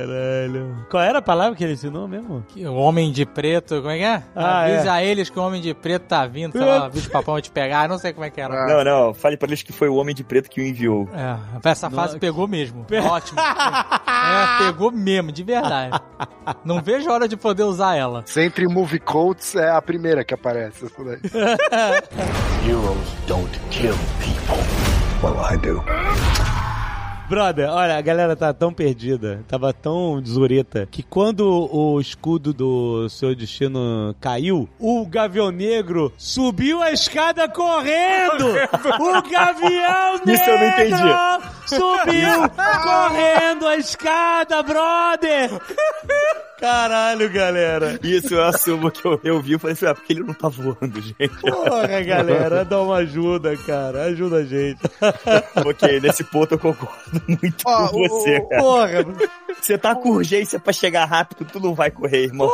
[0.09, 0.87] Caralho.
[0.91, 2.45] Qual era a palavra que ele ensinou mesmo?
[2.49, 4.23] Que O homem de preto, como é que é?
[4.35, 4.91] Ah, Avisa é.
[4.91, 7.51] a eles que o homem de preto tá vindo, sei lá, bicho papão vai te
[7.51, 8.67] pegar, não sei como é que era.
[8.67, 11.09] Não, não, fale pra eles que foi o Homem de Preto que o enviou.
[11.13, 12.87] É, essa fase pegou mesmo.
[13.11, 13.39] Ótimo.
[13.41, 16.01] é, pegou mesmo, de verdade.
[16.65, 18.23] Não vejo a hora de poder usar ela.
[18.27, 20.87] Sempre Movie Coats é a primeira que aparece.
[20.87, 21.19] essa daí.
[22.67, 24.59] Heroes don't kill people.
[25.23, 25.83] Well, I do.
[27.29, 33.07] Brother, olha, a galera tá tão perdida, tava tão zureta, que quando o escudo do
[33.11, 38.47] seu destino caiu, o Gavião Negro subiu a escada correndo!
[38.49, 41.15] o Gavião Negro Isso eu não entendi.
[41.67, 42.49] subiu
[42.83, 45.51] correndo a escada, brother!
[46.61, 47.99] Caralho, galera.
[48.03, 50.49] Isso eu assumo que eu, eu vi e falei assim, ah, porque ele não tá
[50.49, 51.29] voando, gente.
[51.41, 54.05] Porra, galera, dá uma ajuda, cara.
[54.05, 54.81] Ajuda a gente.
[55.65, 58.63] ok, nesse ponto eu concordo muito Ó, com você, o- cara.
[58.63, 58.89] Porra,
[59.61, 62.51] Você tá com urgência pra chegar rápido, tu não vai correr, irmão.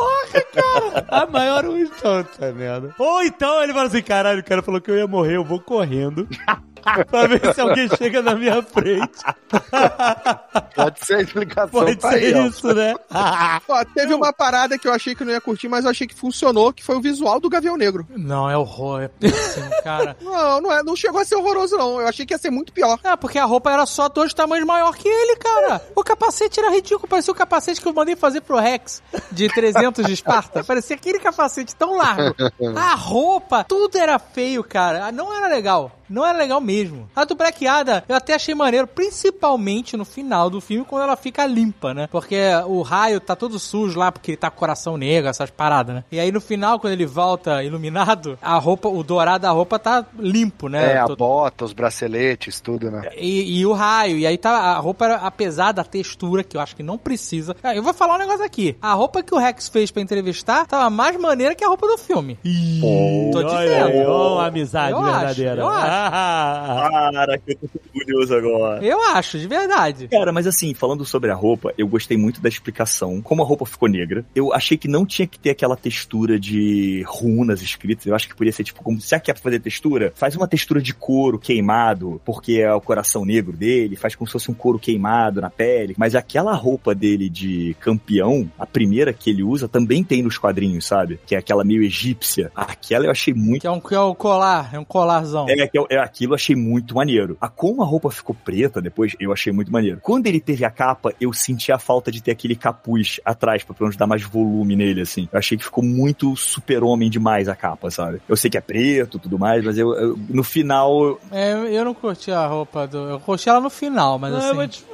[1.07, 2.93] A maior então, tá merda.
[2.97, 5.59] Ou então ele fala assim: caralho, o cara falou que eu ia morrer, eu vou
[5.59, 6.27] correndo.
[7.09, 9.11] pra ver se alguém chega na minha frente.
[10.75, 11.69] Pode ser a explicação.
[11.69, 12.45] Pode tá ser aí, ó.
[12.45, 12.93] isso, né?
[13.67, 16.15] Ó, teve uma parada que eu achei que não ia curtir, mas eu achei que
[16.15, 18.05] funcionou, que foi o visual do Gavião Negro.
[18.15, 20.15] Não, é horror, é péssimo, cara.
[20.21, 21.99] Não, não, é, não chegou a ser horroroso, não.
[21.99, 22.99] Eu achei que ia ser muito pior.
[23.03, 25.81] É, porque a roupa era só dois tamanhos maior que ele, cara.
[25.95, 29.01] O capacete era ridículo, parecia o capacete que eu mandei fazer pro Rex
[29.31, 30.63] de 300 de Esparta.
[30.63, 32.35] Parecia aquele capacete tão largo.
[32.75, 35.11] A roupa, tudo era feio, cara.
[35.11, 35.91] Não era legal.
[36.09, 37.09] Não era legal mesmo.
[37.15, 41.15] A do Black Ada, eu até achei maneiro, principalmente no final do filme, quando ela
[41.15, 42.07] fica limpa, né?
[42.11, 42.37] Porque
[42.67, 46.03] o raio tá todo sujo lá, porque ele tá com coração negro, essas paradas, né?
[46.11, 50.05] E aí no final, quando ele volta iluminado, a roupa, o dourado da roupa tá
[50.19, 50.93] limpo, né?
[50.93, 53.09] É, a Tô- bota, os braceletes, tudo, né?
[53.17, 56.61] e, e o raio, e aí tá a roupa, era- apesar da textura, que eu
[56.61, 57.55] acho que não precisa.
[57.63, 58.77] Ah, Eu vou falar um negócio aqui.
[58.81, 61.97] A roupa que o Rex fez pra entrevistar tava mais maneira que a roupa do
[61.97, 62.37] filme.
[63.31, 64.11] Tô Olha dizendo.
[64.11, 65.61] uma amizade Eu acho, verdadeira.
[65.61, 65.94] eu acho.
[65.95, 68.85] Ah, Caraca, eu tô orgulhoso agora.
[68.85, 70.07] Eu acho, de verdade.
[70.07, 73.21] Cara, mas assim, falando sobre a roupa, eu gostei muito da explicação.
[73.21, 77.03] Como a roupa ficou negra, eu achei que não tinha que ter aquela textura de
[77.07, 78.05] runas escritas.
[78.05, 80.93] Eu acho que podia ser tipo, como se quer fazer textura, faz uma textura de
[80.93, 85.41] couro queimado, porque é o coração negro dele, faz como se fosse um couro queimado
[85.41, 85.95] na pele.
[85.97, 90.85] Mas aquela roupa dele de campeão, a primeira que ele usa, também tem nos quadrinhos,
[90.85, 91.19] sabe?
[91.25, 92.51] Que é aquela meio egípcia.
[92.55, 95.47] Aquela eu achei muito Que é um, que é o colar, é um colarzão.
[95.49, 97.37] é, que é, é aquilo eu achei muito maneiro.
[97.39, 99.99] A como a roupa ficou preta depois, eu achei muito maneiro.
[100.01, 103.73] Quando ele teve a capa, eu senti a falta de ter aquele capuz atrás pra
[103.73, 105.27] pelo menos dar mais volume nele, assim.
[105.31, 108.21] Eu achei que ficou muito super-homem demais a capa, sabe?
[108.27, 111.19] Eu sei que é preto e tudo mais, mas eu, eu- no final.
[111.31, 112.97] É, eu- não curti a roupa do.
[112.97, 114.47] Eu curti ela no final, mas não, assim.
[114.49, 114.85] eu, vou te-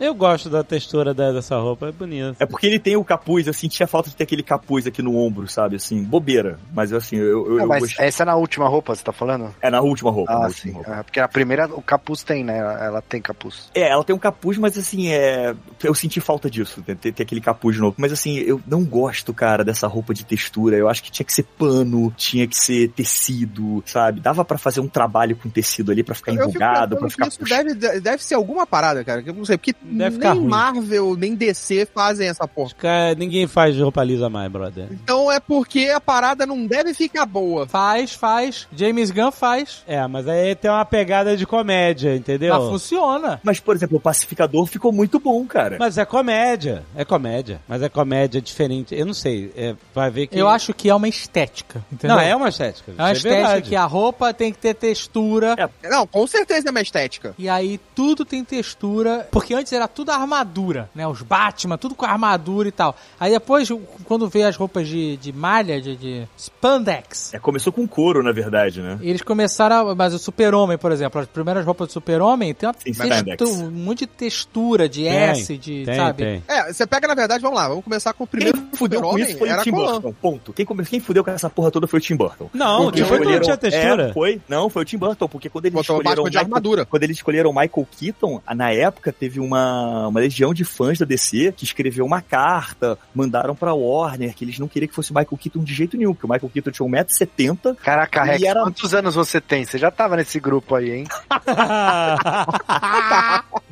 [0.00, 2.36] é, eu gosto da textura dessa roupa, é bonita.
[2.38, 5.02] É porque ele tem o capuz, eu senti a falta de ter aquele capuz aqui
[5.02, 5.76] no ombro, sabe?
[5.76, 6.58] Assim, bobeira.
[6.72, 8.06] Mas assim, eu, eu, Ah, eu mas gostei.
[8.06, 9.52] essa é na última roupa, você tá falando?
[9.60, 10.19] É na última roupa.
[10.26, 10.72] Na Ah, sim.
[10.72, 10.90] roupa.
[10.92, 12.58] Ah, porque a primeira, o capuz tem, né?
[12.58, 13.68] Ela tem capuz.
[13.74, 15.54] É, ela tem um capuz, mas assim, é.
[15.82, 17.94] Eu senti falta disso, ter, ter- ter aquele capuz de novo.
[17.98, 20.76] Mas assim, eu não gosto, cara, dessa roupa de textura.
[20.76, 24.20] Eu acho que tinha que ser pano, tinha que ser tecido, sabe?
[24.20, 27.42] Dava pra fazer um trabalho com tecido ali pra ficar Eu enrugado, que ficar isso
[27.44, 29.22] deve, deve ser alguma parada, cara.
[29.22, 30.40] Que eu não sei, porque Deve nem.
[30.40, 32.70] Marvel, nem DC fazem essa porra.
[32.78, 34.88] Cara, ninguém faz roupa lisa mais, brother.
[34.90, 37.66] Então é porque a parada não deve ficar boa.
[37.66, 38.66] Faz, faz.
[38.74, 39.82] James Gunn faz.
[39.86, 42.54] É, mas aí tem uma pegada de comédia, entendeu?
[42.54, 43.40] Mas funciona.
[43.42, 45.76] Mas, por exemplo, o pacificador ficou muito bom, cara.
[45.78, 47.60] Mas é comédia, é comédia.
[47.68, 48.94] Mas é comédia diferente.
[48.94, 50.38] Eu não sei, é, vai ver que...
[50.38, 51.84] Eu acho que é uma estética.
[51.90, 52.16] Entendeu?
[52.16, 52.92] Não, é uma estética.
[52.96, 53.68] É uma é estética verdade.
[53.68, 55.70] que a roupa tem que ter textura.
[55.82, 57.34] Não, com certeza é uma estética.
[57.38, 61.06] E aí tudo tem textura, porque antes era tudo armadura, né?
[61.06, 62.96] Os Batman, tudo com armadura e tal.
[63.18, 63.68] Aí depois,
[64.04, 68.32] quando veio as roupas de, de malha, de, de spandex, É, começou com couro, na
[68.32, 68.98] verdade, né?
[69.02, 72.94] eles começaram mas o super-homem, por exemplo, as primeiras roupas do super-homem tem uma Tem
[73.36, 76.24] textu- um monte de textura, de Tem, S, de, Tem, sabe?
[76.24, 76.42] tem.
[76.48, 79.18] É, você pega, na verdade, vamos lá, vamos começar com o primeiro Quem fudeu com
[79.18, 79.92] isso foi o Tim Colan.
[80.00, 80.12] Burton.
[80.20, 80.52] Ponto.
[80.54, 82.48] Quem, quem fudeu com essa porra toda foi o Tim Burton.
[82.54, 84.08] Não, Porque o Tim Burton não escolheram- tinha textura.
[84.08, 84.40] É, foi.
[84.48, 86.84] Não, foi o Tim Burton, porque quando eles Botou escolheram Batman de Michael- armadura.
[86.86, 91.04] Quando eles escolheram o Michael Keaton, na época teve uma, uma legião de fãs da
[91.04, 95.14] DC que escreveu uma carta, mandaram pra Warner, que eles não queriam que fosse o
[95.14, 97.76] Michael Keaton de jeito nenhum, porque o Michael Keaton tinha 1,70m.
[97.76, 99.64] Caraca, Rex, E era- quantos anos você tem?
[99.64, 101.04] Você já tava nesse grupo aí, hein?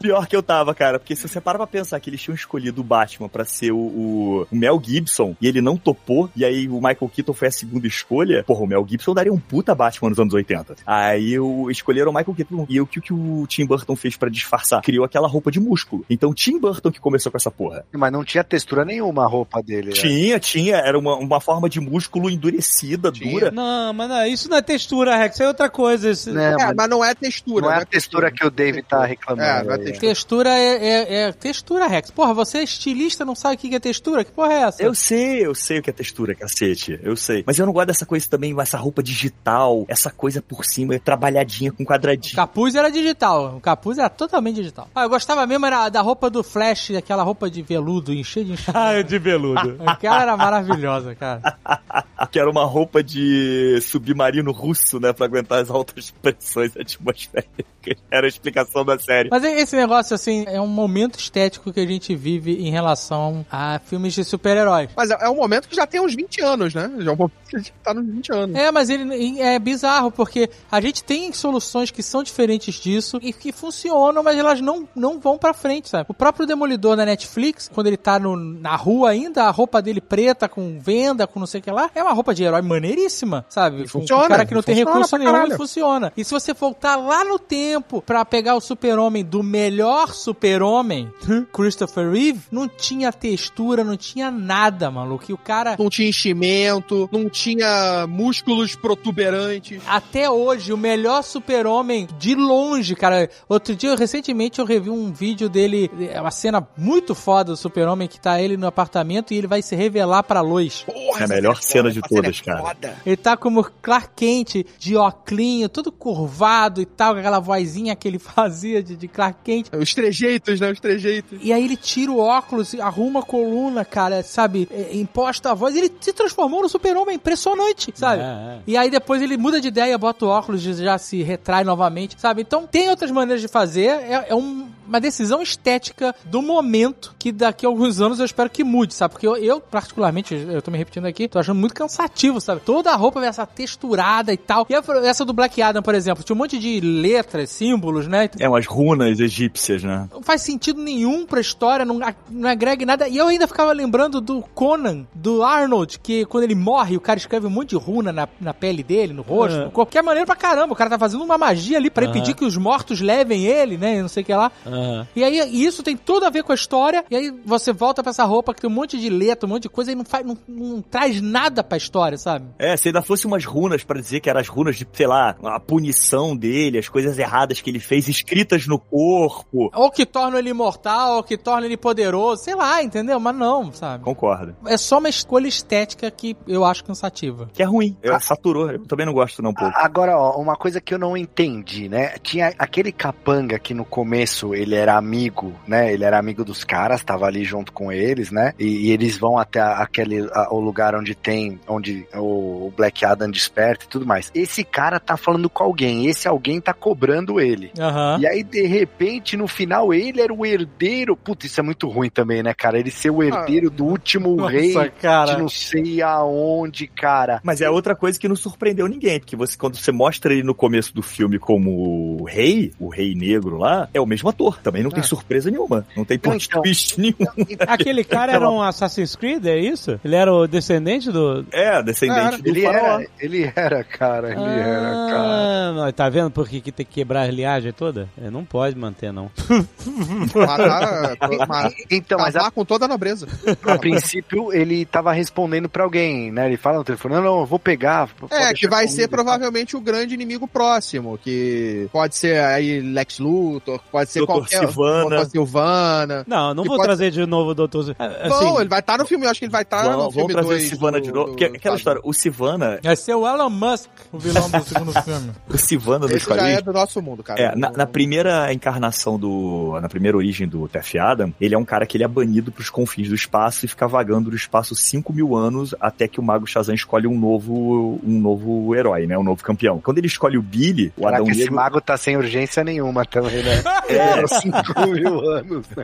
[0.00, 2.80] Pior que eu tava, cara, porque se você para pra pensar que eles tinham escolhido
[2.80, 6.76] o Batman pra ser o, o- Mel Gibson e ele não topou, e aí o
[6.76, 10.18] Michael Keaton foi a segunda escolha, porra, o Mel Gibson daria um puta Batman nos
[10.18, 10.76] anos 80.
[10.86, 14.16] Aí o, escolheram o Michael Keaton e o que, o que o Tim Burton fez
[14.16, 14.82] pra disfarçar?
[14.82, 16.04] Criou aquela roupa de músculo.
[16.10, 17.84] Então o Tim Burton que começou com essa porra.
[17.92, 19.88] Mas não tinha textura nenhuma a roupa dele.
[19.88, 19.92] né?
[19.94, 23.30] Tinha, tinha, era uma, uma forma de músculo endurecida, Tinha.
[23.30, 23.50] dura.
[23.50, 26.10] Não, mas não, isso não é textura, Rex, isso é outra coisa.
[26.10, 26.32] Isso...
[26.32, 27.64] Né, É, mas mas não é textura.
[27.66, 29.43] não é a textura que o David tá reclamando.
[29.44, 30.00] É, não é textura.
[30.00, 32.10] Textura é, é- é textura, Rex.
[32.10, 34.24] Porra, você é estilista, não sabe o que é textura?
[34.24, 34.82] Que porra é essa?
[34.82, 36.98] Eu sei, eu sei o que é textura, cacete.
[37.02, 37.42] Eu sei.
[37.46, 41.72] Mas eu não gosto dessa coisa também, essa roupa digital, essa coisa por cima, trabalhadinha
[41.72, 42.36] com O quadradinho.
[42.36, 43.56] capuz era digital.
[43.56, 44.88] O capuz era totalmente digital.
[44.94, 48.52] Ah, eu gostava mesmo era da roupa do Flash, aquela roupa de veludo, encher de
[48.52, 48.74] encher.
[48.74, 49.76] Ah, de veludo.
[49.86, 51.40] Aquela era maravilhosa, cara.
[52.30, 55.12] Que era uma roupa de submarino russo, né?
[55.12, 57.64] Pra aguentar as altas pressões atmosféricas.
[58.10, 59.28] Era a explicação da série.
[59.34, 63.80] Mas esse negócio, assim, é um momento estético que a gente vive em relação a
[63.84, 64.90] filmes de super-heróis.
[64.96, 66.90] Mas é, é um momento que já tem uns 20 anos, né?
[67.00, 68.56] Já é um momento que a gente tá nos 20 anos.
[68.56, 73.32] É, mas ele é bizarro, porque a gente tem soluções que são diferentes disso e
[73.32, 76.06] que funcionam, mas elas não, não vão pra frente, sabe?
[76.08, 80.00] O próprio Demolidor na Netflix, quando ele tá no- na rua ainda, a roupa dele
[80.00, 83.44] preta, com venda, com não sei o que lá, é uma roupa de herói maneiríssima,
[83.48, 83.86] sabe?
[83.88, 86.12] Funciona, um cara que não tem recurso nenhum, e funciona.
[86.16, 91.10] E se você voltar lá no tempo pra pegar o super-homem do melhor super-homem,
[91.52, 95.24] Christopher Reeve, não tinha textura, não tinha nada, maluco.
[95.28, 95.76] E o cara...
[95.78, 99.82] Não tinha enchimento, não tinha músculos protuberantes.
[99.86, 103.28] Até hoje, o melhor super-homem de longe, cara.
[103.48, 108.08] Outro dia, recentemente, eu revi um vídeo dele, é uma cena muito foda do super-homem,
[108.08, 110.82] que tá ele no apartamento e ele vai se revelar pra Lois.
[110.82, 112.60] Porra, É a melhor cena de todas, é cara.
[112.62, 112.96] foda.
[113.04, 118.06] Ele tá como Clark Kent, de oclinho, todo curvado e tal, com aquela vozinha que
[118.08, 119.68] ele fazia de, de Clark Kent.
[119.72, 120.70] Os trejeitos, né?
[120.70, 121.38] Os trejeitos.
[121.42, 124.68] E aí ele tira o óculos, arruma a coluna, cara, sabe?
[124.70, 125.76] É, Imposta a voz.
[125.76, 128.22] Ele se transformou no super-homem, impressionante, sabe?
[128.22, 128.58] É, é.
[128.66, 132.16] E aí depois ele muda de ideia, bota o óculos e já se retrai novamente,
[132.18, 132.42] sabe?
[132.42, 133.88] Então tem outras maneiras de fazer.
[133.88, 138.50] É, é um- uma decisão estética do momento que daqui a alguns anos eu espero
[138.50, 139.12] que mude, sabe?
[139.12, 142.60] Porque eu, eu, particularmente, eu tô me repetindo aqui, tô achando muito cansativo, sabe?
[142.60, 144.66] Toda a roupa vai essa texturada e tal.
[144.68, 148.28] E a- essa do Black Adam, por exemplo, tinha um monte de letras, símbolos, né?
[148.38, 150.08] É umas runas egípcias, né?
[150.12, 152.00] não faz sentido nenhum pra história, não,
[152.30, 153.08] não agrega nada.
[153.08, 157.18] E eu ainda ficava lembrando do Conan, do Arnold, que quando ele morre, o cara
[157.18, 159.58] escreve um monte de runa na, na pele dele, no rosto.
[159.58, 159.66] Uhum.
[159.66, 160.72] De qualquer maneira pra caramba.
[160.72, 162.10] O cara tá fazendo uma magia ali pra Uhum.
[162.10, 164.00] impedir que os mortos levem ele, né?
[164.00, 164.50] Não sei o que lá.
[164.74, 165.06] Aham.
[165.14, 167.04] E aí, isso tem tudo a ver com a história.
[167.10, 169.64] E aí você volta pra essa roupa que tem um monte de letra, um monte
[169.64, 172.46] de coisa e não, faz, não, não traz nada pra história, sabe?
[172.58, 175.36] É, se ainda fosse umas runas pra dizer que eram as runas de, sei lá,
[175.42, 179.70] a punição dele, as coisas erradas que ele fez escritas no corpo.
[179.74, 183.20] Ou que torna ele imortal, ou que torna ele poderoso, sei lá, entendeu?
[183.20, 184.04] Mas não, sabe?
[184.04, 184.56] Concordo.
[184.66, 187.48] É só uma escolha estética que eu acho cansativa.
[187.52, 187.96] Que é ruim.
[188.02, 188.70] Eu, saturou.
[188.70, 189.76] Eu também não gosto, não, um pouco.
[189.76, 192.16] Agora, ó, uma coisa que eu não entendi, né?
[192.22, 195.92] Tinha aquele capanga que no começo ele era amigo, né?
[195.92, 198.52] Ele era amigo dos caras, tava ali junto com eles, né?
[198.58, 202.72] E, e eles vão até a- aquele a- o lugar onde tem, onde o, o
[202.76, 204.30] Black Adam desperta e tudo mais.
[204.34, 207.72] Esse cara tá falando com alguém, esse alguém tá cobrando ele.
[207.78, 208.18] Aham.
[208.20, 211.16] E aí, de repente, no final, ele era o herdeiro.
[211.16, 212.78] Puta, isso é muito ruim também, né, cara?
[212.78, 215.36] Ele ser o herdeiro do último rei de cara.
[215.38, 217.40] não sei aonde, cara.
[217.42, 220.54] Mas é outra coisa que não surpreendeu ninguém, porque você, quando você mostra ele no
[220.54, 224.53] começo do filme como o rei, o rei negro lá, é o mesmo ator.
[224.62, 225.04] Também não tem Ah.
[225.04, 225.86] surpresa nenhuma.
[225.96, 226.62] Não tem plot Então.
[226.62, 227.14] twist nenhum.
[227.66, 229.98] Aquele cara era um Assassin's Creed, é isso?
[230.04, 231.44] Ele era o descendente do.
[231.52, 232.98] É, descendente do Ele faraó.
[233.00, 234.30] era, ele era, cara.
[234.30, 235.14] Ele era, cara.
[235.24, 238.08] Ah, não, tá vendo por que, que tem que quebrar a liagem toda?
[238.22, 239.30] É, não pode manter, não.
[240.34, 241.16] Matar,
[241.90, 243.26] Então, mas a, com toda a nobreza.
[243.66, 246.46] a princípio ele tava respondendo pra alguém, né?
[246.46, 248.08] Ele fala no telefone: Não, não, eu vou pegar.
[248.30, 249.18] É, que vai comigo ser tal.
[249.18, 254.26] provavelmente o grande inimigo próximo, que pode ser aí Lex Luthor, pode ser Dr.
[254.50, 255.08] Doutor o Sivana.
[255.10, 256.24] Doutor Silvana.
[256.26, 257.94] Não, não vou pode- trazer de novo o Doutor...
[257.98, 259.98] Assim, Bom, ele vai estar no filme, eu acho que ele vai estar Vamos, no
[260.10, 261.24] vamos filme trazer o dois Sivana do- de novo.
[261.26, 264.62] do- Porque aquela do- história, o Sivana, Vai ser o Elon Musk, o vilão do
[264.64, 265.30] segundo filme.
[265.48, 266.58] o Sivana dos Esse já quadrinhos.
[266.58, 267.40] é do nosso mundo, cara.
[267.40, 269.78] É, na, na primeira encarnação do.
[269.80, 272.70] Na primeira origem do Tef Adam, ele é um cara que ele é banido pros
[272.70, 276.46] confins do espaço e fica vagando no espaço 5 mil anos até que o Mago
[276.46, 279.16] Shazam escolhe um novo, um novo herói, né?
[279.18, 279.80] Um novo campeão.
[279.80, 281.54] Quando ele escolhe o Billy, o Caraca, Adão esse Negro.
[281.54, 283.62] mago tá sem urgência nenhuma também, né?
[283.88, 285.66] É, 5 mil anos.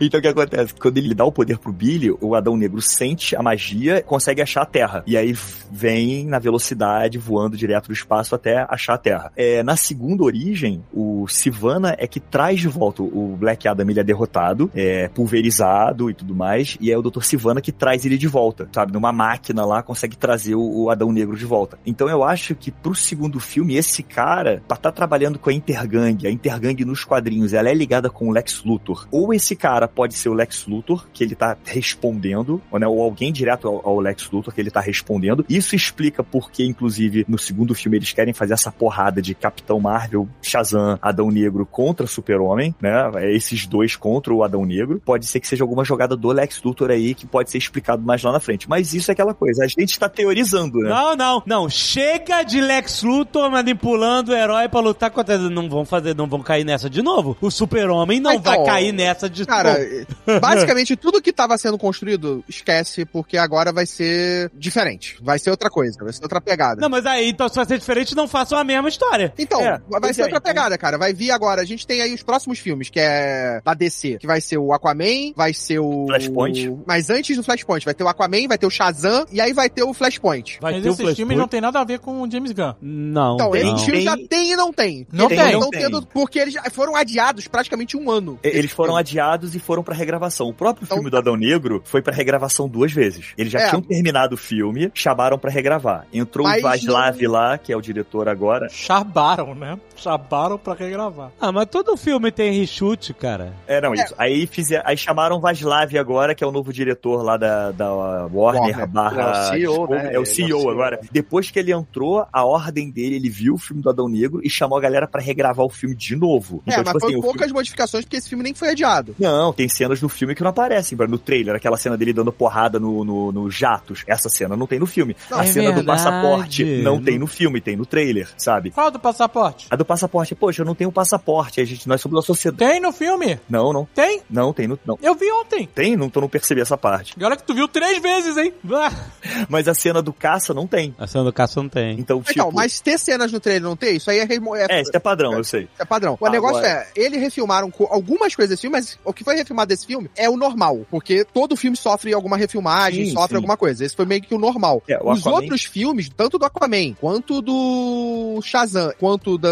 [0.00, 0.74] Então o que acontece?
[0.74, 4.62] Quando ele dá o poder pro Billy, o Adão Negro sente a magia, consegue achar
[4.62, 5.02] a Terra.
[5.06, 5.34] E aí
[5.70, 9.32] vem na velocidade, voando direto do espaço até achar a Terra.
[9.36, 14.00] É, na segunda origem, o Sivana é que traz de volta o Black Adam, ele
[14.00, 17.22] é derrotado, é pulverizado e tudo mais, e é o Dr.
[17.22, 18.92] Sivana que traz ele de volta, sabe?
[18.92, 21.78] Numa máquina lá, consegue trazer o, o Adão Negro de volta.
[21.84, 26.26] Então eu acho que pro segundo filme, esse cara, pra estar trabalhando com a Intergang,
[26.26, 29.06] a Intergang nos quadrinhos, ela é ligada com o Lex Luthor.
[29.10, 33.02] Ou esse cara pode ser o Lex Luthor, que ele tá respondendo, ou, né, ou
[33.02, 35.44] alguém direto ao, ao Lex Luthor, que ele tá respondendo.
[35.48, 40.28] Isso explica porque, inclusive, no segundo filme eles querem fazer essa porrada de Capitão Marvel,
[40.42, 43.10] Shazam, Adão Negro contra Super-Homem, né?
[43.34, 45.00] Esses dois contra o Adão Negro.
[45.04, 48.22] Pode ser que seja alguma jogada do Lex Luthor aí que pode ser explicado mais
[48.22, 48.68] lá na frente.
[48.68, 50.88] Mas isso é aquela coisa, a gente tá teorizando, né?
[50.88, 51.68] Não, não, não.
[51.68, 55.38] Chega de Lex Luthor manipulando o herói pra lutar contra.
[55.38, 57.36] Não vão fazer, não vão cair nessa de novo.
[57.40, 59.76] O super-homem não Então, vai cair nessa de Cara,
[60.40, 65.16] basicamente tudo que tava sendo construído, esquece, porque agora vai ser diferente.
[65.22, 66.80] Vai ser outra coisa, vai ser outra pegada.
[66.80, 69.32] Não, mas aí, então se vai ser diferente, não façam a mesma história.
[69.38, 70.98] Então, É, vai ser é, outra pegada, cara.
[70.98, 71.62] Vai vir agora.
[71.62, 74.72] A gente tem aí os próximos filmes, que é da DC, que vai ser o
[74.72, 76.06] Aquaman, vai ser o.
[76.06, 76.76] Flashpoint.
[76.86, 79.68] Mas antes do Flashpoint, vai ter o Aquaman, vai ter o Shazam, e aí vai
[79.70, 80.58] ter o Flashpoint.
[80.60, 81.38] Vai Mas ter o esses filmes Flashpoint?
[81.38, 82.74] não tem nada a ver com o James Gunn.
[82.80, 84.22] Não, Então, tem, esses filmes tem.
[84.22, 85.06] já tem e não tem.
[85.12, 85.38] Não tem.
[85.38, 85.80] estão Não tem.
[85.82, 88.38] tendo, porque eles já foram adiados praticamente um ano.
[88.42, 90.48] Eles foram adiados e foram pra regravação.
[90.48, 93.32] O próprio Então- filme do Adão Negro foi pra regravação duas vezes.
[93.36, 93.68] Eles já É.
[93.68, 96.06] tinham terminado o filme, chamaram pra regravar.
[96.12, 98.68] Entrou o Vaslav lá, que é o diretor agora.
[98.70, 99.78] Chabaram, né?
[99.96, 101.30] Chabaram pra regravar.
[101.40, 103.52] Ah, mas todo filme tem reshoot, cara.
[103.66, 104.14] É, não, isso.
[104.16, 107.92] Aí, fizer, aí chamaram o Vaslav agora, que é o novo diretor lá da, da
[107.92, 108.86] Warner, Warner.
[108.88, 109.22] barra...
[109.22, 109.96] É o CEO, né?
[109.96, 110.70] É o Ele é o CEO CEO.
[110.70, 111.00] agora.
[111.12, 114.48] Depois que ele entrou, a ordem dele, ele viu o filme do Adão Negro e
[114.50, 116.62] chamou a galera pra regravar o filme de novo.
[116.66, 117.54] É, Então, mas tipo foi o poucas filme...
[117.54, 119.14] modificações, porque esse filme nem foi adiado.
[119.18, 121.54] Não, tem cenas no filme que não aparecem, no trailer.
[121.54, 124.04] Aquela cena dele dando porrada no, no, no jatos.
[124.06, 125.16] Essa cena não tem no filme.
[125.30, 125.86] Não, a é cena do verdade.
[126.02, 128.70] passaporte não Não- tem no filme, tem no trailer, sabe?
[128.70, 129.66] Fala do passaporte.
[129.70, 131.60] A do passaporte, poxa, eu não tenho passaporte.
[131.60, 132.70] A gente, nós somos da sociedade.
[132.72, 133.38] Tem no filme?
[133.48, 133.84] Não, não.
[133.94, 134.20] Tem?
[134.28, 134.78] Não, tem no.
[134.84, 134.98] Não.
[135.02, 135.68] Eu vi ontem.
[135.74, 135.96] Tem?
[135.96, 137.14] Não, tô não percebi essa parte.
[137.18, 138.52] E olha que tu viu três vezes, hein?
[139.48, 140.94] Mas a cena do caça não tem.
[140.98, 141.98] A cena do caça não tem.
[141.98, 142.32] Então, tipo.
[142.32, 144.90] Então, mas ter cenas no trailer não ter, isso aí é, remo- é, É, isso
[144.94, 145.68] é padrão, eu sei.
[145.78, 146.16] é padrão.
[146.20, 149.36] O Ah, negócio agora- é, eles refilmaram algumas coisas desse filme, mas o que foi
[149.36, 153.36] refilmado desse filme é o normal, porque todo filme sofre alguma refilmagem, Sim, sofre sim.
[153.36, 153.84] alguma coisa.
[153.84, 154.82] Esse foi meio que o normal.
[154.88, 159.48] É, o Os Aquaman- outros filmes, tanto do Aquaman, quanto do Shazam, quanto da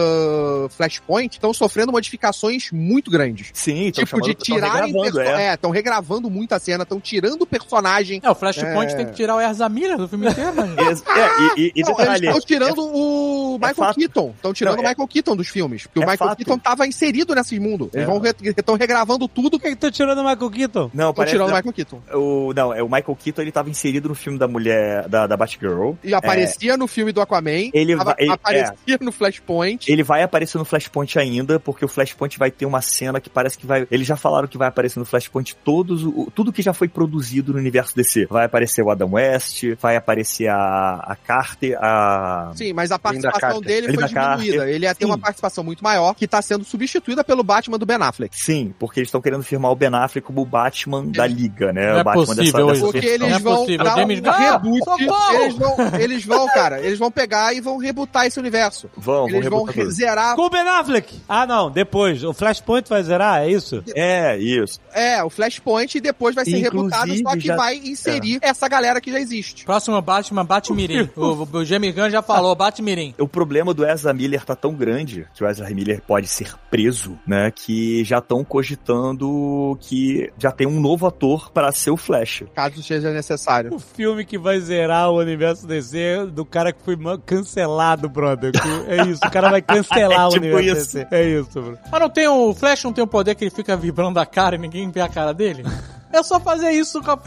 [0.70, 3.50] Flashpoint, estão sofrendo modificações muito grandes.
[3.54, 4.92] Sim, tipo, de tirarem...
[4.92, 5.46] perso- é.
[5.48, 8.20] É, estão regravando muita cena, estão tirando o personagem.
[8.22, 8.96] É, o Flashpoint É.
[8.96, 10.74] tem que tirar o Erza Miller do filme inteiro, né?
[10.90, 13.98] Ex- É, e, e, e Não, eles detalhe, estão tirando o Michael fato.
[13.98, 14.32] Keaton.
[14.36, 15.84] Estão tirando Não, o é- Michael Keaton dos filmes.
[15.86, 16.38] Porque o é Michael fato.
[16.38, 17.90] Keaton tava inserido nesse mundo.
[17.92, 18.10] Eles É.
[18.10, 20.90] vão estão regravando tudo Por que que tu tirando o Michael Keaton?
[20.92, 21.32] Não, Estão parece.
[21.34, 22.02] tirando o não, Michael Keaton.
[22.14, 25.36] o, não, é o Michael Keaton, ele tava inserido no filme da mulher, da, da
[25.36, 25.92] Batgirl.
[26.02, 27.70] E aparecia no filme do Aquaman.
[27.72, 29.90] Ele tava- vai- ele- aparecia no Flashpoint.
[29.90, 33.56] Ele vai aparecer no Flashpoint ainda, porque o Flashpoint vai ter uma cena que parece
[33.58, 33.86] que vai.
[33.90, 37.52] Eles já falaram que vai aparecer no Flashpoint todos, o- tudo que já foi produzido
[37.52, 38.26] no universo DC.
[38.30, 42.52] Vai aparecer o Adam West, vai aparecer a, a Carter, a.
[42.54, 44.56] Sim, mas a participação dele foi Linda diminuída.
[44.58, 44.74] Carter.
[44.74, 45.10] Ele ia ter Sim.
[45.10, 48.36] uma participação muito maior, que tá sendo substituída pelo Batman do Ben Affleck.
[48.36, 51.90] Sim, porque eles estão querendo firmar o Ben Affleck como o Batman da Liga, né?
[51.92, 52.80] Não é o Batman possível hoje.
[52.80, 53.14] Porque versão.
[53.14, 54.82] eles Não é vão possível, dar um reboot.
[55.34, 58.88] Eles vão, eles vão, cara, eles vão pegar e vão rebootar esse universo.
[58.96, 59.90] Vão, vão Eles vão tudo.
[59.90, 60.36] zerar.
[60.36, 61.20] Com o Ben Affleck!
[61.28, 62.22] Ah, não, depois.
[62.24, 63.82] O Flashpoint vai zerar, é isso?
[63.94, 64.80] É, isso.
[64.92, 68.68] É, o Flashpoint e depois vai ser Inclusive, rebutado, só que já- vai inserir essa
[68.68, 69.64] galera que já existe.
[69.64, 71.08] Próximo Batman, Batmirim.
[71.16, 73.14] o, o James Gunn já falou, Batmirim.
[73.18, 77.15] O problema do Ezra Miller tá tão grande que o Ezra Miller pode ser preso,
[77.26, 77.50] né?
[77.50, 82.44] Que já estão cogitando que já tem um novo ator para ser o Flash.
[82.54, 83.74] Caso seja necessário.
[83.74, 88.52] O filme que vai zerar o universo DC do cara que foi cancelado, brother.
[88.88, 90.98] É isso, o cara vai cancelar É o tipo universo isso.
[90.98, 91.08] DC.
[91.10, 91.78] É isso, bro.
[91.90, 94.56] Mas não tem o Flash, não tem o poder que ele fica vibrando a cara
[94.56, 95.64] e ninguém vê a cara dele?
[96.16, 97.18] É só fazer isso com a...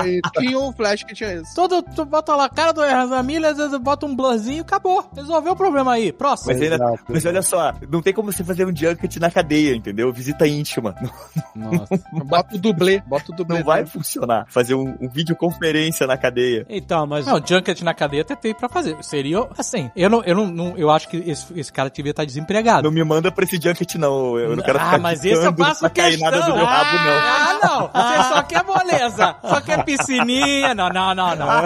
[0.00, 1.54] Aí, tinha um flash que tinha isso.
[1.54, 5.08] Todo, tu bota lá a cara do Ezra Miller, às vezes bota um blurzinho, acabou.
[5.14, 6.12] Resolveu o problema aí.
[6.12, 6.52] Próximo.
[6.52, 6.78] Mas, ainda,
[7.08, 10.12] mas olha só, não tem como você fazer um junket na cadeia, entendeu?
[10.12, 10.94] Visita íntima.
[11.54, 12.00] Nossa.
[12.12, 13.58] Bota o dublê, bota o dublê.
[13.58, 14.46] não vai funcionar.
[14.48, 16.64] Fazer um, um videoconferência na cadeia.
[16.68, 17.26] Então, mas.
[17.26, 18.96] Não, Junket na cadeia até tem pra fazer.
[19.02, 19.90] Seria assim.
[19.96, 22.84] Eu não, eu não, não- eu acho que esse, esse cara devia estar desempregado.
[22.84, 24.38] Não me manda pra esse junket, não.
[24.38, 26.30] Eu não quero ah, ficar mas esse eu faço pra cair questão.
[26.30, 27.16] nada do meu rabo, não.
[27.16, 28.02] Ah, não.
[28.02, 29.36] Você só quer moleza.
[29.42, 30.74] Só quer piscininha.
[30.74, 31.64] Não, não, não, não.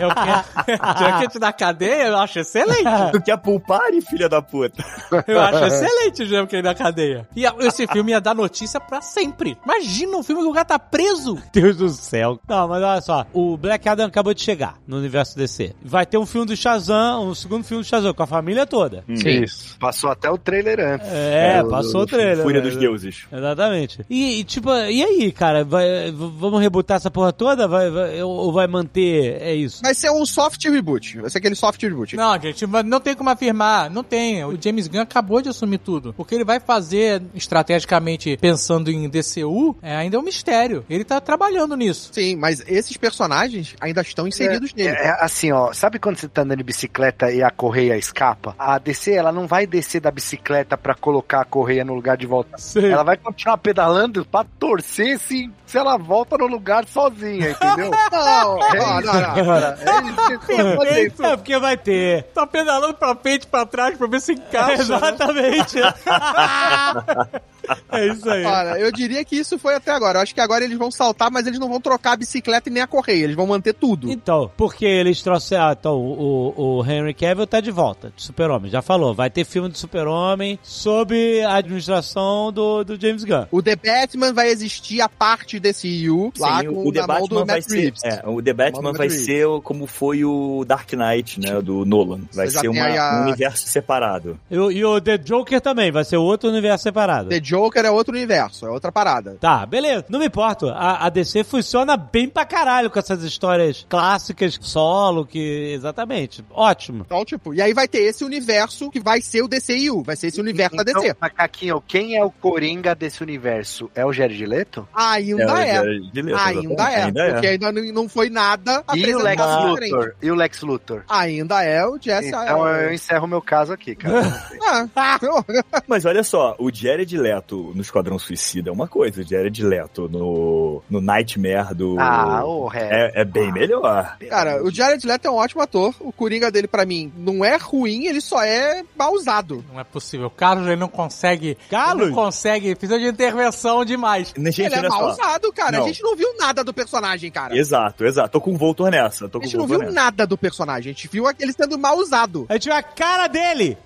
[0.00, 1.12] Eu quero...
[1.22, 2.84] Junket na cadeia eu acho excelente.
[3.12, 4.84] Tu quer pulpare, filha da puta?
[5.26, 7.28] Eu acho excelente o Junket na cadeia.
[7.36, 9.56] E esse filme ia dar notícia pra sempre.
[9.64, 11.38] Imagina um filme que o cara tá preso.
[11.52, 12.38] Deus do céu.
[12.48, 13.26] Não, mas olha só.
[13.32, 15.74] O Black Adam acabou de chegar no universo DC.
[15.82, 19.04] Vai ter um filme do Shazam, um segundo filme do Shazam, com a família toda.
[19.08, 19.78] Isso.
[19.78, 21.08] Passou até o trailer antes.
[21.10, 22.42] É, do- passou do o trailer.
[22.44, 22.68] Fúria né?
[22.68, 23.26] dos deuses.
[23.32, 24.04] Exatamente.
[24.08, 25.64] E, e, tipo, e aí, cara?
[25.64, 27.68] Vai- vamos rebutar essa porra toda?
[27.68, 29.40] Vai, vai- ou vai manter?
[29.40, 29.80] É isso?
[29.82, 31.18] Vai ser um soft reboot.
[31.20, 32.16] Vai ser aquele soft reboot.
[32.16, 33.90] Não, gente, mas não tem como afirmar.
[33.90, 34.44] Não tem.
[34.44, 36.14] O James Gunn acabou de assumir tudo.
[36.16, 40.84] O que ele vai fazer estrategicamente pensando em DCU é ainda é um mistério.
[40.88, 42.10] Ele tá trabalhando nisso.
[42.12, 44.88] Sim, mas esses personagens ainda estão inseridos nele.
[44.90, 48.54] É, é assim, ó, sabe quando você tá andando de bicicleta e a correia escapa?
[48.58, 52.26] A DC, ela não vai descer da bicicleta pra colocar a correia no lugar de
[52.26, 52.56] volta.
[52.76, 57.90] Ela vai continuar pedalando pra torcer se, se ela volta no lugar sozinha, entendeu?
[58.10, 60.82] Não, É não, não, não.
[60.82, 61.22] É isso.
[61.24, 62.24] É porque vai ter.
[62.34, 64.82] Tá pedalando pra frente e pra trás pra ver se encaixa.
[64.82, 65.78] Exatamente.
[67.90, 68.44] é isso aí.
[68.44, 70.18] Olha, eu diria que isso foi até agora.
[70.18, 72.72] Eu acho que agora eles vão saltar, mas eles não vão trocar a bicicleta e
[72.72, 73.24] nem a correia.
[73.24, 74.10] Eles vão manter tudo.
[74.10, 75.62] Então, porque eles trouxeram.
[75.64, 78.70] Ah, então, o, o Henry Cavill tá de volta, de Super-Homem.
[78.70, 83.46] Já falou, vai ter filme do Super-Homem sob a administração do, do James Gunn.
[83.50, 87.40] O The Batman vai existir a parte desse EU lá Sim, com o The Batman
[87.40, 89.24] do vai ser, é, o The Batman vai Reeves.
[89.24, 92.20] ser como foi o Dark Knight, né, do Nolan.
[92.32, 94.38] Vai Você ser uma- a- um universo separado.
[94.50, 97.28] E, o- e o The Joker também, vai ser outro universo separado.
[97.28, 99.36] The Joker é outro universo, é outra parada.
[99.40, 100.06] Tá, beleza.
[100.08, 100.68] Não me importo.
[100.68, 105.72] A, a DC funciona bem pra caralho com essas histórias clássicas, solo, que.
[105.74, 106.44] Exatamente.
[106.50, 107.02] Ótimo.
[107.06, 110.28] Então, tipo, e aí vai ter esse universo que vai ser o DCU, vai ser
[110.28, 110.98] esse universo da DC.
[110.98, 113.90] Então, Macaquinho, quem é o Coringa desse universo?
[113.94, 114.88] É o Jared Leto?
[114.94, 115.76] Ainda É, é.
[115.76, 117.32] é, de letra, Ainda é, Ainda é.
[117.32, 119.42] porque ainda não- foi nada E o Lex.
[119.64, 120.14] Luthor?
[120.22, 121.02] E o Lex Luthor?
[121.08, 124.22] Ainda é o Jesse Então eu encerro meu caso aqui, cara.
[124.96, 125.18] Ah,
[125.86, 130.08] Mas olha só, o Jared Leto no Esquadrão Suicida é uma coisa, o Jared Leto
[130.08, 131.96] no, no Nightmare do...
[131.98, 132.92] ah, o resto.
[132.92, 134.16] é, é bem melhor.
[134.28, 135.94] Cara, o Jared Leto é um ótimo ator.
[136.00, 139.64] O Coringa dele, pra mim, não é ruim, ele só é mal usado.
[139.72, 140.26] Não é possível.
[140.26, 141.56] O Carlos ele não consegue.
[141.70, 142.06] Carlos?
[142.06, 142.74] Ele não consegue.
[142.74, 144.32] Precisa de intervenção demais.
[144.36, 145.10] Gente, ele é mal só.
[145.12, 145.78] usado, cara.
[145.78, 145.84] Não.
[145.84, 147.56] A gente não viu nada do personagem, cara.
[147.56, 148.30] Exato, exato.
[148.30, 149.28] Tô com o Voltor nessa.
[149.28, 149.92] Tô A com o gente não viu nessa.
[149.92, 150.90] nada do personagem.
[150.90, 152.46] A gente viu ele sendo mal usado.
[152.48, 153.76] A gente viu a cara dele!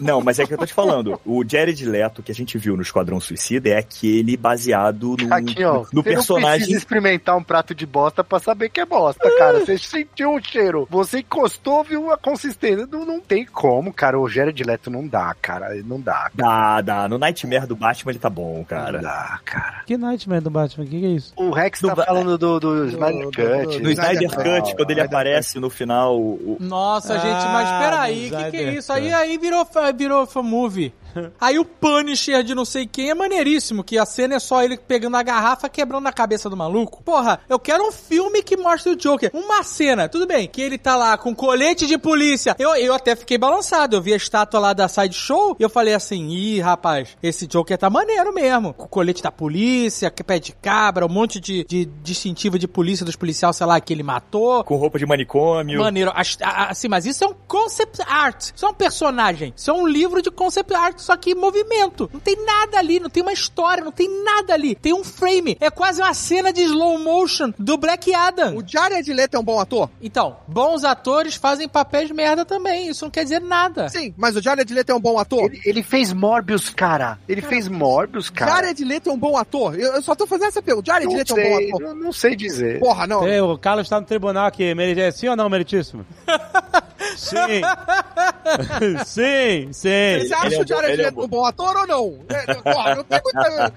[0.00, 1.20] Não, mas é que eu tô te falando.
[1.24, 5.64] O Jared Leto que a gente viu no Esquadrão Suicida é aquele baseado no, Aqui,
[5.64, 5.78] ó.
[5.78, 6.56] no você não personagem.
[6.58, 9.60] precisa experimentar um prato de bosta pra saber que é bosta, cara.
[9.60, 10.86] Você sentiu o cheiro.
[10.90, 12.86] Você encostou, viu a consistência.
[12.90, 14.18] Não, não tem como, cara.
[14.18, 15.74] O Jared Leto não dá, cara.
[15.84, 16.30] Não dá.
[16.34, 17.08] Dá, dá.
[17.08, 18.98] No Nightmare do Batman ele tá bom, Não cara.
[19.00, 19.82] dá, cara.
[19.86, 20.84] Que Nightmare do Batman?
[20.84, 21.32] O que, que é isso?
[21.36, 23.78] O Rex Do tá Ba- falando do, do Snyder do- Cut.
[23.78, 24.76] do- No Snyder Snyder Cut, Cut.
[24.76, 28.56] quando ele Snyder aparece no final, o- Nossa, Ah, gente, mas peraí, o que, que
[28.56, 28.92] é isso?
[28.92, 29.66] Aí, aí virou,
[29.96, 30.92] virou fan movie.
[31.40, 34.76] Aí o Punisher de não sei quem é maneiríssimo, que a cena é só ele
[34.76, 37.02] pegando a garrafa quebrando a cabeça do maluco.
[37.02, 39.30] Porra, eu quero um filme que mostre o Joker.
[39.32, 42.56] Uma cena, tudo bem, que ele tá lá com colete de polícia.
[42.58, 45.94] Eu, eu até fiquei balançado, eu vi a estátua lá da Sideshow e eu falei
[45.94, 48.72] assim, ih, rapaz, esse Joker tá maneiro mesmo.
[48.74, 52.66] Com o colete da polícia, que pé de cabra, um monte de, de distintivo de
[52.66, 54.64] polícia dos policiais, sei lá, que ele matou.
[54.64, 55.80] com roupa de manicômio.
[55.80, 56.12] Maneiro.
[56.14, 58.50] Assim, mas isso é um concept art.
[58.54, 59.52] Isso é um personagem.
[59.56, 62.10] Isso é um livro de concept art, só que movimento.
[62.12, 64.74] Não tem nada ali, não tem uma história, não tem nada ali.
[64.74, 65.56] Tem um frame.
[65.60, 68.56] É quase uma cena de slow motion do Black Adam.
[68.56, 69.88] O Jared Leto é um bom ator?
[70.02, 72.88] Então, bons atores fazem papéis merda também.
[72.88, 73.88] Isso não quer dizer nada.
[73.88, 75.44] Sim, mas o Jared Leto é um bom ator?
[75.44, 77.18] Ele, ele fez Morbius, cara.
[77.28, 78.50] Ele fez Morbius, cara.
[78.50, 79.78] Jared Leto é um bom ator?
[79.78, 80.86] Eu, eu só tô fazendo essa pergunta.
[80.90, 81.82] Jared não Leto é um bom sei, ator?
[81.82, 82.80] eu não sei dizer.
[82.80, 83.24] Porra, não.
[83.24, 84.74] É, o Carlos tá no tribunal aqui.
[84.74, 86.04] Mere- Sim ou não, meritíssimo?
[87.16, 87.62] Sim.
[89.04, 89.88] sim, sim.
[90.20, 92.18] Você acha Ele é o Jared ele é um bom ator ou não?
[92.28, 93.72] É, porra, não tem muita...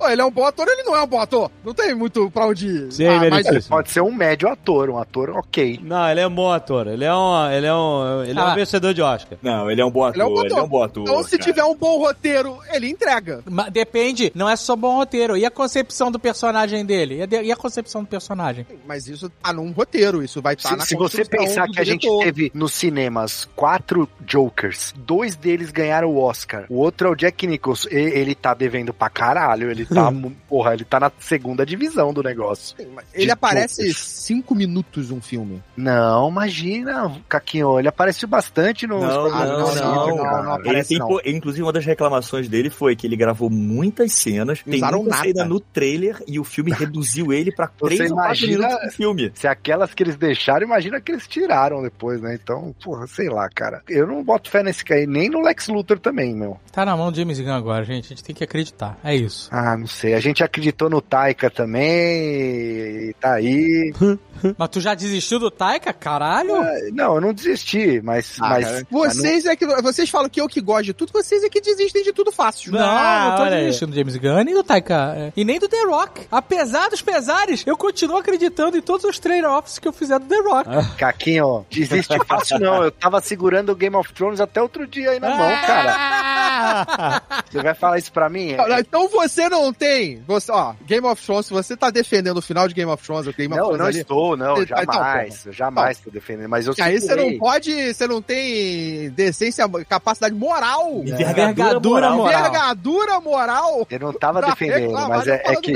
[0.10, 1.50] Ele é um bom ator, ele não é um bom ator.
[1.64, 2.92] Não tem muito pra onde ir.
[2.92, 3.68] Sim, Ah, mas merecido.
[3.68, 5.80] Pode ser um médio ator, um ator ok.
[5.82, 6.86] Não, ele é um bom ator.
[6.86, 8.54] Ele é um, ele é um, ele é um Ah.
[8.54, 9.38] vencedor de Oscar.
[9.42, 10.16] Não, ele é um bom ator.
[10.16, 10.64] ele é um bom Ele é ator.
[10.64, 11.02] um bom ator.
[11.02, 11.42] Então, se cara.
[11.44, 13.42] tiver um bom roteiro, ele entrega.
[13.48, 15.36] Ma- Depende, não é só bom roteiro.
[15.36, 17.16] E a concepção do personagem dele?
[17.16, 18.66] E a, de- e a concepção do personagem?
[18.86, 21.84] Mas isso tá num roteiro, isso vai estar Se, na se você pensar que a
[21.84, 26.49] gente teve nos cinemas quatro Jokers, dois deles ganharam o Oscar.
[26.68, 27.88] O outro é o Jack Nicholson.
[27.90, 29.70] E- Ele tá devendo pra caralho.
[29.70, 32.74] Ele tá, mu- porra, ele tá na segunda divisão do negócio.
[33.14, 35.62] Ele de aparece cinco minutos um filme.
[35.76, 37.78] Não, imagina, Caquinho.
[37.78, 39.00] Ele apareceu bastante no.
[39.00, 40.06] Não, Ah, não, não, não.
[40.06, 41.20] não, não, não Ele aparece, tem, não.
[41.24, 45.28] inclusive, uma das reclamações dele foi que ele gravou muitas cenas, tem Usaram muita nada.
[45.28, 48.86] cena no trailer e o filme reduziu ele pra Você 3 ou 4 imagina- minutos
[48.86, 49.32] do filme.
[49.34, 52.38] Se aquelas que eles deixaram, imagina que eles tiraram depois, né?
[52.40, 53.82] Então, porra, sei lá, cara.
[53.88, 56.58] Eu não boto fé nesse cara aí, nem no Lex Luthor também, meu.
[56.72, 58.06] Tá na mão do James Gunn agora, gente.
[58.06, 58.98] A gente tem que acreditar.
[59.04, 59.48] É isso.
[59.52, 60.14] Ah, não sei.
[60.14, 63.92] A gente acreditou no Taika também, e tá aí.
[64.56, 65.92] Mas tu já desistiu do Taika?
[65.92, 66.56] Caralho?
[66.56, 68.38] É, Não, eu não desisti, mas.
[68.40, 71.44] Ah, mas cara, vocês é que vocês falam que eu que gosto de tudo, vocês
[71.44, 72.72] é que desistem de tudo fácil.
[72.72, 75.12] Não, Ah, não tô desistindo do James Gunn nem do Taika.
[75.14, 76.22] é, E nem do The Rock.
[76.30, 80.38] Apesar dos pesares, eu continuo acreditando em todos os trade-offs que eu fizer do The
[80.40, 80.96] Rock.
[80.96, 82.82] Caquinho, desiste fácil não.
[82.84, 86.29] Eu tava segurando o Game of Thrones até outro dia aí na mão, cara.
[87.50, 88.52] Você vai falar isso pra mim?
[88.52, 90.22] É- Então você não tem.
[90.26, 93.26] Você, ó, Game of Thrones, se você tá defendendo o final de Game of Thrones,
[93.26, 95.46] o Game of Não, Thrones não ali, estou, não, Então, jamais.
[95.46, 100.34] eu jamais estou defendendo, mas eu aí você não pode, você não tem decência, capacidade
[100.34, 101.80] moral, Envergadura
[102.10, 102.26] moral.
[102.26, 103.86] envergadura moral.
[103.90, 105.72] Eu não tava defendendo, mas é, é que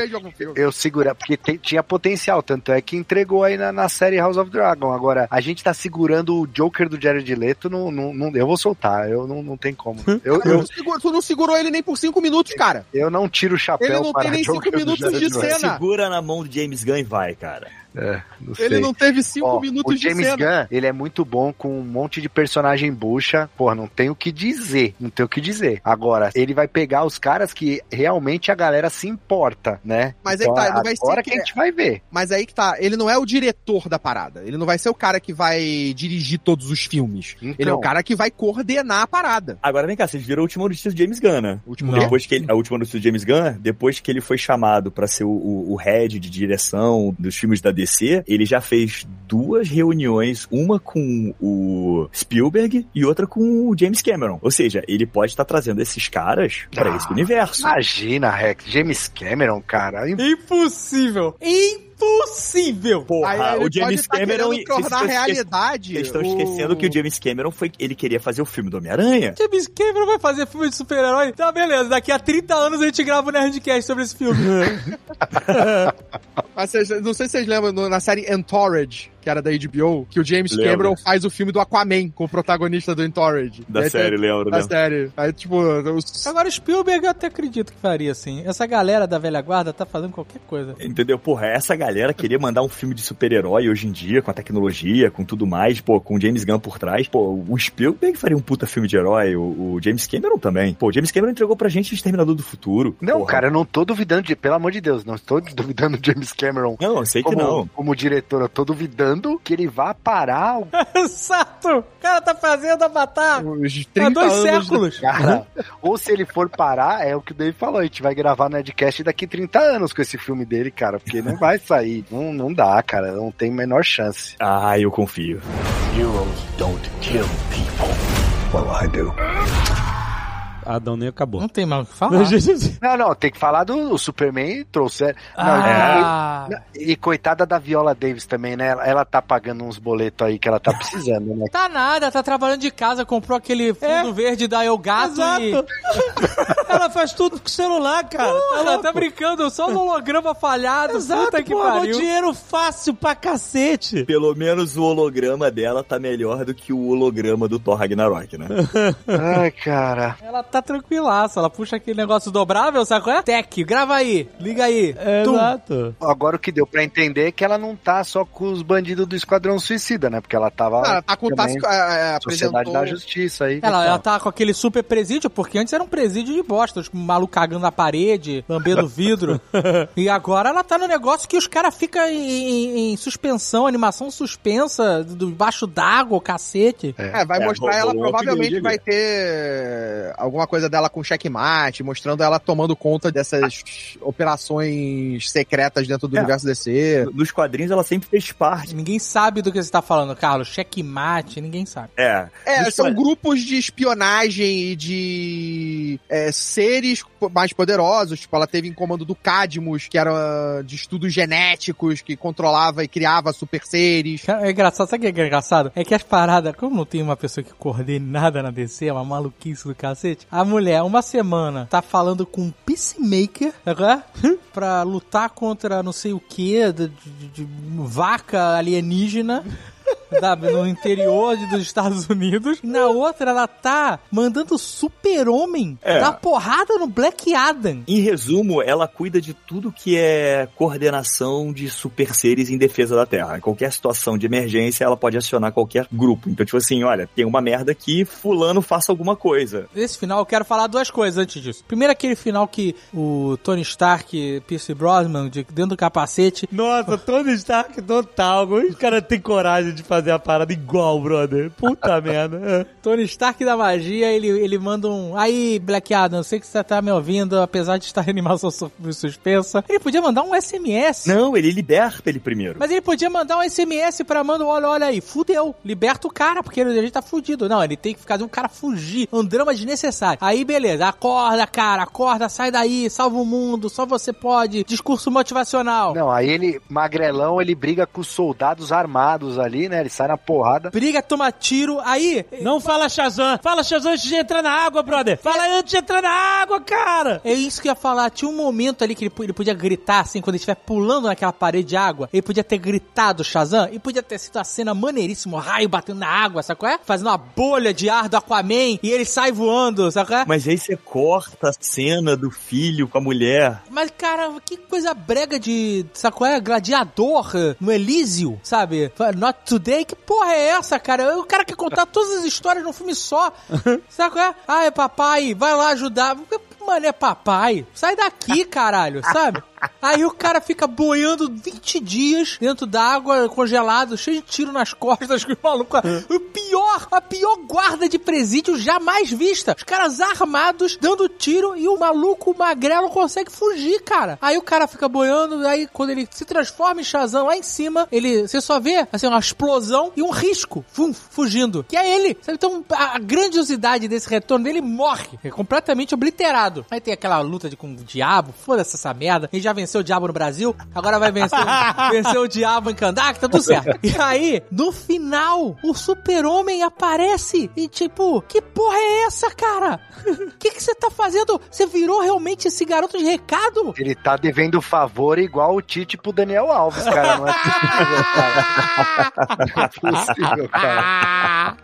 [0.57, 4.37] eu segurei, porque tem- tinha potencial, tanto é que entregou aí na, na série House
[4.37, 4.93] of Dragon.
[4.93, 8.57] Agora, a gente tá segurando o Joker do Jared Leto, não, não, não- eu vou
[8.57, 10.01] soltar, eu não, não tem como.
[10.25, 12.87] Eu, eu, não segurou- tu não segurou ele nem por cinco minutos, cara.
[12.93, 15.41] eu não tiro o chapéu Ele não para tem nem cinco minutos de Leto.
[15.41, 15.73] cena.
[15.75, 17.69] Segura na mão do James Gunn e vai, cara.
[17.97, 18.81] É, não Ele sei.
[18.81, 20.37] não teve cinco Ó, minutos o de James cena.
[20.37, 23.49] Gunn, ele é muito bom com um monte de personagem bucha.
[23.57, 24.95] Porra, não tem o que dizer.
[24.99, 25.81] Não tem o que dizer.
[25.85, 30.15] Agora, ele vai pegar os caras que realmente a galera se importa, né?
[30.25, 32.03] Mas aí tá, não vai ser agora que- que a gente vai ver.
[32.11, 34.43] Mas aí que tá, ele não é o diretor da parada.
[34.45, 37.37] Ele não vai ser o cara que vai dirigir todos os filmes.
[37.41, 39.59] Então, Ele é o cara que vai coordenar a parada.
[39.63, 41.61] Agora vem cá, vocês viram a última notícia do James Gunn, né?
[41.67, 41.93] Último?
[41.93, 45.07] Depois que ele, a última notícia do James Gunn, depois que ele foi chamado pra
[45.07, 47.84] ser o, o, o head de direção dos filmes da DC,
[48.27, 54.39] ele já fez duas reuniões, uma com o Spielberg e outra com o James Cameron.
[54.43, 57.63] Ou seja, ele pode estar trazendo esses caras pra Ah, esse universo.
[57.63, 58.65] Imagina, Rex.
[58.67, 60.09] James Cameron, cara.
[60.11, 61.35] Impossível!
[61.41, 61.84] Impossível!
[63.07, 64.51] Porra, Aí o James tá Cameron.
[64.65, 65.93] tornar esque- realidade.
[65.95, 67.71] Vocês estão o- esquecendo que o James Cameron foi.
[67.79, 69.35] Ele queria fazer o filme do Homem-Aranha.
[69.39, 71.33] James Cameron vai fazer filme de super-herói?
[71.33, 71.89] Tá, beleza.
[71.89, 74.35] Daqui a 30 anos a gente grava o Nerdcast sobre esse filme.
[76.57, 76.73] Mas
[77.03, 80.53] não sei se vocês lembram na série Entourage, que era da HBO, que o James
[80.53, 80.71] Lembro.
[80.71, 83.65] Cameron faz o filme do Aquaman com o protagonista do Entourage.
[83.67, 84.63] Da aí tem- série, lembro, Da né?
[84.65, 85.11] série.
[85.17, 86.27] Aí, tipo, os...
[86.27, 88.43] Agora, Spielberg eu até acredito que faria assim.
[88.45, 90.77] Essa galera da velha guarda tá fazendo qualquer coisa.
[90.79, 91.19] Entendeu?
[91.19, 95.11] Porra, essa galera queria mandar um filme de super-herói hoje em dia, com a tecnologia,
[95.11, 97.09] com tudo mais, pô, com o James Gunn por trás.
[97.09, 99.41] Pô, o Spielberg faria um puta filme de herói, o,
[99.75, 100.75] o James Cameron também.
[100.75, 102.95] Pô, o James Cameron entregou pra gente Exterminador do Futuro.
[103.01, 103.31] Não, Porra.
[103.31, 104.37] cara, eu não tô duvidando de.
[104.37, 106.77] Pelo amor de Deus, não estou duvidando do James Cameron.
[106.81, 107.67] Não, eu sei que Como, não.
[107.69, 111.79] como diretor, eu tô duvidando que ele vá parar o Exato!
[111.79, 114.99] O cara tá fazendo Avatar os há 30 dois anos séculos.
[115.01, 115.47] cara.
[115.83, 118.49] Ou se ele for parar, é o que o Dave falou, a gente vai gravar
[118.49, 122.05] no Nerdcast daqui 30 anos com esse filme dele, cara, porque não vai sair.
[122.11, 124.37] Não, não dá, cara, não tem a menor chance.
[124.41, 125.41] Ah, eu confio.
[125.97, 127.95] Heroes don't kill people.
[128.53, 129.74] Well, I do.
[130.65, 131.41] Adão nem acabou.
[131.41, 132.23] Não tem mais o que falar.
[132.83, 135.05] Não, não, tem que falar do Superman trouxe.
[135.05, 138.69] Não, Ah, e, e coitada da Viola Davis também, né?
[138.69, 141.47] Ela, ela tá pagando uns boletos aí que ela tá precisando, né?
[141.53, 145.51] tá nada, tá trabalhando de casa, comprou aquele fundo verde da El Gato e...
[145.51, 145.67] Exato.
[146.69, 148.33] Ela faz tudo com o celular, cara.
[148.33, 150.97] Tá Ela tá brincando, só no holograma falhado.
[150.97, 151.97] Exato, puta que pô, pariu.
[151.97, 154.05] dinheiro fácil pra cacete.
[154.05, 158.47] Pelo menos o holograma dela tá melhor do que o holograma do Thor Ragnarok, né?
[159.07, 160.17] Ai, cara.
[160.21, 161.41] Ela tá tranquilaça.
[161.41, 163.23] Ela puxa aquele negócio dobrável, sabe qual é?
[163.23, 164.95] Tech, grava aí, liga aí.
[165.25, 165.35] Tum.
[165.35, 165.97] Exato.
[166.01, 169.07] Agora o que deu pra entender é que ela não tá só com os bandidos
[169.07, 170.21] do Esquadrão Suicida, né?
[170.21, 170.83] Porque ela tava.
[170.85, 172.73] Ah, ela tá com também, tasco, é, é, Sociedade apresentou...
[172.73, 173.61] da Justiça aí.
[173.63, 176.97] Ela, ela tá com aquele super presídio, porque antes era um presídio de bosta, tipo,
[176.97, 179.41] um maluco cagando na parede, lambendo vidro.
[179.97, 184.11] e agora ela tá no negócio que os caras ficam em, em- em suspensão, animação
[184.11, 186.95] suspensa, do- debaixo d'água, o cacete.
[186.99, 192.39] É, vai É, mostrar ela, provavelmente vai ter alguma coisa dela com checkmate, mostrando ela
[192.39, 193.63] tomando conta dessas
[194.01, 196.21] operações secretas dentro do É.
[196.21, 197.07] universo DC.
[197.15, 198.75] Nos quadrinhos ela sempre fez parte.
[198.75, 200.49] Ninguém sabe do que você tá falando, Carlos.
[200.49, 201.89] Checkmate, ninguém sabe.
[201.97, 202.29] É.
[202.47, 207.03] É, Nos são quad- grupos de espionagem e de é, seres
[207.33, 208.21] mais poderosos.
[208.21, 212.89] Tipo, ela teve em comando do Cadmus, que era de estudos genéticos, que controlava e
[212.89, 214.29] criava super seres.
[214.29, 215.73] É engraçado, sabe o que é engraçado?
[215.75, 218.93] É que as paradas, como não tem uma pessoa que coordene nada na DC, é
[218.93, 220.27] uma maluquice do cacete.
[220.37, 224.03] A mulher, uma semana, tá falando com um peacemaker, agora,
[224.53, 227.49] pra lutar contra não sei o que, de, de- de
[227.79, 229.45] vaca alienígena.
[230.21, 232.59] sabe, no interior dos Estados Unidos.
[232.63, 236.01] Na outra, ela tá mandando super-homem É.
[236.01, 237.83] dar porrada no Black Adam.
[237.87, 243.07] Em resumo, ela cuida de tudo que é coordenação de super seres em defesa da
[243.07, 243.39] Terra.
[243.39, 246.29] Em qualquer situação de emergência, ela pode acionar qualquer grupo.
[246.29, 249.67] Então, tipo assim, olha, tem uma merda aqui, fulano faça alguma coisa.
[249.75, 251.65] Nesse final eu quero falar duas coisas antes disso.
[251.67, 257.33] Primeiro aquele final que o Tony Stark, Pierce Brosnan, de dentro do capacete, Nossa, Tony
[257.35, 258.47] Stark total.
[258.49, 261.51] Os caras têm coragem de fazer a parada igual, brother.
[261.51, 262.67] Puta merda.
[262.83, 265.17] Tony Stark da magia, ele, ele manda um.
[265.17, 268.51] Aí, Black Adam, eu sei que você tá me ouvindo, apesar de estar em animação
[268.51, 269.65] su- suspensa.
[269.69, 271.07] Ele podia mandar um SMS.
[271.07, 272.57] Não, ele liberta ele primeiro.
[272.59, 276.43] Mas ele podia mandar um SMS pra Amanda, olha, olha aí, fudeu, liberta o cara,
[276.43, 277.49] porque ele, ele tá fudido.
[277.49, 280.19] Não, ele tem que fazer um cara fugir, um drama desnecessário.
[280.21, 285.95] Aí, beleza, acorda, cara, acorda, sai daí, salva o mundo, só você pode, discurso motivacional.
[285.95, 289.84] Não, aí ele, magrelão, ele briga com os soldados armados ali, né?
[289.85, 290.71] Ele sai na porrada.
[290.71, 292.25] Briga, toma tiro, aí...
[292.41, 293.39] Não fala Shazam.
[293.43, 295.19] Fala Shazam antes de entrar na água, brother.
[295.19, 297.21] Fala antes de entrar na água, cara.
[297.25, 298.11] É isso que eu ia falar.
[298.11, 301.33] Tinha um momento ali que ele, ele podia gritar, assim, quando ele estiver pulando naquela
[301.33, 302.09] parede de água.
[302.13, 306.09] Ele podia ter gritado Shazam e podia ter sido a cena maneiríssima, raio batendo na
[306.09, 306.79] água, sabe qual é?
[306.83, 310.25] Fazendo uma bolha de ar do Aquaman e ele sai voando, sabe qual é?
[310.27, 313.63] Mas aí você corta a cena do filho com a mulher.
[313.71, 316.41] Mas, cara, que coisa brega de, sabe qual é?
[316.41, 318.93] Gladiador no Elísio, sabe?
[319.17, 321.17] Not Today, que porra é essa, cara?
[321.17, 323.33] O cara quer contar todas as histórias num filme só.
[323.89, 324.35] sabe qual é?
[324.47, 326.15] Ah, é papai, vai lá ajudar.
[326.67, 327.67] Mano, é papai.
[327.75, 329.43] Sai daqui, caralho, sabe?
[329.81, 335.25] Aí o cara fica boiando 20 dias dentro d'água, congelado, cheio de tiro nas costas,
[335.25, 335.77] que o maluco.
[336.09, 339.55] O pior, a pior guarda de presídio jamais vista.
[339.57, 344.19] Os caras armados, dando tiro, e o maluco o magrelo consegue fugir, cara.
[344.21, 347.89] Aí o cara fica boiando, aí quando ele se transforma em Shazam lá em cima,
[347.91, 348.27] ele.
[348.27, 351.65] Você só vê, assim, uma explosão e um risco, fum, fugindo.
[351.69, 352.17] Que é ele.
[352.21, 352.37] Sabe?
[352.37, 355.19] Então a, a grandiosidade desse retorno dele morre.
[355.23, 356.67] É completamente obliterado.
[356.71, 359.29] Aí tem aquela luta de, com o diabo, foda-se essa merda.
[359.33, 361.39] Ele já venceu o diabo no Brasil, agora vai vencer,
[361.91, 363.79] vencer o diabo em Kandak, tá tudo certo.
[363.83, 369.81] E aí, no final, o super-homem aparece e tipo, que porra é essa, cara?
[370.07, 371.41] O que que você tá fazendo?
[371.51, 373.73] Você virou realmente esse garoto de recado?
[373.77, 377.19] Ele tá devendo favor igual o Tite pro Daniel Alves, cara.
[377.19, 378.55] Não é possível, cara.
[379.55, 381.57] Não é possível, cara.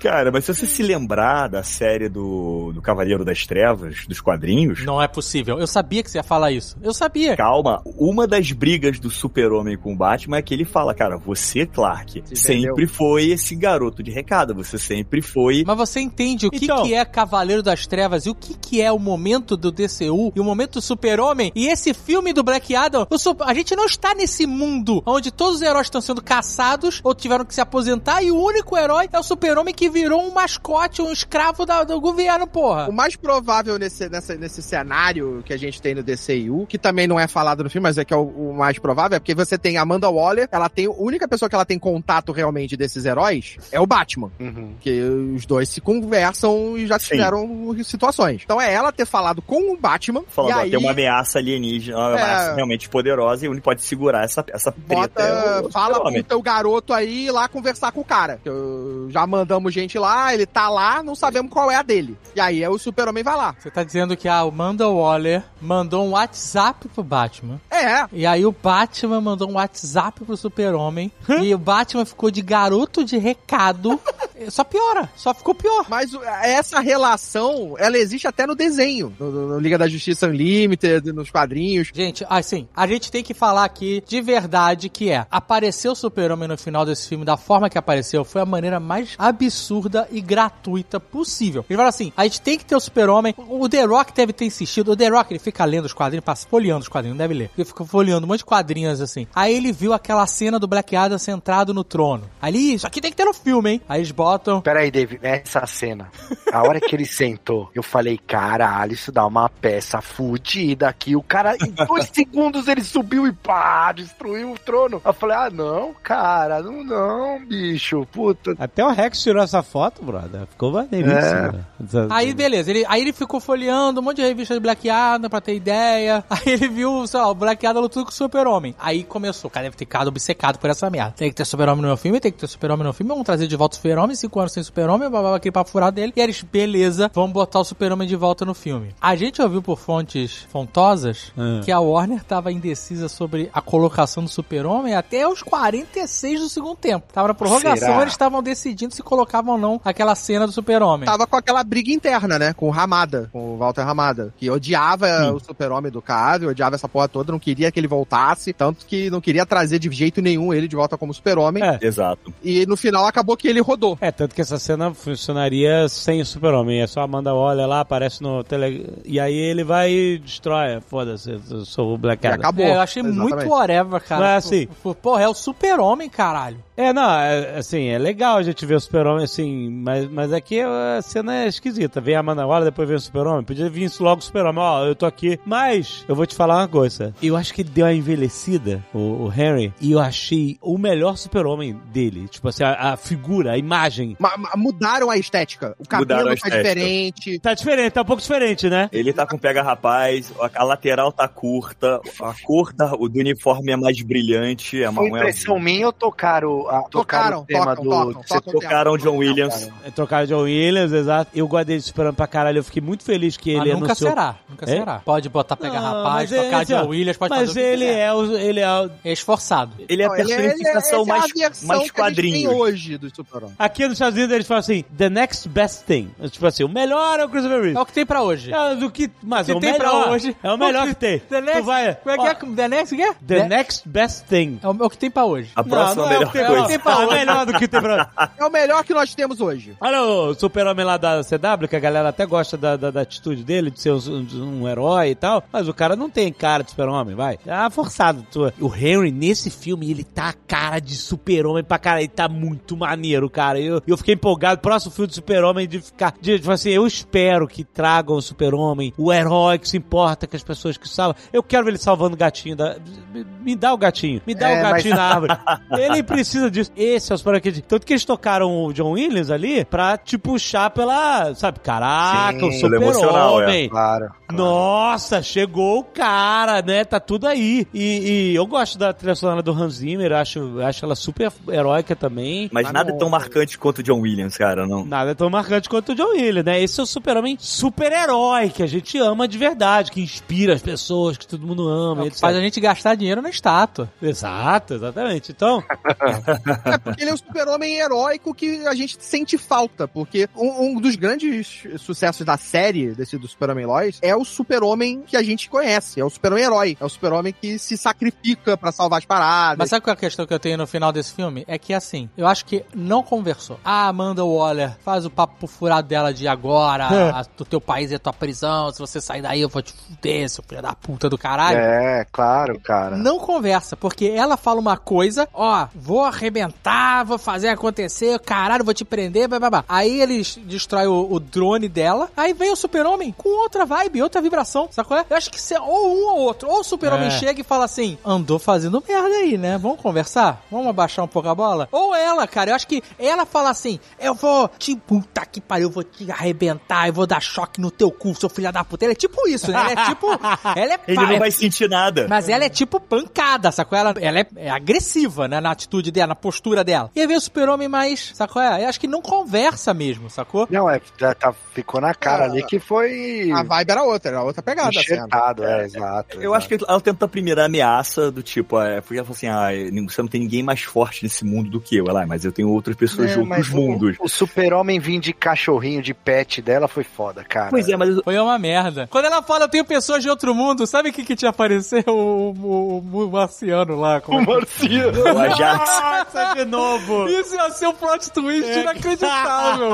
[0.00, 4.84] Cara, mas se você se lembrar da série do, do Cavaleiro das Trevas, dos quadrinhos,
[4.84, 5.58] Não é possível.
[5.58, 6.76] Eu sabia que você ia falar isso.
[6.82, 7.36] Eu sabia.
[7.36, 11.66] calma, uma das brigas do super-homem com o Batman é que ele fala, cara, você,
[11.66, 12.88] Clark, Se sempre vendeu.
[12.88, 15.64] foi esse garoto de recado, você sempre foi...
[15.66, 16.82] Mas você entende o que, Então.
[16.84, 20.40] que é Cavaleiro das Trevas e o que, que é o momento do DCU e
[20.40, 23.06] o momento do Super-Homem e esse filme do Black Adam.
[23.10, 27.00] o su- a gente não está nesse mundo onde todos os heróis estão sendo caçados
[27.04, 30.32] ou tiveram que se aposentar e o único herói é o Super-Homem que virou um
[30.32, 32.88] mascote, um escravo da- do governo, porra.
[32.88, 37.06] O mais provável nesse, nessa- nesse cenário que a gente tem no DCU, que também
[37.06, 39.34] não é falado no filme, mas é que é o, o mais provável, é porque
[39.34, 42.76] você tem a Amanda Waller, ela tem, a única pessoa que ela tem contato realmente
[42.76, 44.30] desses heróis é o Batman.
[44.38, 44.74] Uhum.
[44.80, 47.10] Que os dois se conversam e já Sim.
[47.16, 48.42] tiveram situações.
[48.44, 51.38] Então é ela ter falado com o Batman, Falando, e ó, aí tem uma ameaça
[51.38, 52.22] alienígena, uma É.
[52.22, 56.00] ameaça realmente poderosa e o único pode segurar essa, essa bota, treta é o fala
[56.02, 58.40] pro teu garoto aí ir lá conversar com o cara.
[58.44, 62.16] Eu- já mandamos gente lá, ele tá lá, não sabemos qual é a dele.
[62.34, 63.54] E aí é o super-homem vai lá.
[63.58, 67.60] Você tá dizendo que a Amanda Waller mandou um WhatsApp pro Batman.
[67.70, 71.10] É, E aí o Batman mandou um WhatsApp pro Super-Homem.
[71.42, 74.00] e o Batman ficou de garoto de recado.
[74.50, 75.84] só piora, só ficou pior.
[75.88, 80.26] Mas o- essa relação, ela existe até no desenho, no, no- no Liga da Justiça
[80.26, 81.90] Unlimited, nos quadrinhos.
[81.94, 86.48] Gente, assim, a gente tem que falar aqui de verdade que é, apareceu o super-homem
[86.48, 89.69] no final desse filme da forma que apareceu, foi a maneira mais absurda
[90.10, 91.64] e gratuita possível.
[91.68, 94.44] Ele fala assim, a gente tem que ter o super-homem, o The Rock deve ter
[94.44, 97.34] insistido, o The Rock ele fica lendo os quadrinhos, passa folheando os quadrinhos, não deve
[97.34, 99.26] ler, ele fica folheando um monte de quadrinhos assim.
[99.34, 102.28] Aí ele viu aquela cena do Black Adam sentado no trono.
[102.40, 103.80] Ali, isso aqui tem que ter no filme, hein?
[103.88, 104.60] Aí eles botam...
[104.60, 106.10] Pera aí, David, essa cena.
[106.52, 111.14] A hora que ele sentou, eu falei, caralho, isso dá uma peça fudida aqui.
[111.16, 115.00] O cara, em dois segundos, ele subiu e pá, destruiu o trono.
[115.04, 118.54] Eu falei, ah, não, cara, não, não, bicho, puta.
[118.58, 120.46] Até o Rex tirou essa foto, brother.
[120.46, 121.14] Ficou maneiríssimo.
[121.16, 121.52] É.
[121.52, 121.64] né?
[121.84, 125.28] Essa- Aí, beleza, ele, aí ele ficou folheando um monte de revista de Black Adam
[125.30, 126.24] pra ter ideia.
[126.30, 128.74] Aí ele viu, sei lá, o Black Adam lutando com o Super-Homem.
[128.78, 131.14] Aí começou, o cara deve ter ficado obcecado por essa merda.
[131.16, 133.46] Tem que ter Super-Homem no meu filme, tem que ter Super-Homem no filme, vamos trazer
[133.46, 136.12] de volta o Super-Homem, cinco anos sem Super-Homem, babá, aquele papo furado dele.
[136.16, 138.94] E eles, beleza, vamos botar o Super-Homem de volta no filme.
[139.00, 141.60] A gente ouviu por fontes fontosas Ah.
[141.64, 146.76] que a Warner tava indecisa sobre a colocação do Super-Homem até os 46 do segundo
[146.76, 147.06] tempo.
[147.12, 148.00] Tava na prorrogação, Será?
[148.02, 151.06] eles estavam decidindo se colocavam ou não aquela cena do Super-Homem.
[151.06, 152.52] Tava com aquela briga interna, né?
[152.52, 156.88] Com o Ramada, com o Walter Ramada, que odiava o super-homem do Cavill, odiava essa
[156.88, 160.52] porra toda, não queria que ele voltasse, tanto que não queria trazer de jeito nenhum
[160.52, 161.62] ele de volta como super-homem.
[161.62, 161.78] É.
[161.80, 162.32] Exato.
[162.42, 163.98] E no final acabou que ele rodou.
[164.00, 166.80] É, tanto que essa cena funcionaria sem o super-homem.
[166.80, 168.88] É só a Amanda olha lá, aparece no tele...
[169.04, 170.80] E aí ele vai e destrói.
[170.80, 172.40] Foda-se, eu sou o Black E Adam.
[172.40, 172.64] acabou.
[172.64, 173.34] É, eu achei Exatamente.
[173.34, 174.20] muito whatever, cara.
[174.20, 174.68] Não é assim?
[175.02, 176.58] Porra, é o super-homem, caralho.
[176.80, 180.60] É, não, é, assim, é legal a gente ver o super-homem assim, mas, mas aqui
[180.60, 182.00] a cena é esquisita.
[182.00, 183.44] Vem a Amanda Waller, depois vem o super-homem.
[183.44, 185.38] Podia vir logo o super-homem, ó, eu tô aqui.
[185.44, 187.14] Mas, eu vou te falar uma coisa.
[187.22, 191.16] Eu acho que ele deu uma envelhecida, o, o Henry, e eu achei o melhor
[191.18, 192.28] super-homem dele.
[192.28, 194.16] Tipo assim, a, a figura, a imagem.
[194.18, 195.74] Ma- ma- mudaram a estética.
[195.78, 196.62] O Mudaram cabelo a tá estética.
[196.62, 197.38] diferente.
[197.40, 198.88] Tá diferente, tá um pouco diferente, né?
[198.90, 203.18] Ele tá com pega rapaz, a, a lateral tá curta, a cor da, o do
[203.18, 207.44] uniforme é mais brilhante, é uma Foi impressão minha ou tocaram, a, tocaram Tocaram, o
[207.46, 207.90] tema tocam, do...
[207.90, 208.60] tocam, Você tocam o tema.
[208.62, 209.70] tocaram John Williams.
[209.84, 211.30] É trocar John Williams, exato.
[211.34, 212.58] Eu guardei de superando pra caralho.
[212.58, 214.10] Eu fiquei muito feliz que Mas ele nunca anunciou.
[214.10, 214.68] será, nunca É?
[214.68, 214.98] será.
[215.04, 217.68] Pode botar pegar Não, rapaz, mas tocar John ó, Williams, pode Mas fazer o que
[217.68, 219.72] ele é, o, ele é o- É esforçado.
[219.88, 222.54] Ele é a Não, ele- ele- personificação essa é a mais, mais que a quadrinhos.
[222.54, 223.54] hoje do super-homem.
[223.58, 226.10] Aqui nos Estados Unidos eles falam assim, the next best thing.
[226.30, 227.76] Tipo assim, o melhor é o Christopher Reeve.
[227.76, 228.52] É o que tem pra hoje.
[228.52, 230.02] É do que, mas que é o tem melhor.
[230.04, 230.36] pra hoje.
[230.42, 231.18] É o melhor que tem.
[231.20, 232.34] The next, tu vai, como é que é?
[232.56, 233.12] The next, o quê?
[233.26, 234.58] The next best thing.
[234.62, 235.50] É o, é o que tem pra hoje.
[235.54, 236.59] A próxima é o melhor que coisa.
[236.60, 236.68] Não.
[236.68, 237.14] Tem pra Não, hoje.
[237.14, 238.10] é melhor do que tem pra...
[238.38, 239.76] É o melhor que nós temos hoje.
[239.80, 243.42] Olha o super-homem lá da CW, que a galera até gosta da, da, da atitude
[243.44, 244.26] dele, de ser um,
[244.62, 247.38] um herói e tal, mas o cara não tem cara de super-homem, vai.
[247.46, 248.24] É forçado.
[248.30, 248.52] Tu.
[248.60, 252.76] O Henry, nesse filme, ele tá a cara de super-homem pra caralho, ele tá muito
[252.76, 253.58] maneiro, cara.
[253.60, 257.46] Eu, eu fiquei empolgado, próximo filme de super-homem, de ficar, de, tipo assim, eu espero
[257.46, 261.16] que tragam o super-homem, o herói que se importa com as pessoas que salvam.
[261.32, 262.76] Eu quero ver ele salvando o gatinho da...
[263.12, 265.32] Me, me dá o gatinho, me dá É, o mas- gatinho na árvore.
[265.72, 266.70] Ele precisa disso.
[266.76, 267.60] Esse é o super-herói que...
[267.62, 272.64] Tanto que eles tocaram o John Williams ali pra te puxar pela, sabe, caraca, Sim,
[272.64, 273.68] o emocional, super-homem.
[273.68, 274.10] Claro.
[274.32, 276.84] Nossa, chegou o cara, né?
[276.84, 277.66] Tá tudo aí.
[277.74, 281.96] E, e eu gosto da trilha sonora do Hans Zimmer, acho, acho ela super heróica
[281.96, 282.48] também.
[282.52, 284.84] Mas Mas nada não- tão marcante quanto o John Williams, cara, não.
[284.84, 286.62] Nada tão marcante quanto o John Williams, né?
[286.62, 291.16] Esse é o super-homem super-herói que a gente ama de verdade, que inspira as pessoas,
[291.16, 292.20] que todo mundo ama, etc.
[292.20, 293.90] Faz a gente gastar dinheiro na estátua.
[294.00, 295.32] Exato, exatamente.
[295.32, 295.62] Então,
[296.64, 299.86] É porque ele é um super-homem heróico que a gente sente falta.
[299.88, 305.02] Porque um, um dos grandes sucessos da série, desse do Super-Homem Lois, é o super-homem
[305.06, 306.00] que a gente conhece.
[306.00, 306.76] É o super-homem herói.
[306.80, 309.58] É o super-homem que se sacrifica pra salvar as paradas.
[309.58, 311.44] Mas sabe qual é a questão que eu tenho no final desse filme?
[311.46, 313.58] É que assim, eu acho que não conversou.
[313.64, 317.10] A Amanda Waller faz o papo furado dela de agora, É.
[317.10, 320.28] a- o teu país é tua prisão, se você sair daí eu vou te fuder,
[320.28, 321.58] seu filho da puta do caralho.
[321.58, 322.96] É, claro, cara.
[322.96, 328.74] Não conversa, porque ela fala uma coisa, ó, vou arrebentar, vou fazer acontecer, caralho, vou
[328.74, 329.64] te prender, babá.
[329.68, 334.20] Aí eles destroem o, o drone dela, aí vem o super-homem com outra vibe, outra
[334.20, 335.04] vibração, sacou?
[335.08, 337.10] Eu acho que se, ou um ou outro, ou o super-homem É.
[337.10, 339.58] chega e fala assim, andou fazendo merda aí, né?
[339.58, 340.42] Vamos conversar?
[340.50, 341.68] Vamos abaixar um pouco a bola?
[341.72, 345.68] Ou ela, cara, eu acho que ela fala assim, eu vou te, puta que pariu,
[345.68, 348.84] eu vou te arrebentar, eu vou dar choque no teu cu, seu filho da puta.
[348.84, 349.60] Ela é tipo isso, né?
[349.60, 350.06] Ela é tipo,
[350.56, 352.06] ela é Ele não vai sentir nada.
[352.08, 353.76] mas ela é tipo pancada, sacou?
[353.78, 355.40] Ela, ela é, é agressiva, né?
[355.40, 356.90] Na atitude dela, Na postura dela.
[356.96, 358.42] E aí vem o super-homem mais, sacou?
[358.42, 360.48] É, acho que não conversa mesmo, sacou?
[360.50, 364.10] Não, é, já tá, ficou na cara É, ali que foi A vibe era outra,
[364.10, 364.70] era outra pegada.
[364.70, 366.20] enxertado, é, exato.
[366.20, 369.28] Eu acho que ela tenta a primeira ameaça do tipo, é, porque ela fala assim,
[369.28, 369.50] ah,
[369.88, 371.84] você não tem ninguém mais forte nesse mundo do que eu.
[371.88, 373.96] Ela, "Ah, mas eu tenho outras pessoas É, de outros mundos.
[374.00, 377.50] O, o super-homem vir de cachorrinho de pet dela foi foda, cara.
[377.50, 378.88] Pois é, mas Foi uma merda.
[378.90, 381.84] Quando ela fala, eu tenho pessoas de outro mundo, sabe o que que te apareceu?
[382.00, 384.00] O, o, o marciano lá.
[384.00, 384.18] Como...
[384.18, 385.02] o Marciano.
[385.14, 385.70] o Ajax.
[386.00, 387.08] Nossa, de novo.
[387.08, 389.70] Isso ia ser um plot twist inacreditável.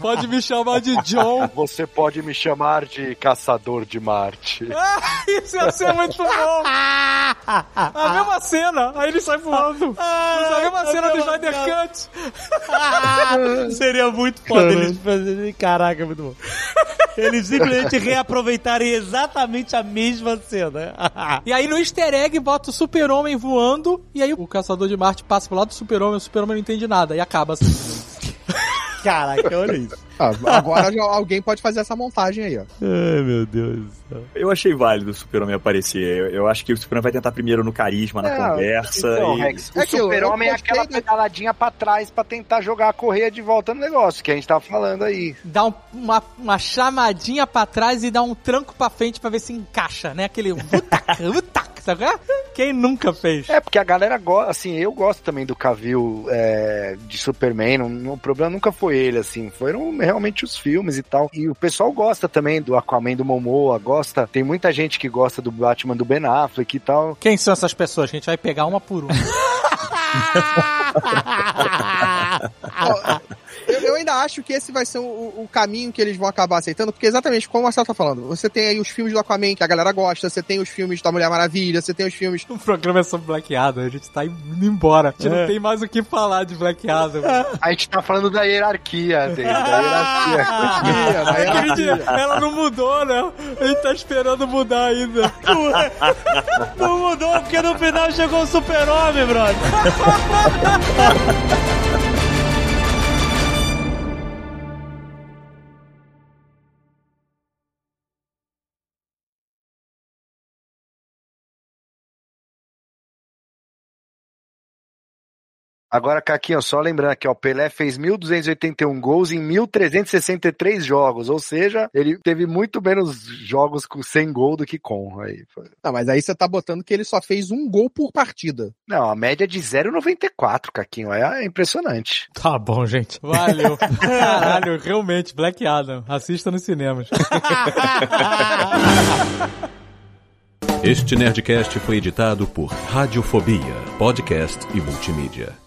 [0.00, 1.48] Pode me chamar de John.
[1.54, 4.68] Você pode me chamar de caçador de Marte.
[5.28, 6.62] Isso ia ser muito bom.
[6.66, 9.94] A mesma cena, aí ele sai voando.
[9.98, 12.08] a mesma cena do Snyder Cut.
[13.74, 15.52] Seria muito foda eles fazerem.
[15.52, 16.34] Caraca, muito bom.
[17.16, 20.94] Eles simplesmente reaproveitarem exatamente a mesma cena.
[21.46, 25.22] E aí no easter egg bota o super-homem voando, e aí o caçador de Marte
[25.22, 27.66] passa pro lado do super-homem, o super-homem não entende nada, e acaba assim.
[29.02, 30.04] Caraca, olha isso.
[30.16, 32.62] Ah, agora já alguém pode fazer essa montagem aí, ó.
[32.80, 34.22] Ai, meu Deus do céu.
[34.32, 36.00] Eu achei válido o Super-Homem aparecer.
[36.00, 39.08] Eu, eu acho que o Super-Homem vai tentar primeiro no carisma, na Não, conversa.
[39.08, 39.40] então, e...
[39.40, 43.28] Rex, o É super-homem é aquela da- pedaladinha pra trás pra tentar jogar a correia
[43.28, 45.34] de volta no negócio, que a gente tava falando aí.
[45.42, 49.40] Dá um- uma, uma chamadinha pra trás e dá um tranco pra frente pra ver
[49.40, 50.26] se encaixa, né?
[50.26, 50.50] Aquele
[51.84, 52.04] sabe?
[52.54, 53.48] Quem nunca fez?
[53.48, 58.14] É, porque a galera gosta, assim, eu gosto também do Cavill é, de Superman, não-
[58.14, 61.28] o problema nunca foi ele, assim, foram realmente os filmes e tal.
[61.32, 65.42] E o pessoal gosta também do Aquaman do Momoa, gosta, tem muita gente que gosta
[65.42, 67.16] do Batman do Ben Affleck e tal.
[67.20, 68.10] Quem são essas pessoas?
[68.10, 69.14] A gente vai pegar uma por uma.
[74.04, 77.06] Ainda acho que esse vai ser o, o caminho que eles vão acabar aceitando, porque
[77.06, 79.66] exatamente como o Marcelo tá falando, você tem aí os filmes do Aquaman que a
[79.66, 82.44] galera gosta, você tem os filmes da Mulher Maravilha, você tem os filmes.
[82.54, 85.08] O programa é sobre Black Adam, a gente tá indo embora.
[85.18, 87.22] A gente não tem mais o que falar de Black Adam.
[87.60, 91.24] A gente tá falando da hierarquia dele, da hierarquia.
[91.24, 92.04] da hierarquia.
[92.06, 93.32] Ela não mudou, né?
[93.60, 95.32] A gente tá esperando mudar ainda.
[96.76, 99.56] Não mudou porque no final chegou o super-homem, brother.
[115.94, 121.38] Agora, Caquinho, só lembrando aqui, ó, o Pelé fez 1.281 gols em 1.363 jogos, ou
[121.38, 125.20] seja, ele teve muito menos jogos com 100 gol do que com.
[125.20, 125.44] Aí.
[125.84, 128.72] Não, mas aí você tá botando que ele só fez um gol por partida.
[128.88, 132.28] Não, a média é de 0,94, Caquinho, é impressionante.
[132.34, 133.20] Tá bom, gente.
[133.22, 133.76] Valeu.
[134.00, 136.02] Caralho, realmente, Black Adam.
[136.08, 137.08] Assista nos cinemas.
[140.82, 145.63] Este Nerdcast foi editado por Radiofobia, podcast e multimídia.